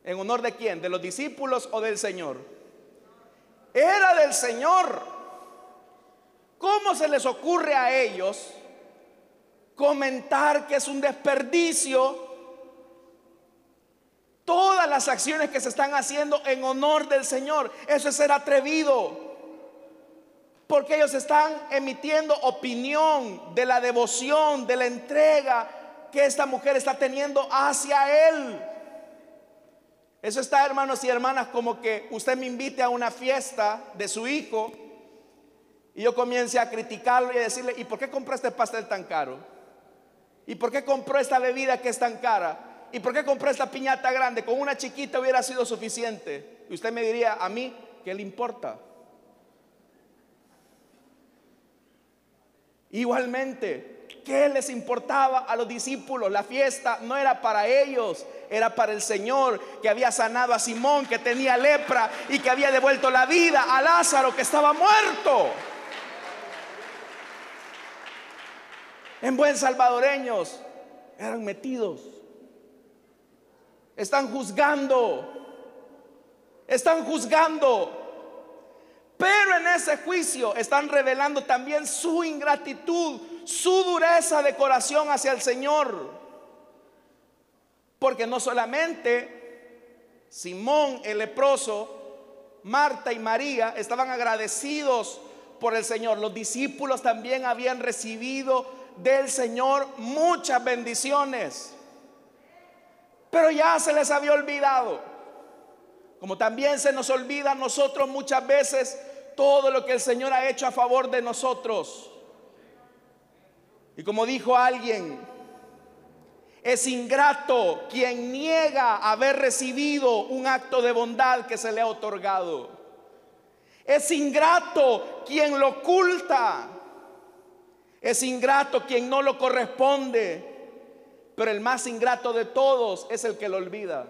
¿En 0.05 0.17
honor 0.17 0.41
de 0.41 0.53
quién? 0.53 0.81
¿De 0.81 0.87
los 0.87 1.01
discípulos 1.01 1.67
o 1.73 1.81
del 1.81 1.97
Señor? 1.97 2.37
Era 3.73 4.15
del 4.15 4.33
Señor. 4.33 5.01
¿Cómo 6.57 6.95
se 6.95 7.09
les 7.09 7.25
ocurre 7.25 7.75
a 7.75 7.93
ellos 7.93 8.53
comentar 9.75 10.67
que 10.67 10.75
es 10.77 10.87
un 10.87 11.01
desperdicio 11.01 12.24
todas 14.45 14.87
las 14.87 15.07
acciones 15.07 15.49
que 15.49 15.59
se 15.59 15.69
están 15.69 15.93
haciendo 15.93 16.41
en 16.45 16.63
honor 16.63 17.09
del 17.09 17.25
Señor. 17.25 17.71
Eso 17.87 18.09
es 18.09 18.15
ser 18.15 18.31
atrevido. 18.31 19.25
Porque 20.67 20.95
ellos 20.95 21.13
están 21.13 21.53
emitiendo 21.71 22.35
opinión 22.35 23.53
de 23.53 23.65
la 23.65 23.81
devoción, 23.81 24.65
de 24.65 24.75
la 24.75 24.85
entrega 24.85 25.67
que 26.11 26.25
esta 26.25 26.45
mujer 26.45 26.75
está 26.75 26.97
teniendo 26.97 27.47
hacia 27.51 28.29
Él. 28.29 28.61
Eso 30.21 30.39
está, 30.39 30.65
hermanos 30.65 31.03
y 31.03 31.09
hermanas, 31.09 31.47
como 31.47 31.81
que 31.81 32.07
usted 32.09 32.35
me 32.35 32.47
invite 32.47 32.81
a 32.81 32.89
una 32.89 33.11
fiesta 33.11 33.79
de 33.93 34.07
su 34.07 34.27
hijo 34.27 34.71
y 35.93 36.01
yo 36.01 36.15
comience 36.15 36.57
a 36.57 36.69
criticarlo 36.69 37.31
y 37.31 37.37
a 37.37 37.41
decirle, 37.41 37.75
¿y 37.77 37.83
por 37.83 37.99
qué 37.99 38.09
compraste 38.09 38.49
pastel 38.49 38.87
tan 38.87 39.03
caro? 39.03 39.37
¿Y 40.47 40.55
por 40.55 40.71
qué 40.71 40.83
compró 40.83 41.19
esta 41.19 41.37
bebida 41.37 41.79
que 41.79 41.89
es 41.89 41.99
tan 41.99 42.17
cara? 42.17 42.74
¿Y 42.95 43.01
por 43.01 43.13
qué 43.13 43.25
compró 43.25 43.49
esta 43.49 43.69
piñata 43.69 44.09
grande? 44.09 44.45
Con 44.45 44.57
una 44.57 44.77
chiquita 44.77 45.19
hubiera 45.19 45.43
sido 45.43 45.65
suficiente. 45.65 46.63
Y 46.69 46.75
usted 46.75 46.93
me 46.93 47.01
diría, 47.01 47.33
a 47.33 47.49
mí, 47.49 47.75
¿qué 48.05 48.13
le 48.13 48.21
importa? 48.21 48.79
Igualmente, 52.91 54.07
¿qué 54.23 54.47
les 54.47 54.69
importaba 54.69 55.39
a 55.39 55.57
los 55.57 55.67
discípulos? 55.67 56.31
La 56.31 56.43
fiesta 56.43 56.99
no 57.01 57.17
era 57.17 57.41
para 57.41 57.67
ellos, 57.67 58.25
era 58.49 58.73
para 58.73 58.93
el 58.93 59.01
Señor 59.01 59.59
que 59.81 59.89
había 59.89 60.09
sanado 60.09 60.53
a 60.53 60.59
Simón, 60.59 61.05
que 61.05 61.19
tenía 61.19 61.57
lepra 61.57 62.09
y 62.29 62.39
que 62.39 62.49
había 62.49 62.71
devuelto 62.71 63.11
la 63.11 63.25
vida 63.25 63.75
a 63.75 63.81
Lázaro, 63.81 64.33
que 64.33 64.43
estaba 64.43 64.71
muerto. 64.71 65.49
en 69.21 69.35
buen 69.35 69.57
salvadoreños, 69.57 70.61
eran 71.17 71.43
metidos. 71.43 72.14
Están 73.95 74.31
juzgando. 74.31 75.31
Están 76.67 77.05
juzgando. 77.05 78.01
Pero 79.17 79.57
en 79.57 79.67
ese 79.67 79.97
juicio 79.97 80.55
están 80.55 80.89
revelando 80.89 81.43
también 81.43 81.87
su 81.87 82.23
ingratitud, 82.23 83.21
su 83.45 83.83
dureza 83.83 84.41
de 84.41 84.55
corazón 84.55 85.09
hacia 85.09 85.31
el 85.31 85.41
Señor. 85.41 86.11
Porque 87.97 88.27
no 88.27 88.39
solamente 88.39 90.25
Simón 90.29 90.99
el 91.05 91.19
leproso, 91.19 92.59
Marta 92.63 93.13
y 93.13 93.19
María 93.19 93.73
estaban 93.77 94.09
agradecidos 94.09 95.21
por 95.59 95.75
el 95.75 95.85
Señor, 95.85 96.17
los 96.17 96.33
discípulos 96.33 97.01
también 97.01 97.45
habían 97.45 97.79
recibido 97.79 98.65
del 98.97 99.29
Señor 99.29 99.87
muchas 99.97 100.61
bendiciones. 100.63 101.74
Pero 103.35 103.51
ya 103.51 103.77
se 103.81 103.91
les 103.91 104.09
había 104.11 104.31
olvidado. 104.31 105.01
Como 106.21 106.37
también 106.37 106.79
se 106.79 106.93
nos 106.93 107.09
olvida 107.09 107.51
a 107.51 107.55
nosotros 107.55 108.07
muchas 108.07 108.47
veces 108.47 108.97
todo 109.35 109.71
lo 109.71 109.83
que 109.83 109.91
el 109.91 109.99
Señor 109.99 110.31
ha 110.31 110.47
hecho 110.47 110.65
a 110.65 110.71
favor 110.71 111.11
de 111.11 111.21
nosotros. 111.21 112.09
Y 113.97 114.05
como 114.05 114.25
dijo 114.25 114.55
alguien, 114.55 115.19
es 116.63 116.87
ingrato 116.87 117.83
quien 117.89 118.31
niega 118.31 118.99
haber 118.99 119.35
recibido 119.35 120.19
un 120.27 120.47
acto 120.47 120.81
de 120.81 120.93
bondad 120.93 121.45
que 121.45 121.57
se 121.57 121.73
le 121.73 121.81
ha 121.81 121.87
otorgado. 121.87 122.69
Es 123.83 124.09
ingrato 124.11 125.23
quien 125.27 125.59
lo 125.59 125.67
oculta. 125.67 126.69
Es 127.99 128.23
ingrato 128.23 128.85
quien 128.85 129.09
no 129.09 129.21
lo 129.21 129.37
corresponde, 129.37 130.54
pero 131.35 131.51
el 131.51 131.59
más 131.59 131.85
ingrato 131.87 132.33
de 132.33 132.45
todos 132.45 133.07
es 133.09 133.23
el 133.25 133.37
que 133.37 133.49
lo 133.49 133.57
olvida. 133.57 134.07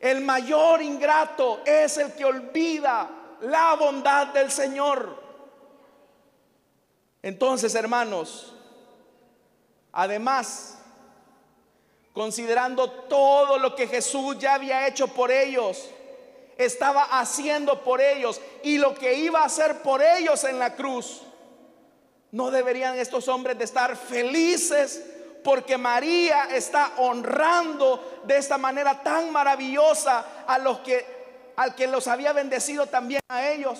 El 0.00 0.22
mayor 0.22 0.82
ingrato 0.82 1.60
es 1.64 1.98
el 1.98 2.12
que 2.12 2.24
olvida 2.24 3.08
la 3.42 3.74
bondad 3.74 4.28
del 4.28 4.50
Señor. 4.50 5.24
Entonces, 7.22 7.74
hermanos, 7.74 8.54
además, 9.92 10.78
considerando 12.12 12.90
todo 12.90 13.58
lo 13.58 13.74
que 13.74 13.88
Jesús 13.88 14.38
ya 14.38 14.54
había 14.54 14.86
hecho 14.86 15.08
por 15.08 15.30
ellos, 15.30 15.90
estaba 16.56 17.02
haciendo 17.18 17.82
por 17.82 18.00
ellos 18.00 18.40
y 18.62 18.78
lo 18.78 18.94
que 18.94 19.14
iba 19.14 19.40
a 19.40 19.46
hacer 19.46 19.82
por 19.82 20.02
ellos 20.02 20.44
en 20.44 20.58
la 20.58 20.74
cruz, 20.74 21.22
¿No 22.32 22.50
deberían 22.50 22.98
estos 22.98 23.28
hombres 23.28 23.56
de 23.56 23.64
estar 23.64 23.96
felices 23.96 25.02
porque 25.46 25.78
María 25.78 26.48
está 26.52 26.94
honrando 26.96 28.20
de 28.24 28.36
esta 28.36 28.58
manera 28.58 29.00
tan 29.00 29.30
maravillosa 29.30 30.44
a 30.44 30.58
los 30.58 30.80
que 30.80 31.54
al 31.54 31.76
que 31.76 31.86
los 31.86 32.08
había 32.08 32.32
bendecido 32.32 32.88
también 32.88 33.20
a 33.28 33.48
ellos. 33.48 33.78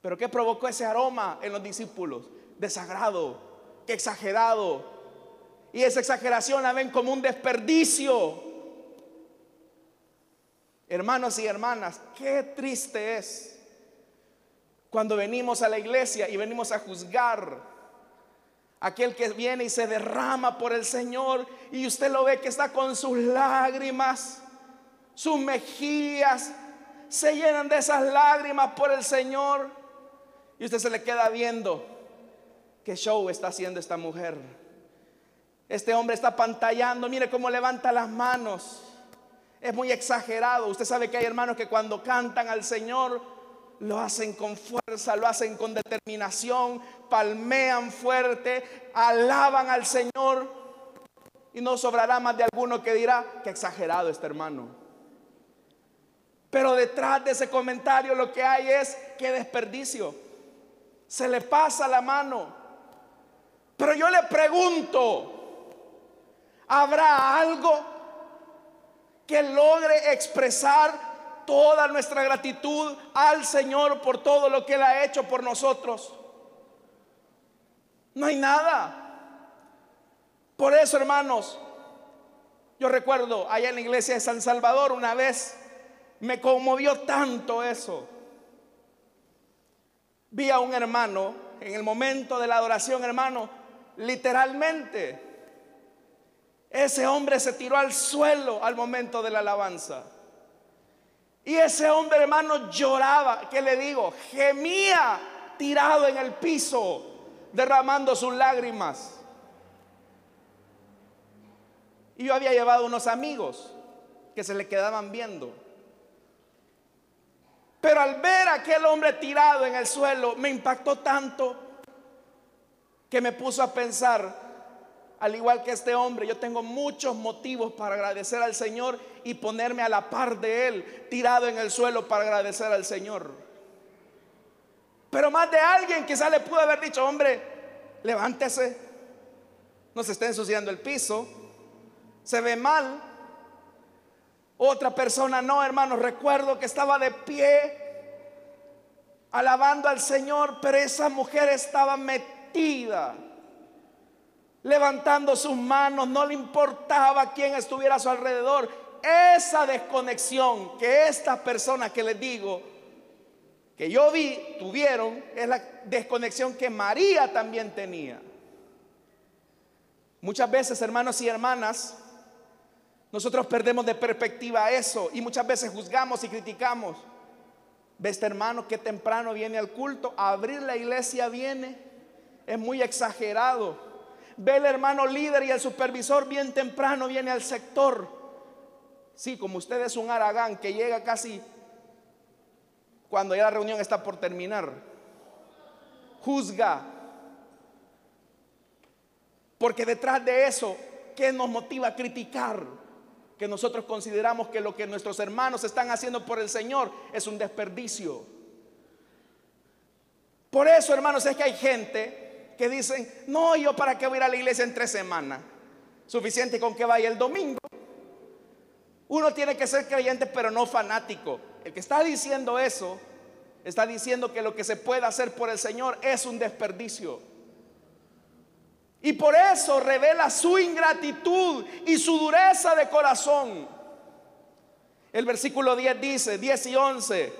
Pero 0.00 0.16
¿qué 0.16 0.30
provocó 0.30 0.68
ese 0.68 0.86
aroma 0.86 1.38
en 1.42 1.52
los 1.52 1.62
discípulos? 1.62 2.24
Desagrado, 2.58 3.38
que 3.86 3.92
exagerado. 3.92 4.86
Y 5.70 5.82
esa 5.82 6.00
exageración 6.00 6.62
la 6.62 6.72
ven 6.72 6.90
como 6.90 7.12
un 7.12 7.20
desperdicio. 7.20 8.42
Hermanos 10.88 11.38
y 11.38 11.46
hermanas, 11.46 12.00
qué 12.16 12.42
triste 12.42 13.18
es 13.18 13.60
cuando 14.88 15.14
venimos 15.14 15.60
a 15.60 15.68
la 15.68 15.78
iglesia 15.78 16.26
y 16.26 16.38
venimos 16.38 16.72
a 16.72 16.78
juzgar 16.78 17.69
aquel 18.80 19.14
que 19.14 19.28
viene 19.30 19.64
y 19.64 19.70
se 19.70 19.86
derrama 19.86 20.56
por 20.56 20.72
el 20.72 20.84
Señor 20.84 21.46
y 21.70 21.86
usted 21.86 22.10
lo 22.10 22.24
ve 22.24 22.40
que 22.40 22.48
está 22.48 22.72
con 22.72 22.96
sus 22.96 23.16
lágrimas, 23.18 24.42
sus 25.14 25.38
mejillas 25.38 26.52
se 27.08 27.34
llenan 27.34 27.68
de 27.68 27.76
esas 27.76 28.02
lágrimas 28.02 28.72
por 28.72 28.90
el 28.90 29.04
Señor 29.04 29.68
y 30.58 30.64
usted 30.64 30.78
se 30.78 30.90
le 30.90 31.02
queda 31.02 31.28
viendo 31.28 31.84
qué 32.84 32.96
show 32.96 33.28
está 33.28 33.48
haciendo 33.48 33.78
esta 33.80 33.96
mujer. 33.96 34.36
Este 35.68 35.94
hombre 35.94 36.14
está 36.14 36.34
pantallando, 36.34 37.08
mire 37.08 37.30
cómo 37.30 37.50
levanta 37.50 37.92
las 37.92 38.08
manos. 38.08 38.82
Es 39.60 39.74
muy 39.74 39.92
exagerado. 39.92 40.66
Usted 40.66 40.84
sabe 40.84 41.10
que 41.10 41.16
hay 41.16 41.24
hermanos 41.24 41.56
que 41.56 41.68
cuando 41.68 42.02
cantan 42.02 42.48
al 42.48 42.64
Señor 42.64 43.20
lo 43.80 43.98
hacen 43.98 44.34
con 44.34 44.56
fuerza, 44.56 45.16
lo 45.16 45.26
hacen 45.26 45.56
con 45.56 45.74
determinación, 45.74 46.80
palmean 47.08 47.90
fuerte, 47.90 48.90
alaban 48.94 49.70
al 49.70 49.86
Señor. 49.86 50.60
Y 51.52 51.60
no 51.60 51.76
sobrará 51.76 52.20
más 52.20 52.36
de 52.36 52.44
alguno 52.44 52.82
que 52.82 52.94
dirá 52.94 53.24
que 53.42 53.50
exagerado 53.50 54.08
este 54.08 54.26
hermano. 54.26 54.68
Pero 56.50 56.74
detrás 56.74 57.24
de 57.24 57.30
ese 57.32 57.48
comentario 57.48 58.14
lo 58.14 58.32
que 58.32 58.42
hay 58.42 58.68
es 58.68 58.96
que 59.18 59.32
desperdicio. 59.32 60.14
Se 61.06 61.26
le 61.26 61.40
pasa 61.40 61.88
la 61.88 62.02
mano. 62.02 62.54
Pero 63.76 63.94
yo 63.94 64.10
le 64.10 64.22
pregunto, 64.24 65.72
¿habrá 66.68 67.40
algo 67.40 67.84
que 69.26 69.42
logre 69.42 70.12
expresar 70.12 71.09
toda 71.50 71.88
nuestra 71.88 72.22
gratitud 72.22 72.96
al 73.12 73.44
Señor 73.44 74.00
por 74.02 74.22
todo 74.22 74.48
lo 74.48 74.64
que 74.64 74.74
Él 74.74 74.82
ha 74.84 75.04
hecho 75.04 75.24
por 75.24 75.42
nosotros. 75.42 76.14
No 78.14 78.26
hay 78.26 78.36
nada. 78.36 78.94
Por 80.56 80.74
eso, 80.74 80.96
hermanos, 80.96 81.58
yo 82.78 82.88
recuerdo 82.88 83.50
allá 83.50 83.70
en 83.70 83.74
la 83.74 83.80
iglesia 83.80 84.14
de 84.14 84.20
San 84.20 84.40
Salvador 84.40 84.92
una 84.92 85.14
vez 85.14 85.56
me 86.20 86.40
conmovió 86.40 87.00
tanto 87.00 87.64
eso. 87.64 88.08
Vi 90.30 90.50
a 90.50 90.60
un 90.60 90.72
hermano 90.72 91.34
en 91.60 91.74
el 91.74 91.82
momento 91.82 92.38
de 92.38 92.46
la 92.46 92.58
adoración, 92.58 93.02
hermano, 93.02 93.50
literalmente 93.96 95.20
ese 96.70 97.08
hombre 97.08 97.40
se 97.40 97.54
tiró 97.54 97.76
al 97.76 97.92
suelo 97.92 98.64
al 98.64 98.76
momento 98.76 99.20
de 99.20 99.30
la 99.30 99.40
alabanza. 99.40 100.04
Y 101.44 101.56
ese 101.56 101.88
hombre, 101.90 102.18
hermano, 102.18 102.70
lloraba, 102.70 103.48
¿qué 103.48 103.62
le 103.62 103.76
digo? 103.76 104.12
Gemía 104.30 105.18
tirado 105.56 106.06
en 106.06 106.16
el 106.16 106.34
piso, 106.34 107.06
derramando 107.52 108.14
sus 108.14 108.34
lágrimas. 108.34 109.20
Y 112.16 112.24
yo 112.24 112.34
había 112.34 112.52
llevado 112.52 112.84
unos 112.84 113.06
amigos 113.06 113.74
que 114.34 114.44
se 114.44 114.54
le 114.54 114.68
quedaban 114.68 115.10
viendo. 115.10 115.54
Pero 117.80 118.00
al 118.00 118.20
ver 118.20 118.48
a 118.48 118.54
aquel 118.54 118.84
hombre 118.84 119.14
tirado 119.14 119.64
en 119.64 119.74
el 119.74 119.86
suelo, 119.86 120.36
me 120.36 120.50
impactó 120.50 120.98
tanto 120.98 121.56
que 123.08 123.20
me 123.20 123.32
puso 123.32 123.62
a 123.62 123.72
pensar, 123.72 124.39
al 125.20 125.34
igual 125.34 125.62
que 125.62 125.72
este 125.72 125.94
hombre, 125.94 126.26
yo 126.26 126.38
tengo 126.38 126.62
muchos 126.62 127.14
motivos 127.14 127.74
para 127.74 127.94
agradecer 127.94 128.42
al 128.42 128.54
Señor 128.54 128.98
y 129.22 129.34
ponerme 129.34 129.82
a 129.82 129.88
la 129.90 130.08
par 130.08 130.40
de 130.40 130.66
Él, 130.66 131.06
tirado 131.10 131.46
en 131.46 131.58
el 131.58 131.70
suelo 131.70 132.08
para 132.08 132.24
agradecer 132.24 132.72
al 132.72 132.86
Señor. 132.86 133.30
Pero 135.10 135.30
más 135.30 135.50
de 135.50 135.58
alguien 135.58 136.06
quizá 136.06 136.30
le 136.30 136.40
pudo 136.40 136.60
haber 136.60 136.80
dicho, 136.80 137.06
hombre, 137.06 137.38
levántese, 138.02 138.78
no 139.94 140.02
se 140.02 140.12
esté 140.12 140.26
ensuciando 140.26 140.70
el 140.70 140.78
piso, 140.78 141.28
se 142.24 142.40
ve 142.40 142.56
mal. 142.56 143.02
Otra 144.56 144.94
persona, 144.94 145.42
no, 145.42 145.62
hermano, 145.62 145.96
recuerdo 145.96 146.58
que 146.58 146.64
estaba 146.64 146.98
de 146.98 147.10
pie 147.10 147.76
alabando 149.32 149.86
al 149.86 150.00
Señor, 150.00 150.60
pero 150.62 150.78
esa 150.78 151.10
mujer 151.10 151.50
estaba 151.50 151.98
metida 151.98 153.14
levantando 154.62 155.34
sus 155.36 155.56
manos, 155.56 156.08
no 156.08 156.26
le 156.26 156.34
importaba 156.34 157.32
quién 157.32 157.54
estuviera 157.54 157.96
a 157.96 157.98
su 157.98 158.10
alrededor. 158.10 158.68
Esa 159.02 159.66
desconexión 159.66 160.76
que 160.78 161.08
estas 161.08 161.38
personas 161.40 161.90
que 161.92 162.02
les 162.02 162.20
digo, 162.20 162.62
que 163.76 163.90
yo 163.90 164.10
vi, 164.12 164.38
tuvieron, 164.58 165.24
es 165.34 165.48
la 165.48 165.58
desconexión 165.84 166.54
que 166.54 166.68
María 166.68 167.32
también 167.32 167.74
tenía. 167.74 168.20
Muchas 170.20 170.50
veces, 170.50 170.82
hermanos 170.82 171.18
y 171.22 171.28
hermanas, 171.28 171.96
nosotros 173.10 173.46
perdemos 173.46 173.86
de 173.86 173.94
perspectiva 173.94 174.70
eso 174.70 175.08
y 175.14 175.22
muchas 175.22 175.46
veces 175.46 175.72
juzgamos 175.72 176.22
y 176.24 176.28
criticamos. 176.28 176.96
Ve 177.98 178.10
este 178.10 178.26
hermano 178.26 178.68
que 178.68 178.78
temprano 178.78 179.32
viene 179.32 179.58
al 179.58 179.70
culto, 179.70 180.12
a 180.16 180.30
abrir 180.30 180.60
la 180.62 180.76
iglesia 180.76 181.28
viene, 181.28 181.78
es 182.46 182.58
muy 182.58 182.82
exagerado. 182.82 183.89
Ve 184.42 184.56
el 184.56 184.64
hermano 184.64 185.06
líder 185.06 185.42
y 185.42 185.50
el 185.50 185.60
supervisor 185.60 186.26
bien 186.26 186.54
temprano 186.54 187.08
viene 187.08 187.30
al 187.30 187.42
sector. 187.42 188.08
Sí, 189.14 189.36
como 189.36 189.58
usted 189.58 189.82
es 189.82 189.98
un 189.98 190.10
aragán 190.10 190.56
que 190.56 190.72
llega 190.72 191.04
casi 191.04 191.42
cuando 193.10 193.36
ya 193.36 193.42
la 193.42 193.50
reunión 193.50 193.78
está 193.78 194.02
por 194.02 194.16
terminar. 194.16 194.72
Juzga. 196.22 196.80
Porque 199.58 199.84
detrás 199.84 200.24
de 200.24 200.46
eso, 200.46 200.74
¿qué 201.14 201.34
nos 201.34 201.50
motiva 201.50 201.88
a 201.88 201.94
criticar? 201.94 202.64
Que 203.38 203.46
nosotros 203.46 203.84
consideramos 203.84 204.48
que 204.48 204.62
lo 204.62 204.74
que 204.74 204.86
nuestros 204.86 205.20
hermanos 205.20 205.64
están 205.64 205.90
haciendo 205.90 206.24
por 206.24 206.38
el 206.38 206.48
Señor 206.48 206.90
es 207.12 207.26
un 207.26 207.36
desperdicio. 207.36 208.24
Por 210.48 210.66
eso, 210.66 210.94
hermanos, 210.94 211.26
es 211.26 211.36
que 211.36 211.42
hay 211.42 211.52
gente 211.52 212.29
que 212.60 212.68
dicen, 212.68 213.10
no, 213.26 213.56
yo 213.56 213.74
para 213.74 213.96
qué 213.96 214.06
voy 214.06 214.16
a 214.16 214.18
ir 214.18 214.22
a 214.24 214.28
la 214.28 214.36
iglesia 214.36 214.64
en 214.64 214.74
tres 214.74 214.90
semanas. 214.90 215.40
Suficiente 216.06 216.60
con 216.60 216.74
que 216.74 216.84
vaya 216.84 217.08
el 217.08 217.16
domingo. 217.16 217.58
Uno 219.08 219.32
tiene 219.32 219.56
que 219.56 219.66
ser 219.66 219.88
creyente, 219.88 220.26
pero 220.26 220.50
no 220.50 220.66
fanático. 220.66 221.40
El 221.64 221.72
que 221.72 221.80
está 221.80 222.04
diciendo 222.04 222.58
eso, 222.58 223.00
está 223.64 223.86
diciendo 223.86 224.30
que 224.34 224.42
lo 224.42 224.54
que 224.54 224.62
se 224.62 224.76
puede 224.76 225.06
hacer 225.06 225.32
por 225.32 225.48
el 225.48 225.58
Señor 225.58 225.96
es 226.02 226.26
un 226.26 226.38
desperdicio. 226.38 227.22
Y 229.00 229.14
por 229.14 229.34
eso 229.34 229.80
revela 229.80 230.28
su 230.28 230.58
ingratitud 230.58 231.64
y 231.86 231.96
su 231.96 232.18
dureza 232.18 232.74
de 232.74 232.90
corazón. 232.90 233.66
El 235.14 235.24
versículo 235.24 235.76
10 235.76 235.98
dice, 235.98 236.36
10 236.36 236.66
y 236.66 236.76
11, 236.76 237.32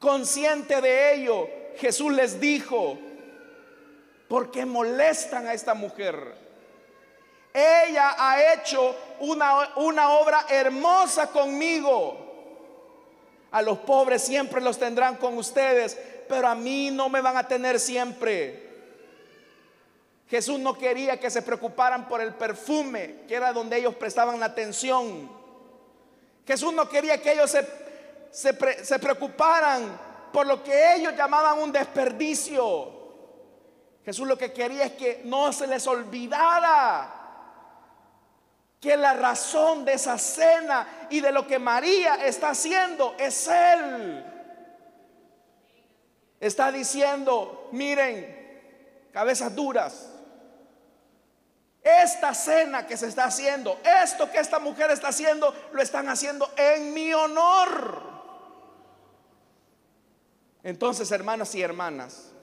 consciente 0.00 0.80
de 0.80 1.14
ello, 1.14 1.48
Jesús 1.76 2.12
les 2.12 2.40
dijo, 2.40 2.98
porque 4.28 4.66
molestan 4.66 5.46
a 5.46 5.54
esta 5.54 5.74
mujer. 5.74 6.34
Ella 7.52 8.14
ha 8.18 8.54
hecho 8.54 8.94
una, 9.20 9.76
una 9.76 10.10
obra 10.10 10.46
hermosa 10.48 11.28
conmigo. 11.28 12.24
A 13.52 13.62
los 13.62 13.78
pobres 13.78 14.22
siempre 14.22 14.60
los 14.60 14.78
tendrán 14.78 15.16
con 15.16 15.38
ustedes, 15.38 15.98
pero 16.28 16.48
a 16.48 16.54
mí 16.54 16.90
no 16.90 17.08
me 17.08 17.20
van 17.20 17.36
a 17.36 17.46
tener 17.46 17.80
siempre. 17.80 18.66
Jesús 20.28 20.58
no 20.58 20.76
quería 20.76 21.18
que 21.18 21.30
se 21.30 21.40
preocuparan 21.40 22.08
por 22.08 22.20
el 22.20 22.34
perfume, 22.34 23.20
que 23.28 23.36
era 23.36 23.52
donde 23.52 23.78
ellos 23.78 23.94
prestaban 23.94 24.40
la 24.40 24.46
atención. 24.46 25.30
Jesús 26.46 26.72
no 26.72 26.88
quería 26.88 27.22
que 27.22 27.32
ellos 27.32 27.50
se, 27.50 27.66
se, 28.32 28.84
se 28.84 28.98
preocuparan 28.98 29.98
por 30.32 30.46
lo 30.46 30.62
que 30.62 30.94
ellos 30.96 31.14
llamaban 31.16 31.60
un 31.60 31.72
desperdicio. 31.72 32.95
Jesús 34.06 34.28
lo 34.28 34.38
que 34.38 34.52
quería 34.52 34.84
es 34.84 34.92
que 34.92 35.22
no 35.24 35.52
se 35.52 35.66
les 35.66 35.84
olvidara 35.88 37.12
que 38.80 38.96
la 38.96 39.14
razón 39.14 39.84
de 39.84 39.94
esa 39.94 40.16
cena 40.16 41.08
y 41.10 41.18
de 41.18 41.32
lo 41.32 41.44
que 41.44 41.58
María 41.58 42.24
está 42.24 42.50
haciendo 42.50 43.16
es 43.18 43.48
Él. 43.48 44.24
Está 46.38 46.70
diciendo, 46.70 47.68
miren, 47.72 49.10
cabezas 49.12 49.52
duras, 49.56 50.08
esta 51.82 52.32
cena 52.32 52.86
que 52.86 52.96
se 52.96 53.08
está 53.08 53.24
haciendo, 53.24 53.80
esto 54.04 54.30
que 54.30 54.38
esta 54.38 54.60
mujer 54.60 54.92
está 54.92 55.08
haciendo, 55.08 55.52
lo 55.72 55.82
están 55.82 56.08
haciendo 56.08 56.48
en 56.56 56.94
mi 56.94 57.12
honor. 57.12 58.02
Entonces, 60.62 61.10
hermanos 61.10 61.52
y 61.56 61.62
hermanas, 61.62 62.35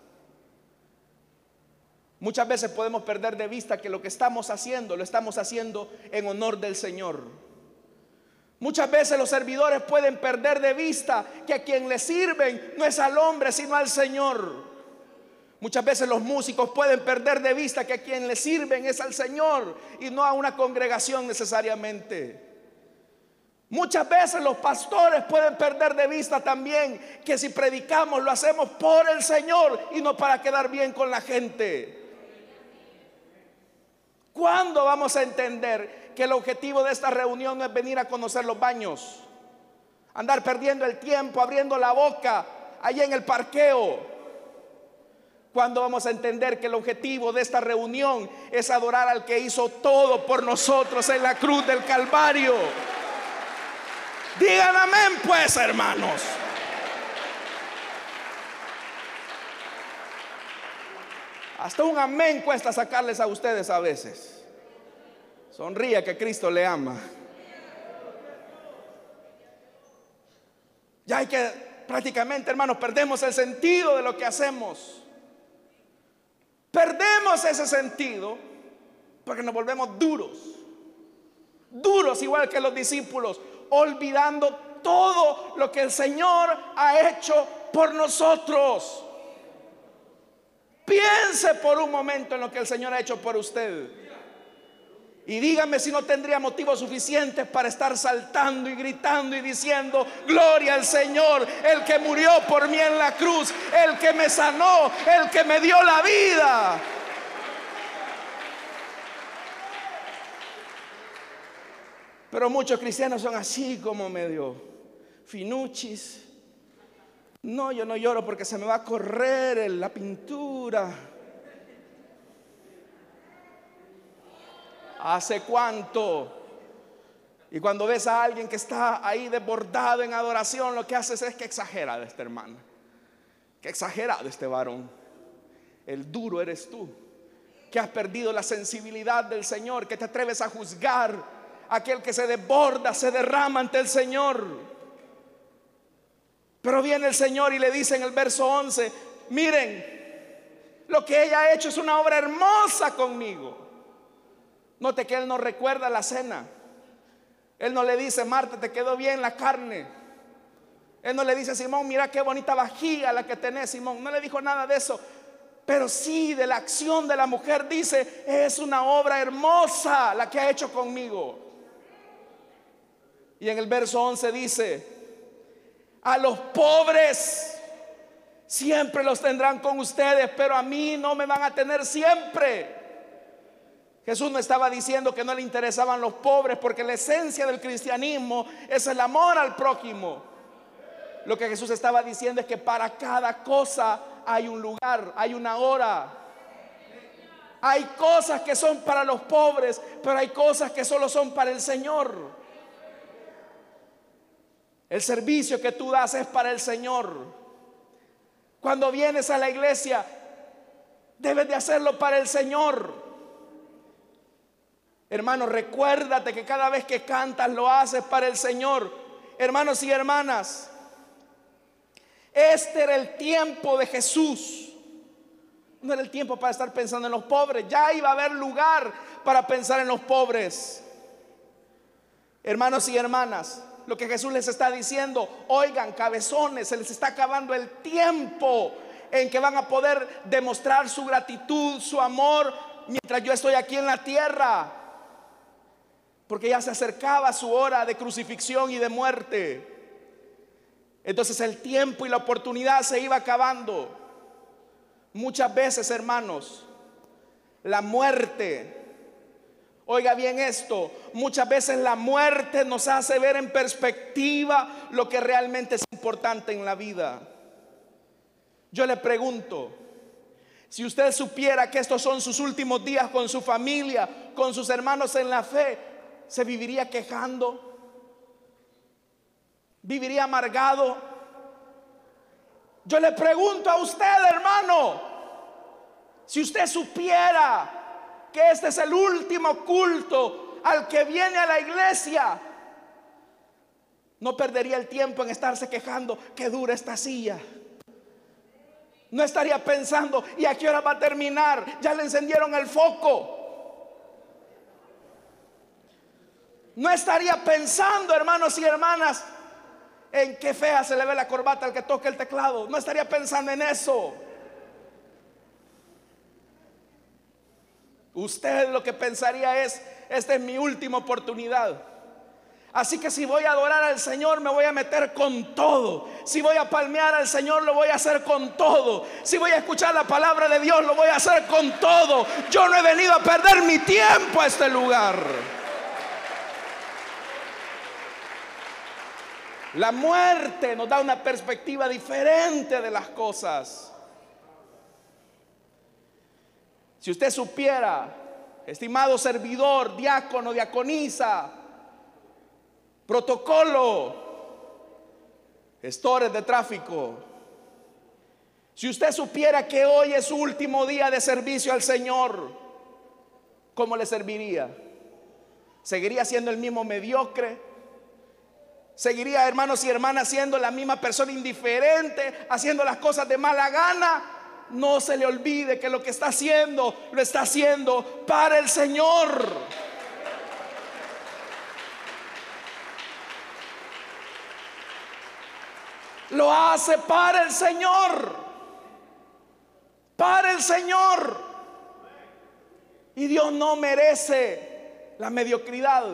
muchas 2.24 2.48
veces 2.48 2.72
podemos 2.72 3.04
perder 3.04 3.36
de 3.36 3.50
vista 3.50 3.78
que 3.82 3.90
lo 3.90 4.02
que 4.02 4.08
estamos 4.08 4.50
haciendo, 4.50 4.96
lo 4.96 5.04
estamos 5.04 5.38
haciendo 5.38 5.92
en 6.10 6.26
honor 6.26 6.58
del 6.58 6.78
Señor. 6.78 7.22
Muchas 8.62 8.90
veces 8.90 9.18
los 9.18 9.30
servidores 9.30 9.82
pueden 9.82 10.16
perder 10.16 10.62
de 10.62 10.74
vista 10.74 11.26
que 11.46 11.54
a 11.54 11.64
quien 11.66 11.90
le 11.90 12.00
sirven 12.00 12.76
no 12.78 12.86
es 12.86 12.98
al 12.98 13.18
hombre, 13.18 13.52
sino 13.52 13.76
al 13.76 13.90
Señor. 13.90 14.72
Muchas 15.60 15.84
veces 15.84 16.08
los 16.08 16.22
músicos 16.22 16.70
pueden 16.70 17.02
perder 17.02 17.42
de 17.42 17.54
vista 17.54 17.86
que 17.86 17.94
a 17.94 18.02
quien 18.02 18.26
le 18.26 18.38
sirven 18.38 18.86
es 18.86 19.02
al 19.02 19.14
Señor 19.14 19.78
y 20.00 20.10
no 20.10 20.24
a 20.24 20.32
una 20.32 20.56
congregación 20.56 21.28
necesariamente. 21.28 22.40
Muchas 23.68 24.08
veces 24.08 24.42
los 24.42 24.56
pastores 24.60 25.26
pueden 25.26 25.58
perder 25.58 25.94
de 25.94 26.08
vista 26.08 26.40
también 26.40 27.20
que 27.26 27.38
si 27.38 27.50
predicamos 27.50 28.24
lo 28.24 28.32
hacemos 28.32 28.70
por 28.70 29.10
el 29.10 29.22
Señor 29.22 29.90
y 29.92 30.02
no 30.02 30.16
para 30.16 30.42
quedar 30.42 30.72
bien 30.72 30.94
con 30.94 31.12
la 31.12 31.20
gente. 31.20 32.03
¿Cuándo 34.34 34.84
vamos 34.84 35.16
a 35.16 35.24
entender 35.24 36.12
que 36.16 36.24
el 36.24 36.32
objetivo 36.32 36.84
de 36.84 36.92
esta 36.92 37.10
reunión 37.10 37.58
no 37.58 37.66
es 37.66 37.74
venir 37.74 38.00
a 38.00 38.06
conocer 38.06 38.44
los 38.44 38.60
baños? 38.60 39.20
Andar 40.16 40.44
perdiendo 40.44 40.86
el 40.86 41.00
tiempo, 41.00 41.42
abriendo 41.42 41.78
la 41.78 41.92
boca 41.92 42.46
ahí 42.82 43.02
en 43.02 43.14
el 43.14 43.24
parqueo 43.24 44.14
cuando 45.54 45.82
vamos 45.82 46.08
a 46.08 46.10
entender 46.10 46.60
que 46.60 46.66
el 46.66 46.74
objetivo 46.74 47.32
de 47.32 47.42
esta 47.42 47.62
reunión 47.62 48.28
es 48.52 48.72
adorar 48.72 49.08
al 49.08 49.24
que 49.24 49.38
hizo 49.38 49.70
todo 49.70 50.26
por 50.26 50.42
nosotros 50.42 51.08
en 51.10 51.22
la 51.22 51.36
cruz 51.36 51.66
del 51.68 51.86
Calvario? 51.86 52.56
Digan 54.40 54.76
amén 54.76 55.20
pues, 55.24 55.56
hermanos. 55.58 56.22
Hasta 61.64 61.82
un 61.86 61.98
amén 61.98 62.42
cuesta 62.42 62.74
sacarles 62.74 63.22
a 63.22 63.28
ustedes 63.28 63.70
a 63.70 63.80
veces. 63.80 64.44
Sonríe 65.50 66.04
que 66.04 66.18
Cristo 66.18 66.52
le 66.52 66.66
ama. 66.66 67.00
Ya 71.06 71.20
hay 71.20 71.28
que 71.28 71.52
prácticamente, 71.88 72.52
hermanos, 72.52 72.76
perdemos 72.76 73.24
el 73.24 73.34
sentido 73.34 73.96
de 73.96 74.04
lo 74.04 74.18
que 74.18 74.26
hacemos. 74.26 75.04
Perdemos 76.70 77.46
ese 77.46 77.66
sentido 77.66 78.38
porque 79.24 79.42
nos 79.42 79.54
volvemos 79.54 79.98
duros. 79.98 80.38
Duros 81.70 82.22
igual 82.24 82.50
que 82.50 82.60
los 82.60 82.76
discípulos, 82.76 83.40
olvidando 83.70 84.54
todo 84.84 85.56
lo 85.56 85.72
que 85.72 85.80
el 85.80 85.92
Señor 85.92 86.50
ha 86.76 87.10
hecho 87.10 87.48
por 87.72 87.94
nosotros. 87.96 89.06
Piense 90.86 91.56
por 91.56 91.80
un 91.80 91.92
momento 91.92 92.36
en 92.36 92.42
lo 92.42 92.52
que 92.52 92.60
el 92.60 92.68
Señor 92.68 92.94
ha 92.94 93.00
hecho 93.00 93.18
por 93.18 93.38
usted. 93.38 93.90
Y 95.26 95.40
dígame 95.40 95.80
si 95.80 95.90
no 95.90 96.04
tendría 96.04 96.38
motivos 96.38 96.80
suficientes 96.80 97.48
para 97.48 97.70
estar 97.70 97.98
saltando 97.98 98.70
y 98.70 98.76
gritando 98.76 99.36
y 99.38 99.42
diciendo, 99.42 100.06
gloria 100.28 100.74
al 100.74 100.84
Señor, 100.84 101.48
el 101.64 101.86
que 101.86 101.98
murió 101.98 102.30
por 102.48 102.68
mí 102.68 102.78
en 102.78 102.98
la 102.98 103.16
cruz, 103.16 103.54
el 103.88 103.98
que 103.98 104.12
me 104.12 104.30
sanó, 104.30 104.92
el 105.22 105.30
que 105.30 105.46
me 105.46 105.62
dio 105.62 105.82
la 105.82 106.02
vida. 106.02 106.82
Pero 112.30 112.50
muchos 112.50 112.78
cristianos 112.78 113.22
son 113.22 113.36
así 113.36 113.80
como 113.82 114.10
medio 114.10 114.56
finuchis. 115.26 116.33
No, 117.44 117.74
yo 117.74 117.84
no 117.84 117.98
lloro 117.98 118.26
porque 118.26 118.46
se 118.46 118.58
me 118.58 118.66
va 118.66 118.76
a 118.76 118.84
correr 118.84 119.70
la 119.72 119.90
pintura. 119.90 120.90
¿Hace 125.00 125.42
cuánto? 125.42 126.42
Y 127.52 127.60
cuando 127.60 127.86
ves 127.86 128.08
a 128.08 128.24
alguien 128.24 128.48
que 128.48 128.56
está 128.56 129.06
ahí 129.06 129.28
desbordado 129.28 130.04
en 130.04 130.14
adoración, 130.14 130.74
lo 130.74 130.88
que 130.88 130.96
haces 130.96 131.22
es 131.22 131.36
que 131.36 131.44
exagera 131.44 132.00
de 132.00 132.06
este 132.06 132.22
hermano. 132.22 132.56
Que 133.62 133.70
exagerado 133.70 134.28
este 134.30 134.48
varón. 134.48 134.90
El 135.86 136.10
duro 136.10 136.42
eres 136.42 136.70
tú. 136.70 136.90
Que 137.70 137.80
has 137.80 137.90
perdido 137.90 138.32
la 138.32 138.42
sensibilidad 138.42 139.26
del 139.26 139.44
Señor. 139.44 139.86
Que 139.86 139.98
te 139.98 140.06
atreves 140.06 140.40
a 140.40 140.50
juzgar. 140.50 141.14
Aquel 141.68 142.02
que 142.02 142.14
se 142.14 142.26
desborda, 142.26 142.94
se 142.94 143.12
derrama 143.12 143.60
ante 143.60 143.80
el 143.80 143.90
Señor. 143.90 144.73
Pero 146.64 146.82
viene 146.82 147.08
el 147.08 147.14
Señor 147.14 147.54
y 147.54 147.60
le 147.60 147.72
dice 147.72 147.98
en 147.98 148.04
el 148.04 148.12
verso 148.12 148.48
11, 148.48 148.90
miren, 149.32 150.86
lo 150.88 151.04
que 151.04 151.26
ella 151.26 151.42
ha 151.42 151.54
hecho 151.54 151.68
es 151.68 151.78
una 151.78 152.00
obra 152.00 152.18
hermosa 152.18 152.96
conmigo. 152.96 153.58
Note 154.80 155.06
que 155.06 155.16
Él 155.16 155.28
no 155.28 155.38
recuerda 155.38 155.90
la 155.90 156.02
cena. 156.02 156.48
Él 157.60 157.74
no 157.74 157.84
le 157.84 157.98
dice, 157.98 158.24
Marta, 158.24 158.58
te 158.58 158.72
quedó 158.72 158.96
bien 158.96 159.22
la 159.22 159.36
carne. 159.36 159.86
Él 161.02 161.18
no 161.18 161.26
le 161.26 161.36
dice, 161.36 161.54
Simón, 161.54 161.86
mira 161.86 162.10
qué 162.10 162.22
bonita 162.22 162.56
vajilla 162.56 163.12
la 163.12 163.28
que 163.28 163.36
tenés, 163.36 163.72
Simón. 163.72 164.02
No 164.02 164.10
le 164.10 164.22
dijo 164.22 164.40
nada 164.40 164.66
de 164.66 164.78
eso. 164.78 164.98
Pero 165.66 165.90
sí 165.90 166.34
de 166.34 166.48
la 166.48 166.56
acción 166.56 167.10
de 167.10 167.18
la 167.18 167.28
mujer 167.28 167.68
dice, 167.68 168.24
es 168.26 168.58
una 168.58 168.86
obra 168.86 169.20
hermosa 169.20 170.16
la 170.16 170.30
que 170.30 170.40
ha 170.40 170.50
hecho 170.50 170.72
conmigo. 170.72 171.40
Y 173.42 173.50
en 173.50 173.58
el 173.58 173.68
verso 173.68 174.02
11 174.02 174.32
dice, 174.32 174.93
a 176.04 176.18
los 176.18 176.38
pobres 176.38 177.60
siempre 178.46 179.04
los 179.04 179.20
tendrán 179.20 179.60
con 179.60 179.80
ustedes, 179.80 180.30
pero 180.36 180.56
a 180.56 180.62
mí 180.62 180.98
no 180.98 181.16
me 181.16 181.26
van 181.26 181.44
a 181.44 181.56
tener 181.56 181.86
siempre. 181.86 182.84
Jesús 184.06 184.30
no 184.30 184.38
estaba 184.38 184.70
diciendo 184.70 185.16
que 185.16 185.24
no 185.24 185.34
le 185.34 185.42
interesaban 185.42 186.02
los 186.02 186.14
pobres, 186.14 186.58
porque 186.58 186.84
la 186.84 186.94
esencia 186.94 187.48
del 187.48 187.62
cristianismo 187.62 188.46
es 188.70 188.86
el 188.88 189.00
amor 189.00 189.38
al 189.38 189.56
prójimo. 189.56 190.22
Lo 191.26 191.38
que 191.38 191.48
Jesús 191.48 191.70
estaba 191.70 192.04
diciendo 192.04 192.42
es 192.42 192.48
que 192.48 192.58
para 192.58 192.90
cada 192.98 193.44
cosa 193.44 194.02
hay 194.26 194.48
un 194.48 194.62
lugar, 194.62 195.14
hay 195.16 195.34
una 195.34 195.56
hora. 195.56 196.08
Hay 197.62 197.84
cosas 197.98 198.42
que 198.42 198.58
son 198.58 198.82
para 198.82 199.06
los 199.06 199.22
pobres, 199.22 199.82
pero 200.04 200.18
hay 200.18 200.28
cosas 200.28 200.72
que 200.72 200.84
solo 200.84 201.08
son 201.08 201.32
para 201.32 201.50
el 201.50 201.62
Señor. 201.62 202.43
El 204.94 205.02
servicio 205.02 205.60
que 205.60 205.72
tú 205.72 205.90
das 205.90 206.14
es 206.14 206.28
para 206.28 206.52
el 206.52 206.60
Señor. 206.60 207.16
Cuando 208.60 208.92
vienes 208.92 209.32
a 209.32 209.40
la 209.40 209.50
iglesia, 209.50 210.06
debes 211.18 211.48
de 211.48 211.56
hacerlo 211.56 211.98
para 211.98 212.20
el 212.20 212.28
Señor. 212.28 212.94
Hermano, 215.10 215.48
recuérdate 215.48 216.32
que 216.32 216.46
cada 216.46 216.70
vez 216.70 216.86
que 216.86 217.02
cantas 217.02 217.50
lo 217.50 217.68
haces 217.68 218.04
para 218.04 218.28
el 218.28 218.38
Señor. 218.38 218.94
Hermanos 219.40 219.82
y 219.82 219.90
hermanas, 219.90 220.70
este 222.32 222.84
era 222.84 222.96
el 222.96 223.18
tiempo 223.18 223.76
de 223.80 223.88
Jesús. 223.88 224.74
No 225.82 225.94
era 225.94 226.04
el 226.04 226.12
tiempo 226.12 226.38
para 226.38 226.52
estar 226.52 226.72
pensando 226.72 227.08
en 227.08 227.14
los 227.14 227.24
pobres. 227.24 227.66
Ya 227.68 227.92
iba 227.94 228.10
a 228.10 228.12
haber 228.12 228.34
lugar 228.34 228.94
para 229.24 229.48
pensar 229.48 229.80
en 229.80 229.88
los 229.88 230.02
pobres. 230.02 230.84
Hermanos 232.44 232.88
y 232.90 232.96
hermanas, 232.96 233.64
lo 233.86 233.98
que 233.98 234.08
Jesús 234.08 234.32
les 234.32 234.48
está 234.48 234.72
diciendo, 234.72 235.46
oigan, 235.48 235.94
cabezones, 235.94 236.68
se 236.68 236.78
les 236.78 236.90
está 236.92 237.08
acabando 237.08 237.54
el 237.54 237.70
tiempo 237.82 238.74
en 239.12 239.30
que 239.30 239.40
van 239.40 239.58
a 239.58 239.68
poder 239.68 240.22
demostrar 240.26 240.90
su 240.90 241.06
gratitud, 241.06 241.80
su 241.80 242.00
amor, 242.00 242.54
mientras 242.88 243.24
yo 243.24 243.34
estoy 243.34 243.54
aquí 243.54 243.78
en 243.78 243.86
la 243.86 244.04
tierra 244.04 244.84
porque 246.28 246.50
ya 246.50 246.62
se 246.62 246.72
acercaba 246.72 247.32
su 247.32 247.52
hora 247.52 247.86
de 247.86 247.96
crucifixión 247.96 248.72
y 248.72 248.80
de 248.80 248.90
muerte. 248.90 249.68
Entonces 251.04 251.40
el 251.42 251.62
tiempo 251.62 252.06
y 252.06 252.10
la 252.10 252.18
oportunidad 252.18 252.82
se 252.82 253.00
iba 253.00 253.18
acabando. 253.18 254.00
Muchas 255.14 255.54
veces, 255.54 255.92
hermanos, 255.92 256.66
la 257.62 257.82
muerte, 257.82 258.83
oiga 259.86 260.14
bien 260.16 260.40
esto, 260.40 260.92
muchas 261.14 261.48
veces 261.48 261.78
la 261.80 261.96
muerte 261.96 262.64
nos 262.66 262.88
hace 262.88 263.20
ver 263.20 263.36
en 263.36 263.52
perspectiva 263.52 264.88
lo 264.92 265.10
que 265.10 265.20
realmente 265.20 265.76
es 265.76 265.84
importante 265.92 266.54
en 266.54 266.66
la 266.66 266.76
vida. 266.76 267.22
Yo 268.72 268.86
le 268.86 268.98
pregunto, 268.98 269.72
si 270.70 270.84
usted 270.86 271.12
supiera 271.12 271.70
que 271.70 271.80
estos 271.80 272.02
son 272.02 272.22
sus 272.22 272.40
últimos 272.40 272.84
días 272.84 273.10
con 273.10 273.30
su 273.30 273.42
familia, 273.42 274.10
con 274.34 274.54
sus 274.54 274.70
hermanos 274.70 275.16
en 275.16 275.30
la 275.30 275.44
fe, 275.44 275.78
se 276.28 276.44
viviría 276.44 276.90
quejando, 276.90 277.78
viviría 279.84 280.24
amargado. 280.24 280.98
Yo 282.86 283.00
le 283.00 283.12
pregunto 283.12 283.70
a 283.70 283.76
usted, 283.76 284.26
hermano, 284.30 285.02
si 286.26 286.42
usted 286.42 286.66
supiera 286.66 287.83
que 288.34 288.52
este 288.52 288.68
es 288.68 288.78
el 288.80 288.94
último 288.94 289.64
culto 289.64 290.60
al 290.64 290.88
que 290.88 291.04
viene 291.06 291.38
a 291.38 291.46
la 291.46 291.60
iglesia, 291.60 292.40
no 294.20 294.36
perdería 294.36 294.78
el 294.78 294.88
tiempo 294.88 295.24
en 295.24 295.30
estarse 295.30 295.70
quejando 295.70 296.18
que 296.36 296.50
dura 296.50 296.74
esta 296.74 296.98
silla. 296.98 297.38
No 299.12 299.22
estaría 299.24 299.64
pensando, 299.64 300.24
¿y 300.38 300.46
a 300.46 300.58
qué 300.58 300.68
hora 300.68 300.82
va 300.82 300.92
a 300.92 301.00
terminar? 301.00 301.80
Ya 301.82 301.94
le 301.94 302.04
encendieron 302.04 302.56
el 302.56 302.66
foco. 302.66 303.40
No 306.76 306.90
estaría 306.90 307.44
pensando, 307.44 308.16
hermanos 308.16 308.58
y 308.58 308.64
hermanas, 308.64 309.24
en 310.12 310.38
qué 310.38 310.54
fea 310.54 310.84
se 310.84 310.96
le 310.96 311.06
ve 311.06 311.14
la 311.14 311.28
corbata 311.28 311.66
al 311.66 311.74
que 311.74 311.84
toca 311.84 312.10
el 312.10 312.18
teclado. 312.18 312.68
No 312.68 312.78
estaría 312.78 313.08
pensando 313.08 313.52
en 313.52 313.62
eso. 313.62 314.16
Usted 318.14 318.70
lo 318.70 318.84
que 318.84 318.94
pensaría 318.94 319.64
es, 319.64 319.82
esta 320.10 320.36
es 320.36 320.42
mi 320.42 320.58
última 320.58 321.00
oportunidad. 321.00 321.82
Así 322.74 323.00
que 323.00 323.12
si 323.12 323.26
voy 323.26 323.44
a 323.44 323.52
adorar 323.52 323.84
al 323.84 324.00
Señor, 324.00 324.42
me 324.42 324.50
voy 324.50 324.66
a 324.66 324.72
meter 324.72 325.14
con 325.14 325.54
todo. 325.54 326.10
Si 326.26 326.42
voy 326.42 326.58
a 326.58 326.68
palmear 326.68 327.14
al 327.14 327.28
Señor, 327.28 327.62
lo 327.62 327.76
voy 327.76 327.90
a 327.90 327.96
hacer 327.96 328.24
con 328.24 328.58
todo. 328.58 329.06
Si 329.22 329.38
voy 329.38 329.52
a 329.52 329.58
escuchar 329.58 329.94
la 329.94 330.06
palabra 330.06 330.50
de 330.50 330.60
Dios, 330.60 330.84
lo 330.84 330.96
voy 330.96 331.08
a 331.08 331.18
hacer 331.18 331.46
con 331.46 331.72
todo. 331.80 332.26
Yo 332.50 332.68
no 332.68 332.76
he 332.76 332.82
venido 332.82 333.14
a 333.14 333.20
perder 333.20 333.62
mi 333.62 333.78
tiempo 333.80 334.42
a 334.42 334.48
este 334.48 334.70
lugar. 334.70 335.16
La 339.76 339.92
muerte 339.92 340.76
nos 340.76 340.90
da 340.90 341.00
una 341.00 341.22
perspectiva 341.22 341.88
diferente 341.88 342.82
de 342.82 342.90
las 342.90 343.10
cosas. 343.10 343.93
Si 347.04 347.12
usted 347.12 347.32
supiera, 347.32 348.16
estimado 348.66 349.18
servidor, 349.18 349.98
diácono, 349.98 350.54
diaconisa, 350.54 351.52
protocolo, 353.06 354.16
gestores 355.82 356.32
de 356.32 356.42
tráfico, 356.44 357.18
si 358.74 358.88
usted 358.88 359.12
supiera 359.12 359.68
que 359.68 359.84
hoy 359.84 360.14
es 360.14 360.28
su 360.28 360.38
último 360.38 360.86
día 360.86 361.12
de 361.12 361.20
servicio 361.20 361.74
al 361.74 361.82
Señor, 361.82 362.58
¿cómo 363.74 363.98
le 363.98 364.06
serviría? 364.06 364.74
¿Seguiría 365.82 366.24
siendo 366.24 366.52
el 366.52 366.58
mismo 366.58 366.86
mediocre? 366.86 367.60
Seguiría, 368.96 369.46
hermanos 369.46 369.84
y 369.84 369.90
hermanas, 369.90 370.30
siendo 370.30 370.58
la 370.58 370.72
misma 370.72 371.02
persona 371.02 371.34
indiferente, 371.34 372.48
haciendo 372.50 372.86
las 372.86 372.96
cosas 372.96 373.28
de 373.28 373.38
mala 373.38 373.70
gana. 373.70 374.33
No 374.72 375.00
se 375.00 375.18
le 375.18 375.26
olvide 375.26 375.80
que 375.80 375.90
lo 375.90 376.02
que 376.02 376.10
está 376.10 376.28
haciendo, 376.28 376.96
lo 377.12 377.22
está 377.22 377.42
haciendo 377.42 378.24
para 378.26 378.60
el 378.60 378.70
Señor. 378.70 379.48
Lo 386.32 386.52
hace 386.52 386.98
para 386.98 387.44
el 387.44 387.52
Señor. 387.52 388.36
Para 390.16 390.52
el 390.52 390.62
Señor. 390.62 391.42
Y 393.16 393.28
Dios 393.28 393.52
no 393.52 393.76
merece 393.76 395.16
la 395.20 395.30
mediocridad. 395.30 396.06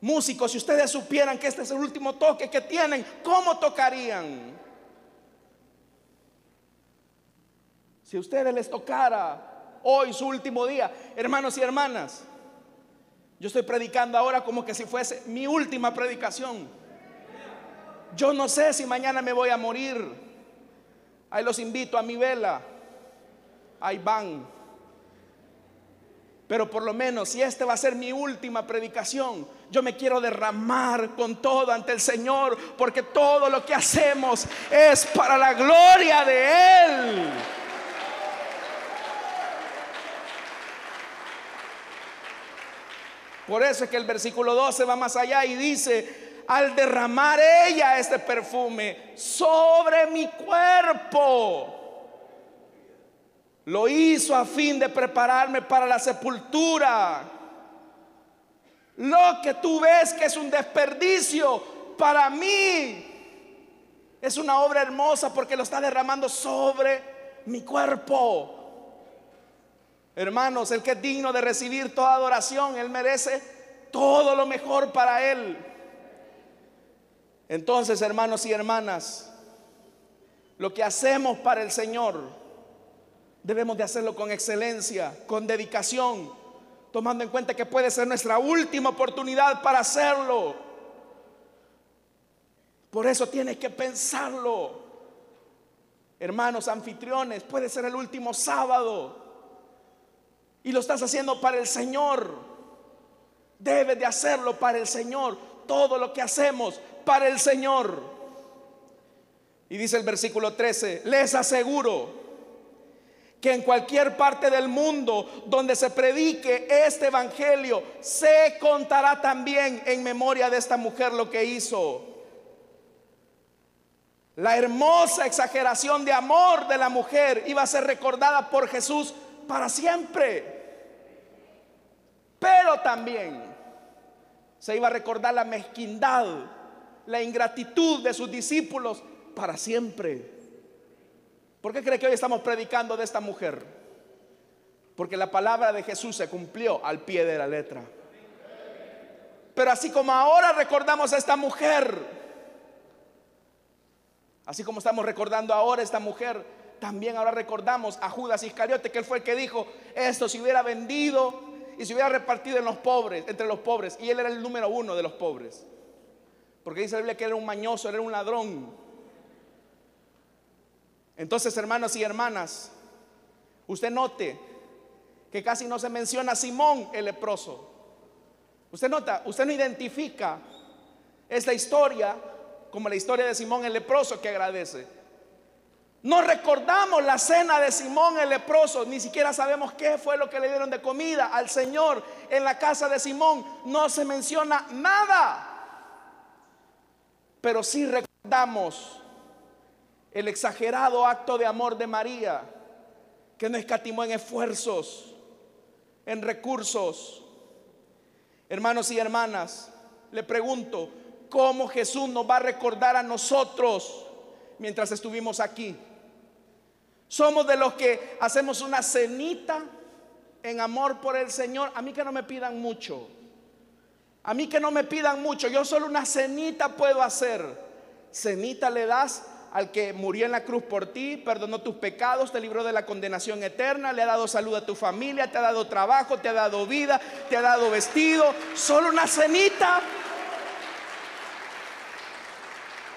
Músicos, 0.00 0.52
si 0.52 0.58
ustedes 0.58 0.90
supieran 0.90 1.38
que 1.38 1.46
este 1.46 1.62
es 1.62 1.70
el 1.70 1.78
último 1.78 2.16
toque 2.16 2.50
que 2.50 2.60
tienen, 2.60 3.06
¿cómo 3.22 3.58
tocarían? 3.58 4.63
Si 8.14 8.18
a 8.18 8.20
ustedes 8.20 8.54
les 8.54 8.70
tocara 8.70 9.80
hoy 9.82 10.12
su 10.12 10.28
último 10.28 10.64
día, 10.68 10.88
hermanos 11.16 11.58
y 11.58 11.62
hermanas, 11.62 12.22
yo 13.40 13.48
estoy 13.48 13.62
predicando 13.62 14.16
ahora 14.16 14.44
como 14.44 14.64
que 14.64 14.72
si 14.72 14.84
fuese 14.84 15.24
mi 15.26 15.48
última 15.48 15.92
predicación. 15.92 16.68
Yo 18.14 18.32
no 18.32 18.48
sé 18.48 18.72
si 18.72 18.86
mañana 18.86 19.20
me 19.20 19.32
voy 19.32 19.48
a 19.48 19.56
morir. 19.56 20.14
Ahí 21.28 21.42
los 21.42 21.58
invito 21.58 21.98
a 21.98 22.04
mi 22.04 22.14
vela. 22.14 22.60
Ahí 23.80 23.98
van. 23.98 24.46
Pero 26.46 26.70
por 26.70 26.84
lo 26.84 26.94
menos 26.94 27.30
si 27.30 27.42
este 27.42 27.64
va 27.64 27.72
a 27.72 27.76
ser 27.76 27.96
mi 27.96 28.12
última 28.12 28.64
predicación, 28.64 29.44
yo 29.72 29.82
me 29.82 29.96
quiero 29.96 30.20
derramar 30.20 31.16
con 31.16 31.42
todo 31.42 31.72
ante 31.72 31.90
el 31.90 32.00
Señor, 32.00 32.56
porque 32.78 33.02
todo 33.02 33.50
lo 33.50 33.66
que 33.66 33.74
hacemos 33.74 34.46
es 34.70 35.04
para 35.04 35.36
la 35.36 35.52
gloria 35.54 36.24
de 36.24 36.84
Él. 36.84 37.32
Por 43.46 43.62
eso 43.62 43.84
es 43.84 43.90
que 43.90 43.96
el 43.96 44.04
versículo 44.04 44.54
12 44.54 44.84
va 44.84 44.96
más 44.96 45.16
allá 45.16 45.44
y 45.44 45.54
dice, 45.54 46.42
al 46.46 46.74
derramar 46.74 47.40
ella 47.40 47.98
este 47.98 48.18
perfume 48.18 49.12
sobre 49.14 50.06
mi 50.06 50.28
cuerpo, 50.28 51.80
lo 53.66 53.88
hizo 53.88 54.34
a 54.34 54.44
fin 54.44 54.78
de 54.78 54.88
prepararme 54.88 55.62
para 55.62 55.86
la 55.86 55.98
sepultura. 55.98 57.22
Lo 58.96 59.40
que 59.42 59.54
tú 59.54 59.80
ves 59.80 60.12
que 60.14 60.26
es 60.26 60.36
un 60.36 60.50
desperdicio, 60.50 61.62
para 61.98 62.30
mí 62.30 63.12
es 64.20 64.36
una 64.36 64.60
obra 64.60 64.82
hermosa 64.82 65.32
porque 65.32 65.56
lo 65.56 65.62
está 65.62 65.80
derramando 65.80 66.28
sobre 66.28 67.02
mi 67.46 67.62
cuerpo. 67.62 68.63
Hermanos, 70.16 70.70
el 70.70 70.82
que 70.82 70.92
es 70.92 71.02
digno 71.02 71.32
de 71.32 71.40
recibir 71.40 71.94
toda 71.94 72.14
adoración, 72.14 72.78
Él 72.78 72.88
merece 72.88 73.42
todo 73.90 74.36
lo 74.36 74.46
mejor 74.46 74.92
para 74.92 75.30
Él. 75.30 75.56
Entonces, 77.48 78.00
hermanos 78.00 78.46
y 78.46 78.52
hermanas, 78.52 79.32
lo 80.58 80.72
que 80.72 80.84
hacemos 80.84 81.38
para 81.38 81.62
el 81.62 81.72
Señor, 81.72 82.20
debemos 83.42 83.76
de 83.76 83.82
hacerlo 83.82 84.14
con 84.14 84.30
excelencia, 84.30 85.16
con 85.26 85.46
dedicación, 85.46 86.32
tomando 86.92 87.24
en 87.24 87.30
cuenta 87.30 87.54
que 87.54 87.66
puede 87.66 87.90
ser 87.90 88.06
nuestra 88.06 88.38
última 88.38 88.90
oportunidad 88.90 89.62
para 89.62 89.80
hacerlo. 89.80 90.54
Por 92.90 93.08
eso 93.08 93.28
tienes 93.28 93.56
que 93.56 93.68
pensarlo. 93.68 94.84
Hermanos 96.20 96.68
anfitriones, 96.68 97.42
puede 97.42 97.68
ser 97.68 97.84
el 97.86 97.96
último 97.96 98.32
sábado 98.32 99.23
y 100.64 100.72
lo 100.72 100.80
estás 100.80 101.02
haciendo 101.02 101.40
para 101.40 101.58
el 101.58 101.66
Señor. 101.66 102.34
Debes 103.58 103.98
de 103.98 104.06
hacerlo 104.06 104.58
para 104.58 104.78
el 104.78 104.86
Señor. 104.86 105.38
Todo 105.66 105.98
lo 105.98 106.12
que 106.12 106.22
hacemos 106.22 106.80
para 107.04 107.28
el 107.28 107.38
Señor. 107.38 108.00
Y 109.68 109.76
dice 109.76 109.98
el 109.98 110.02
versículo 110.02 110.54
13, 110.54 111.02
les 111.04 111.34
aseguro 111.34 112.24
que 113.40 113.52
en 113.52 113.62
cualquier 113.62 114.16
parte 114.16 114.48
del 114.48 114.68
mundo 114.68 115.44
donde 115.46 115.76
se 115.76 115.90
predique 115.90 116.66
este 116.68 117.08
evangelio, 117.08 117.82
se 118.00 118.56
contará 118.58 119.20
también 119.20 119.82
en 119.84 120.02
memoria 120.02 120.48
de 120.48 120.56
esta 120.56 120.78
mujer 120.78 121.12
lo 121.12 121.28
que 121.28 121.44
hizo. 121.44 122.06
La 124.36 124.56
hermosa 124.56 125.26
exageración 125.26 126.06
de 126.06 126.12
amor 126.12 126.66
de 126.68 126.78
la 126.78 126.88
mujer 126.88 127.44
iba 127.46 127.60
a 127.60 127.66
ser 127.66 127.84
recordada 127.84 128.48
por 128.48 128.66
Jesús 128.66 129.14
para 129.46 129.68
siempre. 129.68 130.53
Pero 132.44 132.80
también 132.80 133.42
se 134.58 134.76
iba 134.76 134.88
a 134.88 134.90
recordar 134.90 135.32
la 135.32 135.44
mezquindad, 135.44 136.26
la 137.06 137.22
ingratitud 137.22 138.02
de 138.02 138.12
sus 138.12 138.30
discípulos 138.30 139.02
para 139.34 139.56
siempre. 139.56 140.30
¿Por 141.62 141.72
qué 141.72 141.82
cree 141.82 141.98
que 141.98 142.06
hoy 142.06 142.12
estamos 142.12 142.42
predicando 142.42 142.98
de 142.98 143.04
esta 143.04 143.20
mujer? 143.20 143.64
Porque 144.94 145.16
la 145.16 145.30
palabra 145.30 145.72
de 145.72 145.82
Jesús 145.84 146.16
se 146.16 146.28
cumplió 146.28 146.84
al 146.84 147.00
pie 147.00 147.24
de 147.24 147.38
la 147.38 147.46
letra. 147.46 147.82
Pero 149.54 149.70
así 149.70 149.90
como 149.90 150.12
ahora 150.12 150.52
recordamos 150.52 151.14
a 151.14 151.16
esta 151.16 151.36
mujer, 151.36 151.96
así 154.44 154.62
como 154.62 154.80
estamos 154.80 155.06
recordando 155.06 155.54
ahora 155.54 155.80
a 155.80 155.84
esta 155.84 155.98
mujer, 155.98 156.44
también 156.78 157.16
ahora 157.16 157.30
recordamos 157.30 157.98
a 158.02 158.10
Judas 158.10 158.42
Iscariote, 158.42 158.90
que 158.90 158.98
él 158.98 159.06
fue 159.06 159.18
el 159.18 159.24
que 159.24 159.34
dijo, 159.34 159.66
esto 159.94 160.28
se 160.28 160.42
hubiera 160.42 160.60
vendido 160.60 161.53
y 161.78 161.86
se 161.86 161.92
hubiera 161.92 162.08
repartido 162.08 162.60
los 162.60 162.76
pobres, 162.78 163.24
entre 163.26 163.46
los 163.46 163.60
pobres, 163.60 163.96
y 164.00 164.10
él 164.10 164.20
era 164.20 164.28
el 164.28 164.42
número 164.42 164.68
uno 164.68 164.94
de 164.94 165.02
los 165.02 165.12
pobres. 165.12 165.64
Porque 166.62 166.80
dice 166.80 166.92
la 166.92 166.98
Biblia 166.98 167.16
que 167.16 167.24
era 167.24 167.34
un 167.34 167.44
mañoso, 167.44 167.88
era 167.88 168.00
un 168.00 168.12
ladrón. 168.12 168.74
Entonces, 171.16 171.56
hermanos 171.56 171.94
y 171.96 172.02
hermanas, 172.02 172.72
usted 173.66 173.90
note 173.90 174.38
que 175.30 175.42
casi 175.42 175.66
no 175.66 175.78
se 175.78 175.88
menciona 175.88 176.32
a 176.32 176.36
Simón 176.36 176.88
el 176.92 177.06
leproso. 177.06 177.70
Usted 178.70 178.88
nota, 178.88 179.22
usted 179.26 179.44
no 179.46 179.52
identifica 179.52 180.38
esta 181.28 181.52
historia 181.52 182.16
como 182.70 182.88
la 182.88 182.96
historia 182.96 183.26
de 183.26 183.34
Simón 183.34 183.64
el 183.64 183.72
leproso 183.72 184.20
que 184.20 184.28
agradece. 184.28 184.86
No 186.04 186.20
recordamos 186.20 187.02
la 187.02 187.16
cena 187.16 187.58
de 187.58 187.72
Simón 187.72 188.18
el 188.18 188.28
leproso, 188.28 188.84
ni 188.84 189.00
siquiera 189.00 189.32
sabemos 189.32 189.72
qué 189.72 189.96
fue 189.96 190.18
lo 190.18 190.28
que 190.28 190.38
le 190.38 190.48
dieron 190.48 190.68
de 190.68 190.82
comida 190.82 191.28
al 191.28 191.48
Señor 191.48 192.04
en 192.28 192.44
la 192.44 192.58
casa 192.58 192.90
de 192.90 193.00
Simón. 193.00 193.42
No 193.64 193.88
se 193.88 194.04
menciona 194.04 194.66
nada. 194.70 195.48
Pero 197.40 197.62
sí 197.62 197.86
recordamos 197.86 199.00
el 200.12 200.28
exagerado 200.28 201.06
acto 201.06 201.38
de 201.38 201.46
amor 201.46 201.78
de 201.78 201.86
María, 201.86 202.42
que 203.38 203.48
no 203.48 203.56
escatimó 203.56 204.04
en 204.04 204.12
esfuerzos, 204.12 205.14
en 206.04 206.20
recursos. 206.20 207.24
Hermanos 208.50 208.90
y 208.90 208.98
hermanas, 208.98 209.72
le 210.12 210.22
pregunto, 210.22 210.90
¿cómo 211.30 211.66
Jesús 211.66 212.10
nos 212.10 212.28
va 212.28 212.36
a 212.36 212.40
recordar 212.40 212.94
a 212.94 213.02
nosotros 213.02 214.04
mientras 214.58 214.92
estuvimos 214.92 215.40
aquí? 215.40 215.74
Somos 217.08 217.46
de 217.46 217.56
los 217.56 217.74
que 217.74 218.16
hacemos 218.20 218.60
una 218.60 218.82
cenita 218.82 219.62
en 220.42 220.60
amor 220.60 221.00
por 221.00 221.16
el 221.16 221.30
Señor. 221.30 221.70
A 221.74 221.82
mí 221.82 221.92
que 221.92 222.04
no 222.04 222.12
me 222.12 222.22
pidan 222.22 222.60
mucho. 222.60 223.08
A 224.24 224.34
mí 224.34 224.48
que 224.48 224.60
no 224.60 224.70
me 224.70 224.84
pidan 224.84 225.22
mucho. 225.22 225.48
Yo 225.48 225.64
solo 225.64 225.86
una 225.86 226.06
cenita 226.06 226.70
puedo 226.70 227.02
hacer. 227.02 227.64
Cenita 228.12 228.70
le 228.70 228.86
das 228.86 229.24
al 229.52 229.70
que 229.70 229.92
murió 229.92 230.26
en 230.26 230.32
la 230.32 230.42
cruz 230.42 230.64
por 230.64 230.86
ti, 230.86 231.16
perdonó 231.16 231.60
tus 231.60 231.76
pecados, 231.76 232.32
te 232.32 232.40
libró 232.40 232.64
de 232.64 232.72
la 232.72 232.84
condenación 232.84 233.40
eterna, 233.44 233.92
le 233.92 234.02
ha 234.02 234.06
dado 234.06 234.26
salud 234.26 234.52
a 234.56 234.66
tu 234.66 234.74
familia, 234.74 235.30
te 235.30 235.38
ha 235.38 235.42
dado 235.42 235.68
trabajo, 235.68 236.18
te 236.18 236.28
ha 236.28 236.32
dado 236.32 236.66
vida, 236.66 237.00
te 237.28 237.36
ha 237.36 237.40
dado 237.40 237.70
vestido. 237.70 238.34
Solo 238.54 238.88
una 238.88 239.06
cenita. 239.06 239.80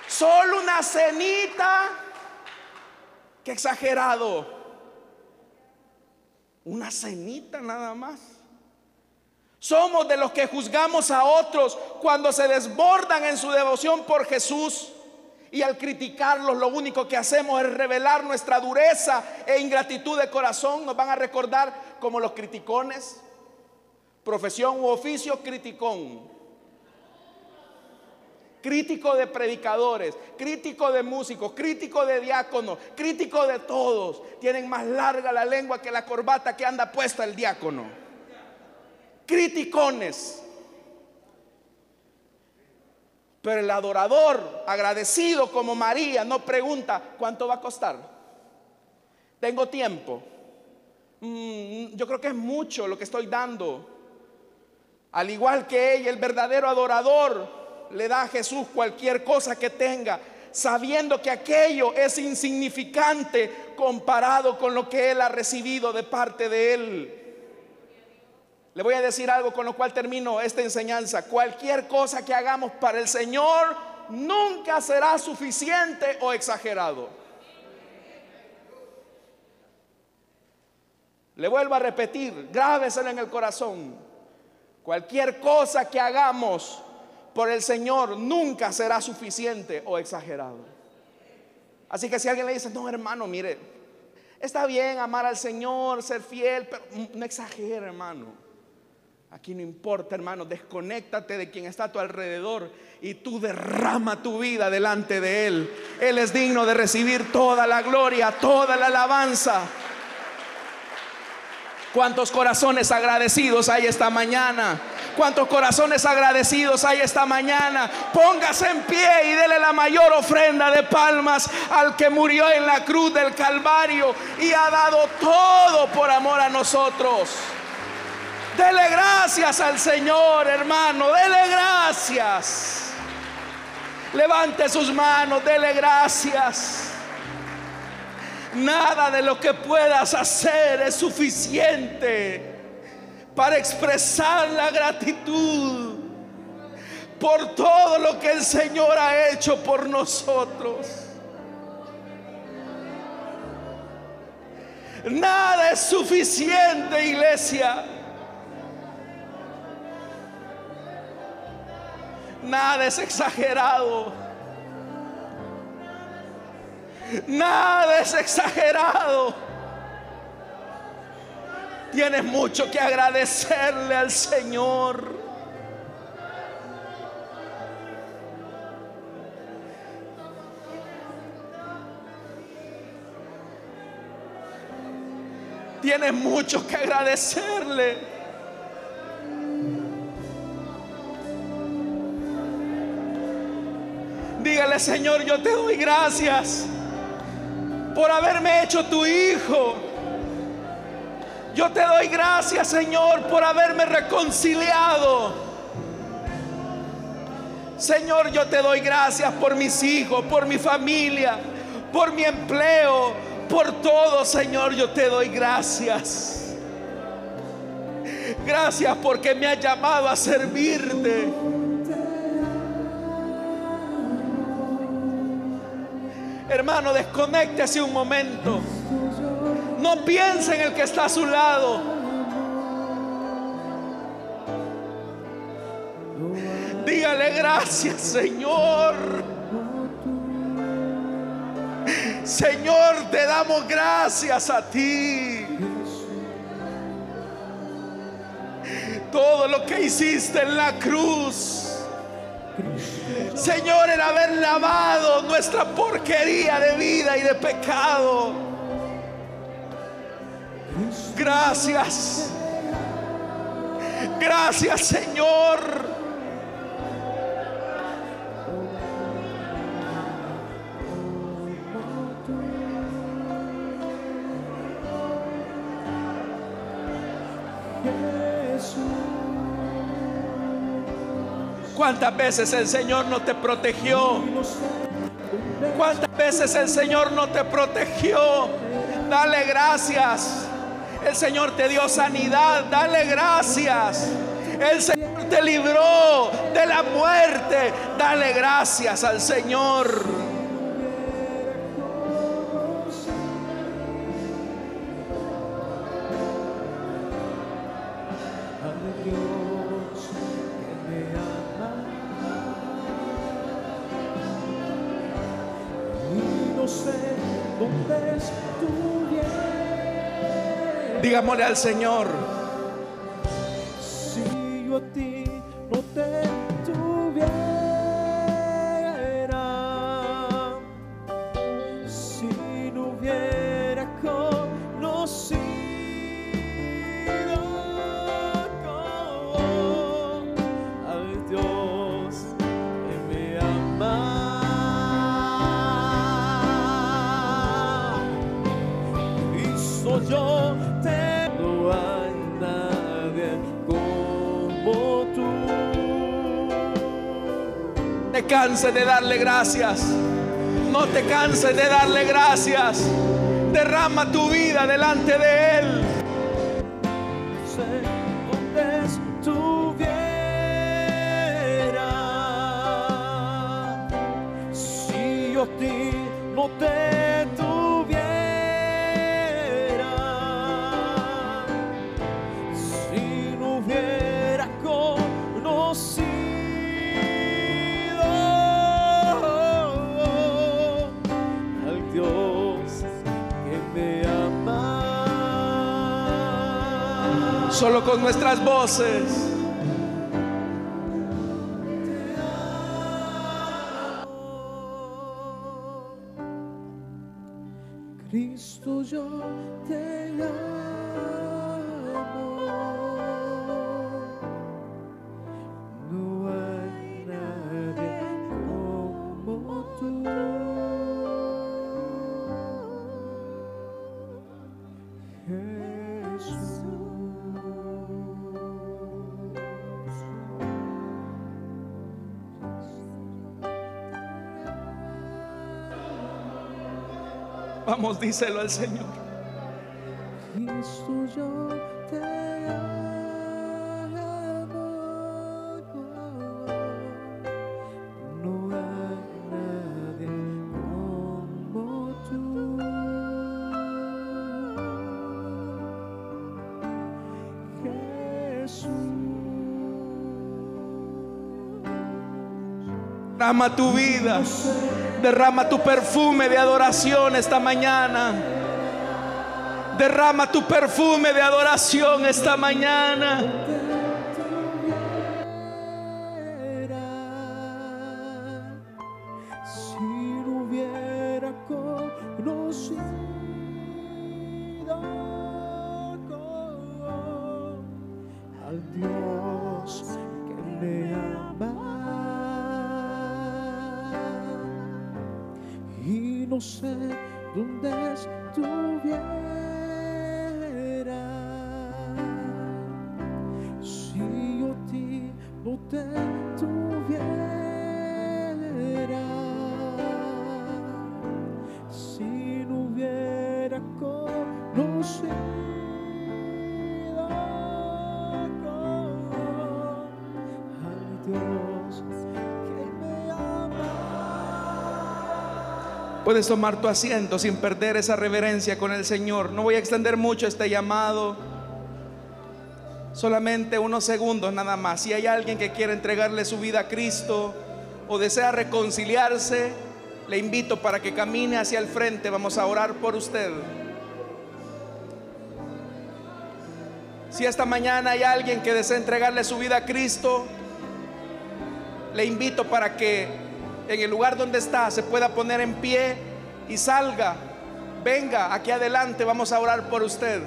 Solo 0.08 0.62
una 0.62 0.82
cenita 0.82 2.07
Qué 3.48 3.54
exagerado. 3.54 4.46
Una 6.66 6.92
cenita 6.92 7.62
nada 7.62 7.96
más. 7.96 8.20
Somos 9.58 10.06
de 10.10 10.18
los 10.18 10.34
que 10.34 10.48
juzgamos 10.48 11.12
a 11.12 11.24
otros 11.24 11.78
cuando 12.02 12.34
se 12.34 12.46
desbordan 12.50 13.24
en 13.24 13.38
su 13.38 13.50
devoción 13.50 14.04
por 14.04 14.26
Jesús. 14.26 14.92
Y 15.50 15.62
al 15.62 15.78
criticarlos 15.78 16.58
lo 16.58 16.68
único 16.68 17.08
que 17.08 17.16
hacemos 17.16 17.62
es 17.62 17.74
revelar 17.74 18.26
nuestra 18.26 18.60
dureza 18.60 19.24
e 19.46 19.58
ingratitud 19.60 20.20
de 20.20 20.30
corazón. 20.30 20.86
Nos 20.86 20.98
van 20.98 21.12
a 21.12 21.16
recordar 21.16 21.96
como 22.02 22.20
los 22.20 22.34
criticones. 22.34 23.22
Profesión 24.26 24.82
u 24.82 24.88
oficio 24.88 25.42
criticón 25.42 26.37
crítico 28.62 29.16
de 29.16 29.28
predicadores, 29.28 30.16
crítico 30.38 30.92
de 30.92 31.04
músicos, 31.04 31.54
crítico 31.54 32.06
de 32.06 32.20
diáconos, 32.20 32.78
crítico 32.96 33.46
de 33.48 33.60
todos. 33.60 34.22
Tienen 34.40 34.68
más 34.68 34.86
larga 34.86 35.32
la 35.32 35.46
lengua 35.46 35.82
que 35.82 35.92
la 35.92 36.06
corbata 36.06 36.56
que 36.56 36.66
anda 36.66 36.92
puesta 36.92 37.24
el 37.24 37.36
diácono. 37.36 37.86
Criticones. 39.26 40.44
Pero 43.42 43.62
el 43.62 43.72
adorador, 43.72 44.64
agradecido 44.68 45.52
como 45.52 45.76
María, 45.76 46.26
no 46.26 46.44
pregunta, 46.44 47.02
¿cuánto 47.18 47.48
va 47.48 47.56
a 47.56 47.62
costar? 47.62 47.96
Tengo 49.40 49.70
tiempo. 49.70 50.22
Mm, 51.22 51.96
yo 51.96 52.08
creo 52.08 52.20
que 52.20 52.28
es 52.28 52.36
mucho 52.36 52.88
lo 52.88 52.98
que 52.98 53.06
estoy 53.06 53.28
dando. 53.28 53.90
Al 55.14 55.30
igual 55.30 55.68
que 55.68 55.96
ella, 55.96 56.10
el 56.10 56.18
verdadero 56.18 56.68
adorador 56.68 57.67
le 57.92 58.08
da 58.08 58.24
a 58.24 58.28
Jesús 58.28 58.68
cualquier 58.74 59.24
cosa 59.24 59.58
que 59.58 59.70
tenga, 59.70 60.20
sabiendo 60.52 61.22
que 61.22 61.30
aquello 61.30 61.94
es 61.94 62.18
insignificante 62.18 63.74
comparado 63.76 64.58
con 64.58 64.74
lo 64.74 64.90
que 64.90 65.12
Él 65.12 65.22
ha 65.22 65.30
recibido 65.30 65.94
de 65.94 66.04
parte 66.04 66.50
de 66.50 66.74
Él. 66.74 67.24
Le 68.74 68.84
voy 68.84 68.94
a 68.94 69.02
decir 69.02 69.30
algo 69.30 69.52
con 69.54 69.66
lo 69.66 69.74
cual 69.74 69.92
termino 69.92 70.40
esta 70.40 70.62
enseñanza. 70.62 71.24
Cualquier 71.26 71.88
cosa 71.88 72.24
que 72.24 72.34
hagamos 72.34 72.72
para 72.74 73.00
el 73.00 73.08
Señor 73.08 73.76
nunca 74.10 74.80
será 74.82 75.18
suficiente 75.18 76.18
o 76.22 76.32
exagerado. 76.32 77.10
Le 81.36 81.48
vuelvo 81.48 81.76
a 81.76 81.80
repetir, 81.80 82.50
grábeselo 82.52 83.10
en 83.10 83.20
el 83.20 83.30
corazón. 83.30 83.96
Cualquier 84.84 85.40
cosa 85.40 85.90
que 85.90 86.00
hagamos 86.00 86.84
por 87.38 87.52
el 87.52 87.62
Señor 87.62 88.18
nunca 88.18 88.72
será 88.72 89.00
suficiente 89.00 89.84
o 89.86 90.00
exagerado. 90.00 90.58
Así 91.88 92.10
que 92.10 92.18
si 92.18 92.28
alguien 92.28 92.48
le 92.48 92.54
dice, 92.54 92.72
no 92.72 92.90
hermano, 92.90 93.28
mire, 93.28 93.60
está 94.40 94.66
bien 94.66 94.98
amar 94.98 95.28
al 95.28 95.38
Señor, 95.38 96.02
ser 96.02 96.24
fiel, 96.24 96.68
pero 96.68 96.84
no 97.14 97.24
exagere 97.24 97.86
hermano. 97.86 98.26
Aquí 99.30 99.54
no 99.54 99.62
importa 99.62 100.16
hermano, 100.16 100.46
desconéctate 100.46 101.38
de 101.38 101.52
quien 101.52 101.66
está 101.66 101.84
a 101.84 101.92
tu 101.92 102.00
alrededor 102.00 102.72
y 103.02 103.14
tú 103.14 103.40
derrama 103.40 104.24
tu 104.24 104.40
vida 104.40 104.72
delante 104.72 105.22
de 105.22 105.46
Él. 105.46 105.70
Él 106.02 106.18
es 106.18 106.34
digno 106.34 106.66
de 106.66 106.74
recibir 106.74 107.32
toda 107.32 107.68
la 107.68 107.84
gloria, 107.84 108.32
toda 108.42 108.76
la 108.76 108.88
alabanza. 108.88 109.62
¿Cuántos 111.98 112.30
corazones 112.30 112.92
agradecidos 112.92 113.70
hay 113.70 113.88
esta 113.88 114.12
mañana? 114.12 114.80
¿Cuántos 115.16 115.48
corazones 115.48 116.06
agradecidos 116.06 116.86
hay 116.86 117.02
esta 117.02 117.26
mañana? 117.26 117.90
Póngase 118.14 118.70
en 118.70 118.84
pie 118.84 119.10
y 119.26 119.32
dele 119.32 119.58
la 119.58 119.74
mayor 119.74 120.14
ofrenda 120.14 120.70
de 120.70 120.84
palmas 120.84 121.50
al 121.72 121.96
que 121.96 122.12
murió 122.12 122.52
en 122.52 122.68
la 122.68 122.86
cruz 122.86 123.12
del 123.16 123.34
Calvario 123.34 124.14
y 124.40 124.54
ha 124.54 124.70
dado 124.70 125.10
todo 125.20 125.88
por 125.88 126.12
amor 126.12 126.40
a 126.40 126.50
nosotros. 126.50 127.32
Dele 128.56 128.90
gracias 128.92 129.60
al 129.60 129.80
Señor, 129.80 130.46
hermano. 130.46 131.12
Dele 131.12 131.48
gracias. 131.50 132.92
Levante 134.14 134.70
sus 134.70 134.94
manos, 134.94 135.44
dele 135.44 135.74
gracias. 135.74 136.97
Nada 138.58 139.12
de 139.12 139.22
lo 139.22 139.40
que 139.40 139.54
puedas 139.54 140.16
hacer 140.16 140.82
es 140.82 140.96
suficiente 140.96 142.56
para 143.36 143.58
expresar 143.58 144.50
la 144.50 144.72
gratitud 144.72 146.00
por 147.20 147.54
todo 147.54 148.00
lo 148.00 148.20
que 148.20 148.32
el 148.32 148.44
Señor 148.44 148.98
ha 148.98 149.30
hecho 149.30 149.62
por 149.64 149.88
nosotros. 149.88 150.88
Nada 155.06 155.72
es 155.72 155.80
suficiente, 155.80 157.06
iglesia. 157.06 157.86
Nada 162.42 162.86
es 162.88 162.98
exagerado. 162.98 164.27
Nada 167.28 168.00
es 168.02 168.14
exagerado. 168.14 169.34
Tienes 171.92 172.24
mucho 172.24 172.70
que 172.70 172.80
agradecerle 172.80 173.96
al 173.96 174.12
Señor. 174.12 175.16
Tienes 185.82 186.14
mucho 186.14 186.68
que 186.68 186.76
agradecerle. 186.76 187.98
Dígale, 194.42 194.80
Señor, 194.80 195.24
yo 195.24 195.42
te 195.42 195.52
doy 195.52 195.78
gracias 195.78 196.68
por 197.98 198.12
haberme 198.12 198.62
hecho 198.62 198.86
tu 198.86 199.08
hijo. 199.08 199.76
Yo 201.56 201.72
te 201.72 201.82
doy 201.82 202.08
gracias, 202.10 202.68
Señor, 202.68 203.24
por 203.24 203.44
haberme 203.44 203.86
reconciliado. 203.86 205.34
Señor, 207.76 208.30
yo 208.30 208.46
te 208.46 208.58
doy 208.58 208.82
gracias 208.82 209.34
por 209.34 209.56
mis 209.56 209.82
hijos, 209.82 210.24
por 210.26 210.46
mi 210.46 210.60
familia, 210.60 211.40
por 211.92 212.14
mi 212.14 212.24
empleo, 212.24 213.16
por 213.50 213.82
todo, 213.82 214.24
Señor, 214.24 214.76
yo 214.76 214.92
te 214.92 215.10
doy 215.10 215.30
gracias. 215.30 216.54
Gracias 218.46 218.96
porque 219.02 219.34
me 219.34 219.48
has 219.48 219.60
llamado 219.60 220.08
a 220.08 220.16
servirte. 220.16 221.34
Hermano, 226.50 226.94
desconéctese 226.94 227.82
un 227.82 227.92
momento. 227.92 228.62
No 229.80 230.04
piense 230.06 230.56
en 230.56 230.62
el 230.62 230.74
que 230.74 230.84
está 230.84 231.06
a 231.06 231.10
su 231.10 231.26
lado. 231.26 231.82
Dígale 236.86 237.32
gracias, 237.32 238.02
Señor. 238.02 238.96
Señor, 242.24 243.10
te 243.12 243.26
damos 243.26 243.68
gracias 243.68 244.50
a 244.50 244.62
ti. 244.70 245.46
Todo 249.12 249.48
lo 249.48 249.66
que 249.66 249.82
hiciste 249.84 250.42
en 250.42 250.56
la 250.56 250.80
cruz. 250.80 251.67
Señor, 253.36 253.90
el 253.90 254.02
haber 254.02 254.38
lavado 254.38 255.22
nuestra 255.24 255.66
porquería 255.66 256.60
de 256.60 256.78
vida 256.78 257.18
y 257.18 257.22
de 257.22 257.36
pecado. 257.36 258.34
Gracias. 261.16 262.32
Gracias, 264.20 264.82
Señor. 264.82 265.87
¿Cuántas 281.88 282.18
veces 282.18 282.52
el 282.52 282.68
Señor 282.68 283.06
no 283.06 283.22
te 283.22 283.34
protegió? 283.34 284.22
¿Cuántas 285.78 286.18
veces 286.18 286.54
el 286.56 286.68
Señor 286.68 287.14
no 287.14 287.30
te 287.30 287.46
protegió? 287.46 288.50
Dale 289.10 289.46
gracias. 289.46 290.48
El 291.08 291.16
Señor 291.16 291.56
te 291.56 291.70
dio 291.70 291.88
sanidad. 291.88 292.66
Dale 292.66 293.06
gracias. 293.06 294.10
El 294.60 294.82
Señor 294.82 295.24
te 295.30 295.42
libró 295.42 296.30
de 296.54 296.66
la 296.66 296.84
muerte. 296.84 297.72
Dale 297.98 298.34
gracias 298.34 299.06
al 299.06 299.22
Señor. 299.22 300.27
Digámosle 321.02 321.44
al 321.44 321.58
Señor. 321.58 322.37
De 358.64 358.86
darle 358.86 359.20
gracias. 359.20 359.82
No 360.72 360.88
te 360.88 361.04
canses 361.06 361.56
de 361.56 361.68
darle 361.68 362.06
gracias. 362.06 362.82
Derrama 363.54 364.12
tu 364.12 364.32
vida 364.32 364.66
delante 364.66 365.12
de. 365.16 365.37
Nuestras 398.02 398.44
voces. 398.44 399.34
Cristo 408.10 408.82
yo 408.84 409.22
te 409.68 410.10
amo. 410.24 411.27
Vamos, 437.68 438.00
díselo 438.00 438.40
al 438.40 438.50
Señor. 438.50 438.86
Derrama 463.28 463.54
tu 463.54 463.74
vida. 463.74 464.24
Derrama 465.02 465.48
tu 465.48 465.60
perfume 465.60 466.30
de 466.30 466.38
adoración 466.38 467.16
esta 467.16 467.40
mañana. 467.40 468.14
Derrama 469.78 470.32
tu 470.32 470.44
perfume 470.44 471.14
de 471.14 471.22
adoración 471.22 472.06
esta 472.06 472.36
mañana. 472.36 473.24
Puedes 526.08 526.26
tomar 526.26 526.62
tu 526.62 526.70
asiento 526.70 527.20
sin 527.20 527.36
perder 527.36 527.76
esa 527.76 527.98
reverencia 527.98 528.58
con 528.58 528.72
el 528.72 528.86
Señor. 528.86 529.34
No 529.34 529.44
voy 529.44 529.56
a 529.56 529.58
extender 529.58 529.98
mucho 529.98 530.26
este 530.26 530.50
llamado. 530.50 531.18
Solamente 532.94 533.60
unos 533.60 533.84
segundos 533.84 534.32
nada 534.32 534.56
más. 534.56 534.80
Si 534.80 534.94
hay 534.94 535.06
alguien 535.06 535.38
que 535.38 535.52
quiere 535.52 535.74
entregarle 535.74 536.24
su 536.24 536.40
vida 536.40 536.62
a 536.62 536.68
Cristo 536.70 537.36
o 537.90 537.98
desea 537.98 538.32
reconciliarse, 538.32 539.52
Le 540.08 540.18
invito 540.18 540.62
para 540.62 540.82
que 540.82 540.94
camine 540.94 541.36
hacia 541.40 541.60
el 541.60 541.68
frente. 541.68 542.10
Vamos 542.10 542.38
a 542.38 542.46
orar 542.46 542.76
por 542.76 542.96
usted. 542.96 543.30
Si 547.10 547.26
esta 547.26 547.44
mañana 547.44 547.92
hay 547.92 548.04
alguien 548.04 548.42
que 548.42 548.54
desea 548.54 548.78
entregarle 548.78 549.26
su 549.26 549.38
vida 549.38 549.58
a 549.58 549.66
Cristo, 549.66 550.26
le 551.94 552.06
invito 552.06 552.46
para 552.46 552.78
que 552.78 553.27
en 553.68 553.82
el 553.82 553.90
lugar 553.90 554.18
donde 554.18 554.40
está 554.40 554.72
se 554.72 554.84
pueda 554.84 555.10
poner 555.10 555.42
en 555.42 555.56
pie 555.56 555.96
y 556.48 556.58
salga. 556.58 557.16
Venga 557.84 558.34
aquí 558.34 558.52
adelante, 558.52 559.04
vamos 559.04 559.32
a 559.32 559.40
orar 559.40 559.70
por 559.70 559.84
usted. 559.84 560.22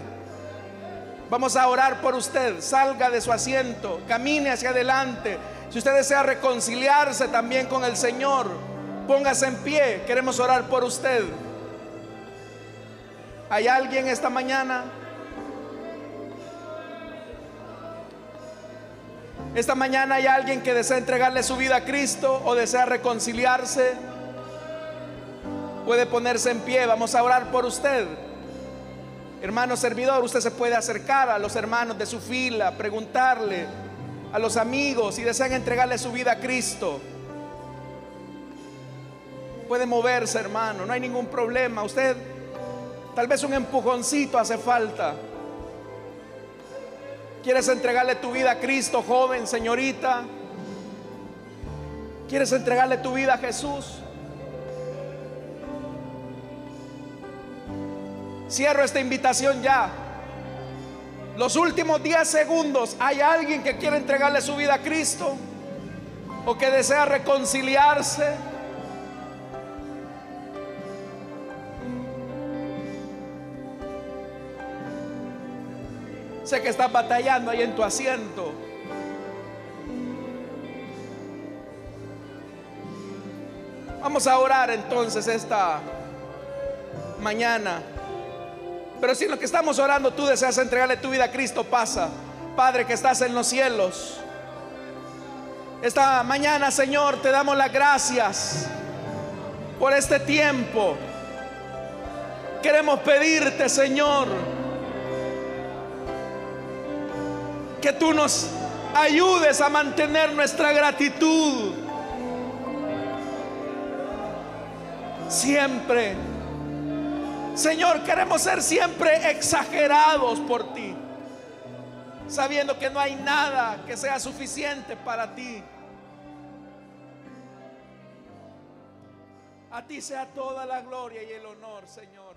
Vamos 1.28 1.56
a 1.56 1.68
orar 1.68 2.00
por 2.00 2.14
usted. 2.14 2.60
Salga 2.60 3.10
de 3.10 3.20
su 3.20 3.32
asiento, 3.32 4.00
camine 4.08 4.50
hacia 4.50 4.70
adelante. 4.70 5.38
Si 5.70 5.78
usted 5.78 5.94
desea 5.94 6.22
reconciliarse 6.22 7.28
también 7.28 7.66
con 7.66 7.84
el 7.84 7.96
Señor, 7.96 8.48
póngase 9.06 9.46
en 9.46 9.56
pie. 9.56 10.02
Queremos 10.06 10.40
orar 10.40 10.64
por 10.64 10.82
usted. 10.82 11.22
¿Hay 13.48 13.68
alguien 13.68 14.08
esta 14.08 14.30
mañana? 14.30 14.84
Esta 19.54 19.74
mañana 19.74 20.14
hay 20.14 20.26
alguien 20.26 20.62
que 20.62 20.72
desea 20.72 20.96
entregarle 20.96 21.42
su 21.42 21.56
vida 21.56 21.76
a 21.76 21.84
Cristo 21.84 22.40
o 22.44 22.54
desea 22.54 22.86
reconciliarse. 22.86 23.94
Puede 25.84 26.06
ponerse 26.06 26.52
en 26.52 26.60
pie, 26.60 26.86
vamos 26.86 27.16
a 27.16 27.22
orar 27.22 27.50
por 27.50 27.64
usted. 27.64 28.06
Hermano 29.42 29.76
servidor, 29.76 30.22
usted 30.22 30.40
se 30.40 30.52
puede 30.52 30.76
acercar 30.76 31.30
a 31.30 31.38
los 31.38 31.56
hermanos 31.56 31.98
de 31.98 32.06
su 32.06 32.20
fila, 32.20 32.76
preguntarle 32.76 33.66
a 34.32 34.38
los 34.38 34.56
amigos 34.56 35.16
si 35.16 35.24
desean 35.24 35.52
entregarle 35.52 35.98
su 35.98 36.12
vida 36.12 36.32
a 36.32 36.36
Cristo. 36.36 37.00
Puede 39.66 39.84
moverse, 39.84 40.38
hermano, 40.38 40.86
no 40.86 40.92
hay 40.92 41.00
ningún 41.00 41.26
problema. 41.26 41.82
Usted, 41.82 42.16
tal 43.16 43.26
vez 43.26 43.42
un 43.42 43.54
empujoncito 43.54 44.38
hace 44.38 44.58
falta. 44.58 45.16
¿Quieres 47.42 47.68
entregarle 47.68 48.16
tu 48.16 48.32
vida 48.32 48.50
a 48.50 48.56
Cristo, 48.56 49.02
joven, 49.02 49.46
señorita? 49.46 50.24
¿Quieres 52.28 52.52
entregarle 52.52 52.98
tu 52.98 53.14
vida 53.14 53.34
a 53.34 53.38
Jesús? 53.38 53.98
Cierro 58.50 58.84
esta 58.84 59.00
invitación 59.00 59.62
ya. 59.62 59.90
Los 61.38 61.56
últimos 61.56 62.02
10 62.02 62.28
segundos, 62.28 62.96
¿hay 63.00 63.22
alguien 63.22 63.62
que 63.62 63.78
quiere 63.78 63.96
entregarle 63.96 64.42
su 64.42 64.56
vida 64.56 64.74
a 64.74 64.78
Cristo? 64.78 65.34
¿O 66.44 66.58
que 66.58 66.70
desea 66.70 67.06
reconciliarse? 67.06 68.49
Sé 76.50 76.60
que 76.60 76.68
estás 76.68 76.90
batallando 76.90 77.52
ahí 77.52 77.62
en 77.62 77.76
tu 77.76 77.84
asiento. 77.84 78.52
Vamos 84.00 84.26
a 84.26 84.36
orar 84.36 84.68
entonces 84.70 85.28
esta 85.28 85.78
mañana. 87.20 87.80
Pero 89.00 89.14
si 89.14 89.28
lo 89.28 89.38
que 89.38 89.44
estamos 89.44 89.78
orando 89.78 90.12
tú 90.12 90.26
deseas 90.26 90.58
entregarle 90.58 90.96
tu 90.96 91.10
vida 91.10 91.26
a 91.26 91.30
Cristo, 91.30 91.62
pasa. 91.62 92.08
Padre 92.56 92.84
que 92.84 92.94
estás 92.94 93.20
en 93.20 93.32
los 93.32 93.46
cielos. 93.46 94.18
Esta 95.82 96.24
mañana, 96.24 96.72
Señor, 96.72 97.22
te 97.22 97.30
damos 97.30 97.56
las 97.56 97.72
gracias 97.72 98.66
por 99.78 99.92
este 99.92 100.18
tiempo. 100.18 100.96
Queremos 102.60 102.98
pedirte, 102.98 103.68
Señor, 103.68 104.26
que 107.80 107.92
tú 107.92 108.12
nos 108.12 108.46
ayudes 108.94 109.60
a 109.60 109.68
mantener 109.68 110.32
nuestra 110.32 110.72
gratitud. 110.72 111.74
Siempre. 115.28 116.16
Señor, 117.54 118.02
queremos 118.04 118.42
ser 118.42 118.62
siempre 118.62 119.30
exagerados 119.30 120.38
por 120.40 120.72
ti, 120.72 120.94
sabiendo 122.28 122.78
que 122.78 122.90
no 122.90 123.00
hay 123.00 123.16
nada 123.16 123.82
que 123.86 123.96
sea 123.96 124.18
suficiente 124.18 124.96
para 124.96 125.34
ti. 125.34 125.62
A 129.72 129.82
ti 129.82 130.00
sea 130.00 130.26
toda 130.26 130.66
la 130.66 130.80
gloria 130.80 131.22
y 131.22 131.32
el 131.32 131.46
honor, 131.46 131.84
Señor. 131.86 132.29